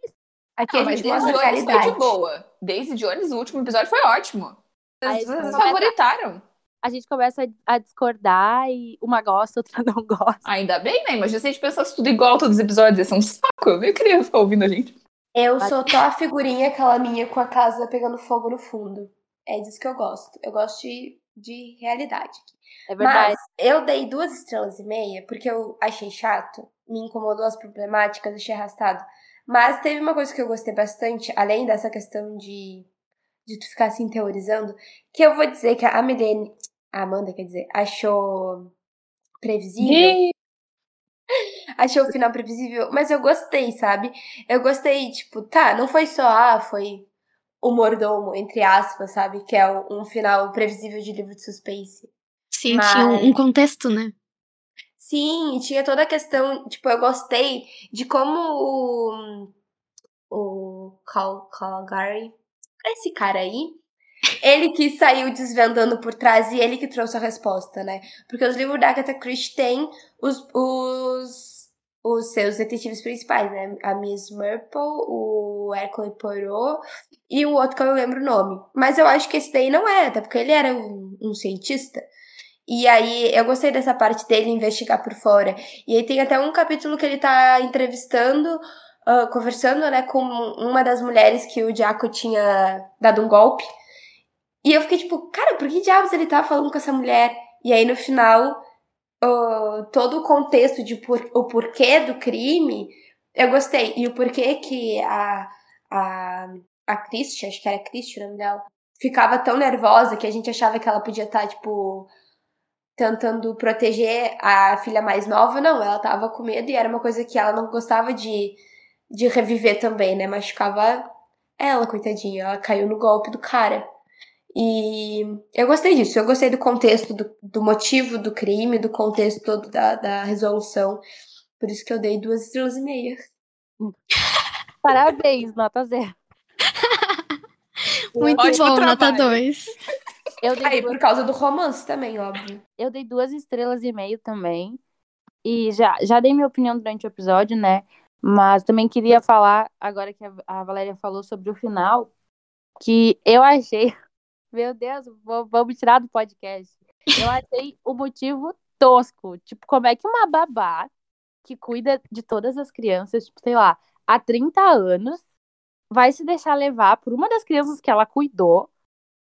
Aqui 0.56 0.78
Ah, 0.78 0.82
a 0.82 0.86
mas 0.86 0.99
gente 0.99 1.10
Daisy 1.10 1.25
Jones 1.25 1.36
foi 1.38 1.43
qualidade. 1.43 1.91
de 1.91 1.97
boa. 1.97 2.45
Daisy 2.62 2.93
Jones, 2.95 3.32
o 3.32 3.37
último 3.37 3.62
episódio 3.62 3.90
foi 3.90 4.02
ótimo. 4.04 4.56
Vocês, 5.04 5.25
favoritaram. 5.25 6.40
A 6.83 6.90
gente 6.90 7.08
começa 7.08 7.44
a, 7.65 7.73
a 7.73 7.77
discordar 7.79 8.69
e 8.69 8.96
uma 9.02 9.23
gosta, 9.23 9.60
outra 9.60 9.81
não 9.83 10.04
gosta. 10.06 10.40
Ainda 10.46 10.77
bem, 10.77 11.04
né? 11.06 11.17
Imagina 11.17 11.40
se 11.40 11.48
a 11.48 11.52
gente 11.52 11.60
pensasse 11.60 11.96
tudo 11.96 12.08
igual 12.10 12.37
todos 12.37 12.58
os 12.58 12.63
episódios. 12.63 13.00
Ia 13.00 13.06
ser 13.06 13.15
um 13.15 13.21
saco. 13.23 13.69
Eu 13.71 13.79
nem 13.79 13.92
queria 13.92 14.23
ficar 14.23 14.37
ouvindo 14.37 14.62
a 14.63 14.67
gente. 14.67 14.94
Eu 15.36 15.60
sou 15.60 15.83
só 15.90 15.98
a 15.98 16.12
figurinha, 16.12 16.69
aquela 16.69 16.98
minha 16.98 17.27
com 17.27 17.40
a 17.40 17.48
casa 17.48 17.88
pegando 17.88 18.17
fogo 18.17 18.50
no 18.50 18.58
fundo. 18.58 19.12
É 19.48 19.60
disso 19.60 19.79
que 19.79 19.88
eu 19.88 19.94
gosto. 19.94 20.40
Eu 20.42 20.52
gosto 20.52 20.81
de, 20.81 21.19
de 21.36 21.77
realidade. 21.79 22.38
É 22.90 22.96
verdade. 22.96 23.33
Mas 23.33 23.40
eu 23.60 23.86
dei 23.86 24.08
duas 24.08 24.31
estrelas 24.31 24.79
e 24.79 24.83
meia 24.83 25.25
porque 25.27 25.50
eu 25.50 25.77
achei 25.81 26.10
chato, 26.10 26.67
me 26.88 27.00
incomodou 27.00 27.46
as 27.46 27.58
problemáticas, 27.58 28.33
achei 28.33 28.56
arrastado. 28.56 29.04
Mas 29.48 29.81
teve 29.81 30.00
uma 30.00 30.13
coisa 30.13 30.33
que 30.33 30.42
eu 30.42 30.48
gostei 30.48 30.73
bastante, 30.73 31.31
além 31.36 31.65
dessa 31.65 31.90
questão 31.90 32.36
de, 32.38 32.83
de 33.46 33.60
tu 33.60 33.69
ficar 33.69 33.86
assim 33.88 34.10
teorizando, 34.10 34.75
que 35.13 35.23
eu 35.23 35.36
vou 35.36 35.46
dizer 35.46 35.75
que 35.75 35.86
a 35.86 36.02
Milene, 36.02 36.52
a 36.92 37.04
Amanda, 37.04 37.31
quer 37.33 37.44
dizer, 37.44 37.67
achou 37.73 38.71
previsível. 39.40 40.31
Achei 41.78 42.02
o 42.02 42.12
final 42.12 42.32
previsível, 42.32 42.90
mas 42.92 43.12
eu 43.12 43.19
gostei, 43.19 43.71
sabe? 43.71 44.12
Eu 44.48 44.62
gostei, 44.62 45.12
tipo, 45.12 45.42
tá, 45.44 45.76
não 45.76 45.88
foi 45.88 46.06
só, 46.06 46.28
ah, 46.28 46.60
foi 46.60 47.06
o 47.62 47.71
mordomo, 47.71 48.36
entre 48.36 48.62
aspas, 48.62 49.12
sabe? 49.12 49.44
Que 49.46 49.56
é 49.56 49.69
um, 49.69 50.02
um 50.02 50.06
final 50.06 50.52
previsível 50.52 51.02
de 51.02 51.12
livro 51.12 51.34
de 51.34 51.44
suspense. 51.44 52.08
Sim, 52.52 52.76
mas... 52.76 52.92
tinha 52.92 53.08
um 53.08 53.34
contexto, 53.34 53.90
né? 53.90 54.12
Sim, 54.98 55.60
tinha 55.60 55.84
toda 55.84 56.02
a 56.02 56.08
questão, 56.08 56.67
tipo, 56.67 56.90
eu 56.90 57.00
gostei 57.00 57.63
de 57.94 58.06
como 58.06 58.40
o, 58.40 59.52
o 60.32 61.00
Cal, 61.06 61.48
Calgary, 61.50 62.34
esse 62.88 63.12
cara 63.12 63.40
aí, 63.40 63.69
ele 64.42 64.69
que 64.71 64.98
saiu 64.98 65.32
desvendando 65.32 66.00
por 66.00 66.13
trás 66.13 66.52
e 66.52 66.60
ele 66.60 66.78
que 66.78 66.88
trouxe 66.88 67.17
a 67.17 67.19
resposta, 67.19 67.84
né? 67.84 68.02
Porque 68.28 68.46
os 68.46 68.56
livros 68.56 68.80
da 68.80 68.90
Agatha 68.90 69.13
Christie 69.13 69.56
têm 69.56 69.90
os, 70.21 70.48
os, 70.54 71.54
os 72.08 72.33
seus 72.33 72.58
detetives 72.58 73.01
principais, 73.01 73.51
né? 73.51 73.75
A 73.81 73.95
Miss 73.95 74.29
Marple, 74.29 74.79
o 75.08 75.73
Hercule 75.75 76.12
Poirot 76.12 76.79
e 77.27 77.43
o 77.47 77.53
outro 77.53 77.75
que 77.75 77.81
eu 77.81 77.87
não 77.87 77.95
lembro 77.95 78.21
o 78.21 78.23
nome. 78.23 78.62
Mas 78.75 78.99
eu 78.99 79.08
acho 79.08 79.27
que 79.27 79.37
esse 79.37 79.51
daí 79.51 79.71
não 79.71 79.89
é, 79.89 80.06
até 80.06 80.21
porque 80.21 80.37
ele 80.37 80.51
era 80.51 80.71
um, 80.71 81.17
um 81.19 81.33
cientista. 81.33 81.99
E 82.67 82.87
aí 82.87 83.33
eu 83.33 83.43
gostei 83.43 83.71
dessa 83.71 83.91
parte 83.91 84.27
dele 84.27 84.51
investigar 84.51 85.03
por 85.03 85.15
fora. 85.15 85.56
E 85.87 85.97
aí 85.97 86.06
tem 86.06 86.21
até 86.21 86.39
um 86.39 86.53
capítulo 86.53 86.95
que 86.95 87.08
ele 87.08 87.17
tá 87.17 87.60
entrevistando, 87.62 88.56
uh, 88.56 89.27
conversando, 89.33 89.89
né, 89.89 90.03
com 90.03 90.19
uma 90.19 90.83
das 90.83 91.01
mulheres 91.01 91.51
que 91.51 91.63
o 91.63 91.75
Jaco 91.75 92.08
tinha 92.10 92.85
dado 93.01 93.23
um 93.23 93.27
golpe. 93.27 93.63
E 94.63 94.73
eu 94.73 94.81
fiquei 94.81 94.99
tipo, 94.99 95.31
cara, 95.31 95.56
por 95.56 95.67
que 95.67 95.81
diabos 95.81 96.13
ele 96.13 96.27
tá 96.27 96.43
falando 96.43 96.69
com 96.69 96.77
essa 96.77 96.93
mulher? 96.93 97.35
E 97.63 97.73
aí 97.73 97.83
no 97.83 97.95
final, 97.95 98.56
uh, 99.24 99.86
todo 99.92 100.20
o 100.20 100.24
contexto 100.24 100.84
de 100.84 100.96
por, 100.98 101.30
o 101.34 101.46
porquê 101.46 102.02
do 102.02 102.16
crime, 102.16 102.90
eu 103.34 103.50
gostei. 103.50 103.94
E 103.98 104.08
o 104.08 104.13
porquê 104.13 104.56
que 104.56 105.02
a, 105.02 105.50
a, 105.92 106.48
a 106.88 106.98
Christie, 106.98 107.48
acho 107.48 107.62
que 107.62 107.70
era 107.70 107.84
Christie 107.84 108.22
o 108.22 108.26
nome 108.26 108.38
dela, 108.38 108.63
ficava 109.00 109.38
tão 109.40 109.58
nervosa 109.58 110.18
que 110.18 110.28
a 110.28 110.32
gente 110.32 110.50
achava 110.50 110.80
que 110.80 110.88
ela 110.88 111.02
podia 111.02 111.26
estar, 111.26 111.42
tá, 111.42 111.48
tipo, 111.48 112.08
tentando 112.96 113.56
proteger 113.56 114.38
a 114.42 114.78
filha 114.78 115.02
mais 115.02 115.28
nova. 115.28 115.60
Não, 115.62 115.82
ela 115.82 116.00
tava 116.00 116.30
com 116.30 116.44
medo 116.44 116.70
e 116.70 116.76
era 116.76 116.90
uma 116.90 117.00
coisa 117.00 117.26
que 117.26 117.38
ela 117.38 117.52
não 117.52 117.70
gostava 117.70 118.13
de, 118.13 118.56
de 119.10 119.28
reviver 119.28 119.80
também, 119.80 120.16
né? 120.16 120.28
Machucava 120.28 121.10
ela, 121.60 121.88
coitadinha. 121.88 122.44
Ela 122.46 122.58
caiu 122.58 122.88
no 122.88 122.98
golpe 122.98 123.30
do 123.32 123.40
cara. 123.40 123.88
E 124.56 125.21
eu 125.53 125.67
gostei 125.67 125.95
disso, 125.95 126.17
eu 126.17 126.25
gostei 126.25 126.49
do 126.49 126.58
contexto, 126.58 127.13
do, 127.13 127.29
do 127.43 127.62
motivo 127.62 128.17
do 128.17 128.33
crime, 128.33 128.79
do 128.79 128.89
contexto 128.89 129.43
todo 129.43 129.69
da, 129.69 129.95
da 129.95 130.23
resolução. 130.23 131.01
Por 131.60 131.69
isso 131.69 131.83
que 131.83 131.91
eu 131.91 131.99
dei 131.99 132.19
duas 132.19 132.45
estrelas 132.45 132.77
e 132.77 132.81
meia. 132.81 133.17
Parabéns, 134.81 135.53
nota 135.56 135.83
zero. 135.85 136.15
Muito 138.15 138.39
Ótimo 138.39 138.65
bom, 138.65 138.75
trabalho. 138.75 138.99
nota 138.99 139.12
dois. 139.12 139.65
Eu 140.41 140.56
dei 140.56 140.65
Aí, 140.65 140.81
duas... 140.81 140.93
por 140.93 140.99
causa 140.99 141.23
do 141.23 141.33
romance 141.33 141.85
também, 141.85 142.17
óbvio. 142.19 142.62
Eu 142.77 142.89
dei 142.89 143.03
duas 143.03 143.33
estrelas 143.33 143.83
e 143.83 143.91
meio 143.91 144.17
também. 144.19 144.79
E 145.43 145.71
já, 145.73 145.97
já 146.01 146.19
dei 146.19 146.33
minha 146.33 146.47
opinião 146.47 146.77
durante 146.77 147.06
o 147.06 147.10
episódio, 147.10 147.58
né? 147.58 147.83
Mas 148.21 148.63
também 148.63 148.87
queria 148.87 149.21
falar, 149.21 149.69
agora 149.79 150.13
que 150.13 150.23
a 150.47 150.63
Valéria 150.63 150.95
falou 150.95 151.23
sobre 151.23 151.49
o 151.51 151.56
final, 151.56 152.10
que 152.81 153.19
eu 153.25 153.43
achei 153.43 153.93
meu 154.56 154.73
Deus, 154.73 155.06
vamos 155.23 155.77
tirar 155.77 155.99
do 155.99 156.08
podcast. 156.08 156.73
Eu 157.19 157.29
achei 157.29 157.77
o 157.83 157.93
motivo 157.93 158.56
tosco. 158.79 159.37
Tipo, 159.39 159.67
como 159.67 159.87
é 159.87 159.95
que 159.95 160.08
uma 160.08 160.25
babá 160.27 160.89
que 161.43 161.56
cuida 161.58 162.01
de 162.12 162.23
todas 162.23 162.58
as 162.58 162.71
crianças, 162.71 163.25
tipo, 163.25 163.39
sei 163.43 163.53
lá, 163.53 163.77
há 164.08 164.19
30 164.19 164.62
anos, 164.62 165.21
vai 165.89 166.12
se 166.12 166.25
deixar 166.25 166.56
levar 166.56 166.97
por 166.97 167.13
uma 167.13 167.29
das 167.29 167.43
crianças 167.43 167.79
que 167.81 167.91
ela 167.91 168.06
cuidou, 168.06 168.71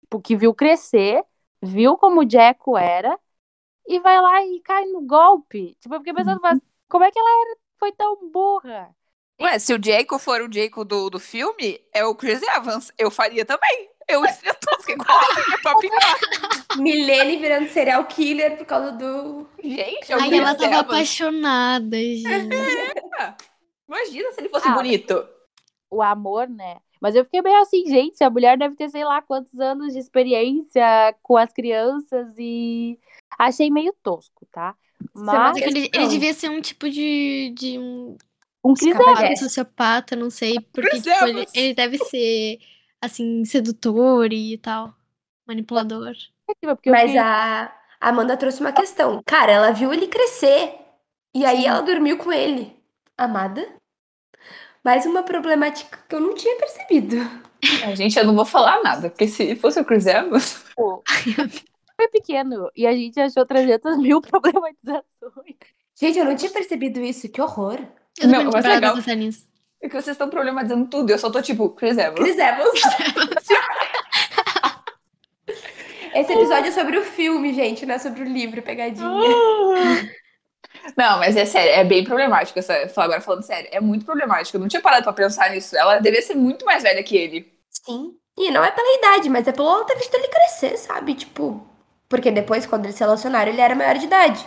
tipo, 0.01 0.21
que 0.21 0.35
viu 0.35 0.53
crescer, 0.53 1.23
viu 1.61 1.97
como 1.97 2.21
o 2.21 2.29
Jeco 2.29 2.77
era, 2.77 3.19
e 3.87 3.99
vai 3.99 4.21
lá 4.21 4.45
e 4.45 4.61
cai 4.61 4.85
no 4.85 5.01
golpe. 5.01 5.75
Tipo, 5.81 5.95
eu 5.95 5.99
fiquei 5.99 6.13
pensando, 6.13 6.39
mas 6.41 6.59
como 6.87 7.03
é 7.03 7.11
que 7.11 7.19
ela 7.19 7.29
era, 7.29 7.57
foi 7.79 7.91
tão 7.91 8.29
burra? 8.29 8.95
Ué, 9.41 9.59
se 9.59 9.73
o 9.73 9.83
Jacob 9.83 10.19
for 10.19 10.41
o 10.41 10.51
Jacob 10.51 10.87
do, 10.87 11.09
do 11.09 11.19
filme, 11.19 11.83
é 11.91 12.05
o 12.05 12.15
Chris 12.15 12.41
Evans. 12.43 12.91
Eu 12.97 13.09
faria 13.09 13.43
também. 13.43 13.89
Eu 14.07 14.27
seria 14.27 14.53
tosca 14.53 14.91
igual 14.91 15.17
a 15.17 15.57
pra 15.61 15.77
pirar. 15.77 16.19
Milene 16.77 17.37
virando 17.37 17.69
serial 17.69 18.05
killer 18.05 18.57
por 18.57 18.65
causa 18.65 18.91
do. 18.91 19.47
Gente, 19.63 20.11
é 20.11 20.17
o 20.17 20.21
Ai, 20.21 20.33
ela 20.33 20.55
tava 20.55 20.79
apaixonada, 20.79 21.97
gente. 21.97 22.27
É. 22.27 23.35
Imagina 23.87 24.31
se 24.31 24.41
ele 24.41 24.49
fosse 24.49 24.67
ah, 24.67 24.73
bonito. 24.73 25.27
O 25.89 26.01
amor, 26.01 26.49
né? 26.49 26.77
Mas 26.99 27.15
eu 27.15 27.25
fiquei 27.25 27.41
meio 27.41 27.61
assim, 27.61 27.85
gente, 27.85 28.23
a 28.23 28.29
mulher 28.29 28.57
deve 28.57 28.75
ter 28.75 28.89
sei 28.89 29.03
lá 29.03 29.21
quantos 29.21 29.59
anos 29.59 29.93
de 29.93 29.99
experiência 29.99 31.13
com 31.21 31.35
as 31.35 31.51
crianças 31.51 32.33
e 32.37 32.97
achei 33.37 33.69
meio 33.69 33.93
tosco, 34.01 34.47
tá? 34.51 34.73
Mas 35.13 35.57
ele, 35.57 35.89
ele 35.93 36.07
devia 36.07 36.33
ser 36.33 36.49
um 36.49 36.61
tipo 36.61 36.89
de, 36.89 37.53
de 37.55 37.77
um 37.77 38.15
um 38.63 38.73
Evans. 38.81 39.39
sociopata, 39.39 40.15
não 40.15 40.29
sei, 40.29 40.57
porque 40.71 41.01
tipo, 41.01 41.25
ele, 41.25 41.45
ele, 41.53 41.73
deve 41.73 41.97
ser 41.97 42.59
assim 43.03 43.43
sedutor 43.43 44.31
e 44.31 44.57
tal, 44.57 44.95
manipulador. 45.45 46.13
Mas 46.85 47.15
a 47.15 47.73
Amanda 47.99 48.37
trouxe 48.37 48.61
uma 48.61 48.71
questão. 48.71 49.21
Cara, 49.25 49.51
ela 49.51 49.71
viu 49.71 49.93
ele 49.93 50.07
crescer 50.07 50.75
e 51.35 51.43
aí 51.45 51.63
Sim. 51.63 51.67
ela 51.67 51.81
dormiu 51.81 52.17
com 52.17 52.31
ele. 52.31 52.73
Amada? 53.17 53.67
Mais 54.83 55.05
uma 55.05 55.23
problemática 55.23 55.99
que 56.07 56.15
eu 56.15 56.19
não 56.19 56.33
tinha 56.33 56.57
percebido. 56.57 57.17
A 57.85 57.95
gente, 57.95 58.17
eu 58.17 58.25
não 58.25 58.35
vou 58.35 58.45
falar 58.45 58.81
nada, 58.83 59.09
porque 59.09 59.27
se 59.27 59.55
fosse 59.55 59.79
o 59.79 59.85
Chris 59.85 60.05
Evans. 60.05 60.63
Pô, 60.75 61.01
foi 61.95 62.07
pequeno 62.09 62.69
e 62.75 62.85
a 62.85 62.93
gente 62.93 63.19
achou 63.19 63.45
300 63.45 63.97
mil 63.97 64.21
problematizações. 64.23 65.55
Gente, 65.95 66.19
eu 66.19 66.25
não 66.25 66.35
tinha 66.35 66.51
percebido 66.51 66.99
isso, 67.01 67.29
que 67.29 67.41
horror. 67.41 67.79
Eu 68.19 68.27
não, 68.27 68.43
mas 68.45 68.65
é 68.65 68.69
legal. 68.69 68.95
Nisso. 69.17 69.47
É 69.83 69.89
que 69.89 69.95
vocês 69.95 70.15
estão 70.15 70.29
problematizando 70.29 70.87
tudo, 70.87 71.09
eu 71.09 71.19
só 71.19 71.29
tô 71.29 71.41
tipo, 71.41 71.67
Chris 71.71 71.97
Evans. 71.97 72.17
Chris 72.17 72.37
Evans. 72.37 72.79
Esse 76.15 76.31
episódio 76.31 76.69
é 76.69 76.71
sobre 76.71 76.97
o 76.97 77.03
filme, 77.03 77.53
gente, 77.53 77.85
não 77.85 77.95
é 77.95 77.99
sobre 77.99 78.21
o 78.21 78.25
livro, 78.25 78.61
pegadinha. 78.61 79.05
Não, 80.97 81.19
mas 81.19 81.35
é 81.35 81.45
sério, 81.45 81.71
é 81.71 81.83
bem 81.83 82.03
problemático. 82.03 82.59
Essa, 82.59 82.73
agora 82.97 83.21
falando 83.21 83.43
sério, 83.43 83.69
é 83.71 83.79
muito 83.79 84.05
problemático. 84.05 84.57
Eu 84.57 84.61
não 84.61 84.67
tinha 84.67 84.81
parado 84.81 85.03
pra 85.03 85.13
pensar 85.13 85.49
nisso. 85.49 85.77
Ela 85.77 85.99
devia 85.99 86.21
ser 86.21 86.35
muito 86.35 86.65
mais 86.65 86.83
velha 86.83 87.01
que 87.01 87.15
ele. 87.15 87.53
Sim. 87.69 88.11
E 88.37 88.51
não 88.51 88.63
é 88.63 88.69
pela 88.69 88.97
idade, 88.97 89.29
mas 89.29 89.47
é 89.47 89.53
pelo 89.53 89.85
ter 89.85 89.95
visto 89.95 90.13
ele 90.13 90.27
crescer, 90.27 90.77
sabe? 90.77 91.15
Tipo. 91.15 91.65
Porque 92.09 92.29
depois, 92.31 92.65
quando 92.65 92.85
eles 92.85 92.95
se 92.95 93.03
relacionaram, 93.03 93.51
ele 93.51 93.61
era 93.61 93.75
maior 93.75 93.97
de 93.97 94.05
idade. 94.05 94.45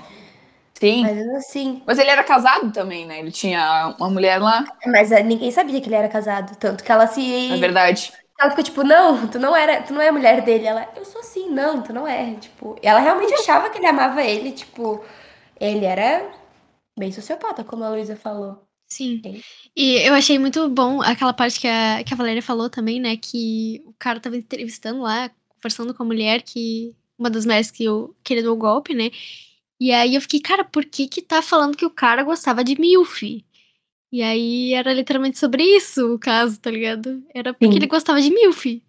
Sim. 0.78 1.02
Mas 1.02 1.28
assim. 1.36 1.82
Mas 1.86 1.98
ele 1.98 2.10
era 2.10 2.22
casado 2.22 2.70
também, 2.70 3.06
né? 3.06 3.20
Ele 3.20 3.32
tinha 3.32 3.94
uma 3.98 4.10
mulher 4.10 4.38
lá. 4.38 4.64
Mas 4.86 5.10
eh, 5.10 5.22
ninguém 5.22 5.50
sabia 5.50 5.80
que 5.80 5.88
ele 5.88 5.94
era 5.94 6.08
casado. 6.08 6.54
Tanto 6.56 6.84
que 6.84 6.92
ela 6.92 7.06
se. 7.06 7.52
É 7.52 7.56
verdade. 7.56 8.12
Ela 8.38 8.50
ficou 8.50 8.64
tipo, 8.64 8.84
não, 8.84 9.26
tu 9.26 9.38
não 9.38 9.56
era, 9.56 9.80
tu 9.82 9.94
não 9.94 10.02
é 10.02 10.08
a 10.08 10.12
mulher 10.12 10.42
dele. 10.42 10.66
Ela, 10.66 10.86
eu 10.94 11.04
sou 11.06 11.22
assim, 11.22 11.48
não, 11.48 11.80
tu 11.80 11.94
não 11.94 12.06
é. 12.06 12.34
Tipo, 12.34 12.76
ela 12.82 13.00
realmente 13.00 13.32
achava 13.32 13.70
que 13.70 13.78
ele 13.78 13.86
amava 13.86 14.22
ele, 14.22 14.52
tipo, 14.52 15.02
ele 15.58 15.86
era 15.86 16.30
bem 16.98 17.10
sociopata, 17.10 17.64
como 17.64 17.82
a 17.82 17.88
Luísa 17.88 18.14
falou. 18.14 18.62
Sim. 18.86 19.22
E 19.74 19.96
eu 20.06 20.12
achei 20.12 20.38
muito 20.38 20.68
bom 20.68 21.00
aquela 21.00 21.32
parte 21.32 21.58
que 21.58 21.66
a, 21.66 22.04
que 22.04 22.12
a 22.12 22.16
Valéria 22.16 22.42
falou 22.42 22.68
também, 22.68 23.00
né? 23.00 23.16
Que 23.16 23.82
o 23.86 23.94
cara 23.98 24.20
tava 24.20 24.36
entrevistando 24.36 25.00
lá, 25.00 25.30
conversando 25.48 25.94
com 25.94 26.02
a 26.02 26.06
mulher 26.06 26.42
que. 26.42 26.94
Uma 27.18 27.30
das 27.30 27.46
mulheres 27.46 27.70
que, 27.70 27.82
eu, 27.82 28.14
que 28.22 28.34
ele 28.34 28.42
deu 28.42 28.52
o 28.52 28.56
golpe, 28.56 28.94
né? 28.94 29.10
E 29.80 29.92
aí 29.92 30.14
eu 30.14 30.20
fiquei, 30.20 30.40
cara, 30.40 30.64
por 30.64 30.84
que 30.84 31.06
que 31.06 31.20
tá 31.20 31.42
falando 31.42 31.76
que 31.76 31.84
o 31.84 31.90
cara 31.90 32.22
gostava 32.22 32.64
de 32.64 32.80
MILF? 32.80 33.44
E 34.10 34.22
aí 34.22 34.72
era 34.72 34.92
literalmente 34.92 35.38
sobre 35.38 35.62
isso 35.62 36.14
o 36.14 36.18
caso, 36.18 36.58
tá 36.58 36.70
ligado? 36.70 37.22
Era 37.34 37.52
porque 37.52 37.66
Sim. 37.66 37.76
ele 37.76 37.86
gostava 37.86 38.20
de 38.20 38.30
MILF. 38.30 38.82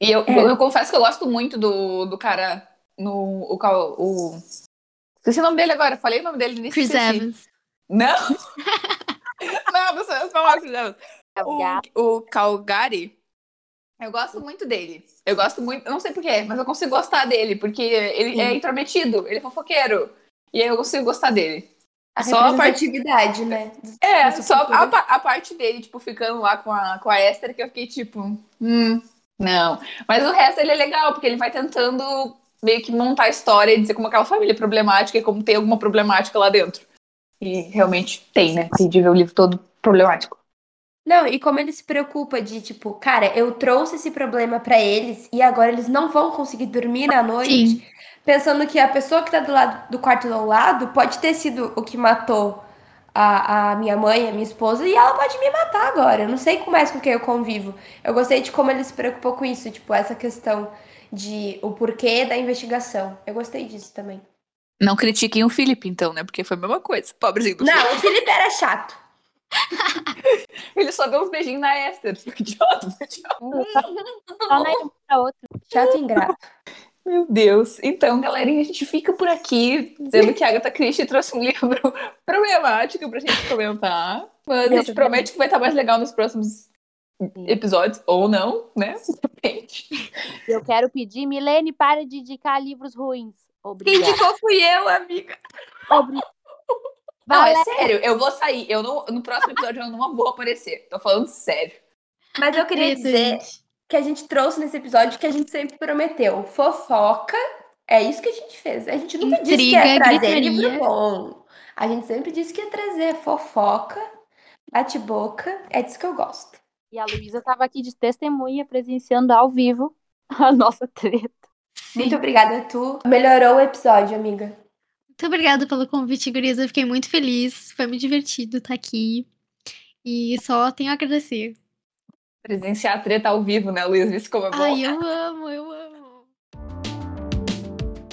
E 0.00 0.10
eu, 0.10 0.22
é. 0.26 0.50
eu 0.50 0.56
confesso 0.56 0.90
que 0.90 0.96
eu 0.96 1.00
gosto 1.00 1.26
muito 1.26 1.58
do, 1.58 2.04
do 2.04 2.18
cara 2.18 2.68
no. 2.98 3.46
O, 3.50 3.58
o, 3.98 4.36
Esqueci 5.16 5.40
o 5.40 5.42
nome 5.42 5.56
dele 5.56 5.72
agora, 5.72 5.96
falei 5.96 6.20
o 6.20 6.22
nome 6.22 6.38
dele 6.38 6.60
nisso. 6.60 6.74
Chris 6.74 6.90
Evans. 6.90 7.48
Não! 7.88 8.16
não, 9.72 9.94
não, 9.94 9.94
não, 9.94 10.06
não, 10.06 10.32
não, 10.32 10.60
Chris 10.60 10.72
Evans. 10.72 10.96
O, 11.94 12.16
o 12.16 12.22
Calgary. 12.22 13.17
Eu 14.00 14.12
gosto 14.12 14.40
muito 14.40 14.66
dele. 14.66 15.04
Eu 15.26 15.34
gosto 15.34 15.60
muito, 15.60 15.88
não 15.90 15.98
sei 15.98 16.12
porquê, 16.12 16.42
mas 16.42 16.58
eu 16.58 16.64
consigo 16.64 16.90
gostar 16.90 17.24
dele, 17.24 17.56
porque 17.56 17.82
ele 17.82 18.34
Sim. 18.34 18.40
é 18.40 18.54
intrometido, 18.54 19.26
ele 19.26 19.38
é 19.38 19.40
fofoqueiro. 19.40 20.08
E 20.52 20.62
aí 20.62 20.68
eu 20.68 20.76
consigo 20.76 21.04
gostar 21.04 21.30
dele. 21.30 21.68
A 22.14 22.22
só 22.24 22.38
a 22.38 22.54
parte 22.54 22.88
né? 23.44 23.70
É, 24.00 24.30
só 24.32 24.54
a, 24.54 24.82
a, 24.82 25.18
parte 25.20 25.54
dele, 25.54 25.80
tipo, 25.80 26.00
ficando 26.00 26.40
lá 26.40 26.56
com 26.56 26.72
a, 26.72 26.98
com 26.98 27.08
a 27.08 27.20
Esther, 27.20 27.54
que 27.54 27.62
eu 27.62 27.68
fiquei 27.68 27.86
tipo, 27.86 28.36
hum, 28.60 29.00
não. 29.38 29.80
Mas 30.06 30.26
o 30.26 30.32
resto 30.32 30.60
ele 30.60 30.72
é 30.72 30.74
legal, 30.74 31.12
porque 31.12 31.26
ele 31.26 31.36
vai 31.36 31.50
tentando 31.50 32.36
meio 32.62 32.82
que 32.82 32.90
montar 32.90 33.24
a 33.24 33.28
história 33.28 33.72
e 33.72 33.80
dizer 33.80 33.94
como 33.94 34.08
aquela 34.08 34.24
família 34.24 34.52
é 34.52 34.56
problemática 34.56 35.18
e 35.18 35.22
como 35.22 35.44
tem 35.44 35.54
alguma 35.54 35.78
problemática 35.78 36.38
lá 36.38 36.48
dentro. 36.48 36.82
E 37.40 37.62
realmente 37.62 38.26
tem, 38.34 38.54
né? 38.54 38.68
De 38.76 39.00
ver 39.00 39.10
o 39.10 39.14
livro 39.14 39.32
todo 39.32 39.60
problemático. 39.80 40.37
Não, 41.08 41.26
e 41.26 41.40
como 41.40 41.58
ele 41.58 41.72
se 41.72 41.82
preocupa 41.82 42.38
de, 42.38 42.60
tipo, 42.60 42.92
cara, 42.92 43.32
eu 43.34 43.52
trouxe 43.52 43.96
esse 43.96 44.10
problema 44.10 44.60
pra 44.60 44.78
eles 44.78 45.26
e 45.32 45.40
agora 45.40 45.72
eles 45.72 45.88
não 45.88 46.10
vão 46.10 46.32
conseguir 46.32 46.66
dormir 46.66 47.06
na 47.06 47.22
noite, 47.22 47.66
Sim. 47.66 47.82
pensando 48.26 48.66
que 48.66 48.78
a 48.78 48.86
pessoa 48.86 49.22
que 49.22 49.30
tá 49.30 49.40
do 49.40 49.50
lado 49.50 49.90
do 49.90 49.98
quarto 49.98 50.30
ao 50.30 50.44
lado 50.44 50.88
pode 50.88 51.18
ter 51.18 51.32
sido 51.32 51.72
o 51.74 51.82
que 51.82 51.96
matou 51.96 52.62
a, 53.14 53.70
a 53.70 53.76
minha 53.76 53.96
mãe, 53.96 54.28
a 54.28 54.32
minha 54.32 54.42
esposa, 54.42 54.86
e 54.86 54.94
ela 54.94 55.14
pode 55.14 55.38
me 55.38 55.50
matar 55.50 55.88
agora. 55.88 56.24
Eu 56.24 56.28
não 56.28 56.36
sei 56.36 56.58
com 56.58 56.70
mais 56.70 56.90
com 56.90 57.00
quem 57.00 57.14
eu 57.14 57.20
convivo. 57.20 57.74
Eu 58.04 58.12
gostei 58.12 58.42
de 58.42 58.52
como 58.52 58.70
ele 58.70 58.84
se 58.84 58.92
preocupou 58.92 59.32
com 59.32 59.46
isso, 59.46 59.70
tipo, 59.70 59.94
essa 59.94 60.14
questão 60.14 60.70
de 61.10 61.58
o 61.62 61.70
porquê 61.70 62.26
da 62.26 62.36
investigação. 62.36 63.18
Eu 63.26 63.32
gostei 63.32 63.64
disso 63.64 63.94
também. 63.94 64.20
Não 64.78 64.94
critiquem 64.94 65.42
o 65.42 65.48
Felipe, 65.48 65.88
então, 65.88 66.12
né? 66.12 66.22
Porque 66.22 66.44
foi 66.44 66.58
a 66.58 66.60
mesma 66.60 66.80
coisa. 66.80 67.14
Pobrezinho 67.18 67.56
do 67.56 67.64
Felipe. 67.64 67.82
Não, 67.82 67.96
o 67.96 67.98
Felipe 67.98 68.30
era 68.30 68.50
chato. 68.50 69.07
Ele 70.76 70.92
só 70.92 71.06
deu 71.06 71.22
uns 71.22 71.30
beijinhos 71.30 71.60
na 71.60 71.88
Esther. 71.88 72.16
Idiota, 72.38 72.96
idiota. 73.00 73.66
Só 74.42 74.62
na 74.62 74.90
pra 75.06 75.18
outra. 75.18 75.48
Chato 75.72 75.96
e 75.96 76.00
ingrato. 76.00 76.36
Meu 77.04 77.26
Deus. 77.28 77.78
Então, 77.82 78.20
galerinha, 78.20 78.60
a 78.60 78.64
gente 78.64 78.84
fica 78.84 79.14
por 79.14 79.28
aqui 79.28 79.96
dizendo 79.98 80.34
que 80.34 80.44
a 80.44 80.48
Agatha 80.48 80.70
Christie 80.70 81.06
trouxe 81.06 81.34
um 81.36 81.42
livro 81.42 81.80
problemático 82.26 83.08
pra 83.08 83.20
gente 83.20 83.48
comentar. 83.48 84.28
Mas 84.46 84.70
a 84.70 84.76
gente 84.76 84.92
promete 84.92 85.32
que 85.32 85.38
vai 85.38 85.46
estar 85.46 85.58
mais 85.58 85.74
legal 85.74 85.98
nos 85.98 86.12
próximos 86.12 86.68
episódios. 87.46 88.02
Ou 88.06 88.28
não, 88.28 88.70
né? 88.76 88.94
Eu 90.46 90.62
quero 90.62 90.90
pedir, 90.90 91.26
Milene, 91.26 91.72
para 91.72 92.04
de 92.04 92.16
indicar 92.16 92.62
livros 92.62 92.94
ruins. 92.94 93.34
Quem 93.62 93.72
Obrigada. 93.72 94.10
indicou 94.10 94.38
fui 94.38 94.62
eu, 94.62 94.88
amiga. 94.88 95.36
Obrigada. 95.90 96.37
Não, 97.28 97.44
é 97.44 97.56
sério. 97.56 97.98
Eu 98.02 98.18
vou 98.18 98.30
sair. 98.32 98.70
Eu 98.70 98.82
não, 98.82 99.04
no 99.06 99.22
próximo 99.22 99.52
episódio 99.52 99.82
eu 99.82 99.88
não 99.90 100.16
vou 100.16 100.28
aparecer. 100.28 100.88
Tô 100.90 100.98
falando 100.98 101.26
sério. 101.28 101.72
Mas 102.38 102.56
eu 102.56 102.66
queria 102.66 102.86
Eita, 102.86 103.02
dizer 103.02 103.40
gente. 103.40 103.64
que 103.88 103.96
a 103.96 104.02
gente 104.02 104.26
trouxe 104.28 104.60
nesse 104.60 104.76
episódio 104.76 105.18
que 105.18 105.26
a 105.26 105.30
gente 105.30 105.50
sempre 105.50 105.78
prometeu. 105.78 106.44
Fofoca, 106.44 107.36
é 107.86 108.02
isso 108.02 108.22
que 108.22 108.28
a 108.28 108.32
gente 108.32 108.56
fez. 108.58 108.88
A 108.88 108.96
gente 108.96 109.18
nunca 109.18 109.38
disse 109.42 109.66
que 109.66 109.76
ia 109.76 109.86
Intriga, 109.86 109.94
trazer 109.94 110.40
gritaria. 110.40 110.50
livro 110.50 110.70
bom. 110.78 111.46
A 111.76 111.88
gente 111.88 112.06
sempre 112.06 112.32
disse 112.32 112.52
que 112.52 112.60
ia 112.60 112.70
trazer 112.70 113.14
fofoca, 113.16 114.00
bate-boca. 114.72 115.50
É 115.70 115.82
disso 115.82 115.98
que 115.98 116.06
eu 116.06 116.14
gosto. 116.14 116.58
E 116.92 116.98
a 116.98 117.06
Luísa 117.06 117.38
estava 117.38 117.64
aqui 117.64 117.82
de 117.82 117.94
testemunha, 117.94 118.64
presenciando 118.66 119.32
ao 119.32 119.50
vivo 119.50 119.96
a 120.28 120.52
nossa 120.52 120.86
treta. 120.88 121.30
Sim. 121.74 122.00
Muito 122.00 122.16
obrigada, 122.16 122.62
tu. 122.68 122.98
Melhorou 123.06 123.56
o 123.56 123.60
episódio, 123.60 124.16
amiga. 124.16 124.56
Muito 125.20 125.34
obrigada 125.34 125.66
pelo 125.66 125.84
convite, 125.84 126.30
Gurias. 126.30 126.58
Eu 126.58 126.68
fiquei 126.68 126.84
muito 126.84 127.10
feliz. 127.10 127.72
Foi 127.72 127.88
muito 127.88 128.00
divertido 128.00 128.58
estar 128.58 128.72
aqui. 128.72 129.26
E 130.04 130.36
só 130.40 130.70
tenho 130.70 130.90
a 130.90 130.92
agradecer. 130.92 131.54
Presenciar 132.40 132.96
a 132.96 133.00
treta 133.00 133.28
ao 133.28 133.42
vivo, 133.42 133.72
né, 133.72 133.84
Luiz? 133.84 134.08
Viu 134.08 134.30
como 134.30 134.46
é 134.46 134.50
bom? 134.50 134.56
Ai, 134.62 134.86
eu 134.86 135.02
amo, 135.02 135.48
eu 135.48 135.64
amo. 135.64 135.67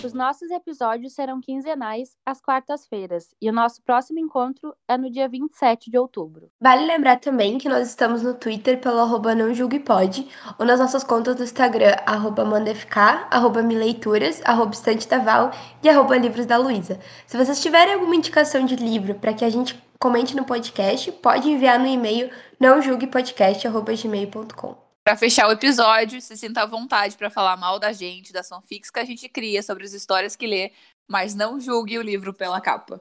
Os 0.05 0.13
nossos 0.13 0.51
episódios 0.51 1.13
serão 1.13 1.41
quinzenais 1.41 2.15
às 2.23 2.39
quartas-feiras. 2.39 3.33
E 3.41 3.49
o 3.49 3.53
nosso 3.53 3.81
próximo 3.81 4.19
encontro 4.19 4.75
é 4.87 4.99
no 4.99 5.09
dia 5.09 5.27
27 5.27 5.89
de 5.89 5.97
outubro. 5.97 6.51
Vale 6.61 6.85
lembrar 6.85 7.19
também 7.19 7.57
que 7.57 7.67
nós 7.67 7.87
estamos 7.87 8.21
no 8.21 8.35
Twitter 8.35 8.79
pelo 8.79 8.99
arroba 8.99 9.33
não 9.33 9.51
julgue 9.51 9.79
pode, 9.79 10.27
ou 10.59 10.65
nas 10.65 10.79
nossas 10.79 11.03
contas 11.03 11.35
do 11.35 11.43
Instagram, 11.43 11.95
arroba 12.05 12.45
mandafk, 12.45 12.95
arroba 13.31 13.63
mileituras, 13.63 14.43
arroba 14.45 14.73
estante 14.73 15.07
da 15.07 15.17
Val 15.17 15.49
e 15.81 15.89
arroba 15.89 16.15
livros 16.17 16.45
da 16.45 16.57
Luísa. 16.57 16.99
Se 17.25 17.35
vocês 17.35 17.59
tiverem 17.59 17.95
alguma 17.95 18.15
indicação 18.15 18.63
de 18.63 18.75
livro 18.75 19.15
para 19.15 19.33
que 19.33 19.43
a 19.43 19.49
gente 19.49 19.83
comente 19.99 20.35
no 20.35 20.45
podcast, 20.45 21.11
pode 21.13 21.49
enviar 21.49 21.79
no 21.79 21.87
e-mail 21.87 22.29
não 22.59 22.79
gmail.com. 22.79 24.84
Pra 25.05 25.15
fechar 25.15 25.47
o 25.47 25.51
episódio, 25.51 26.19
se 26.19 26.35
sinta 26.35 26.63
à 26.63 26.65
vontade 26.65 27.15
pra 27.15 27.29
falar 27.29 27.55
mal 27.57 27.77
da 27.77 27.93
gente, 27.93 28.33
das 28.33 28.49
fanfics 28.49 28.89
que 28.89 28.99
a 28.99 29.05
gente 29.05 29.29
cria 29.29 29.61
sobre 29.61 29.83
as 29.83 29.93
histórias 29.93 30.35
que 30.35 30.47
lê, 30.47 30.71
mas 31.07 31.35
não 31.35 31.59
julgue 31.59 31.99
o 31.99 32.01
livro 32.01 32.33
pela 32.33 32.59
capa. 32.59 32.99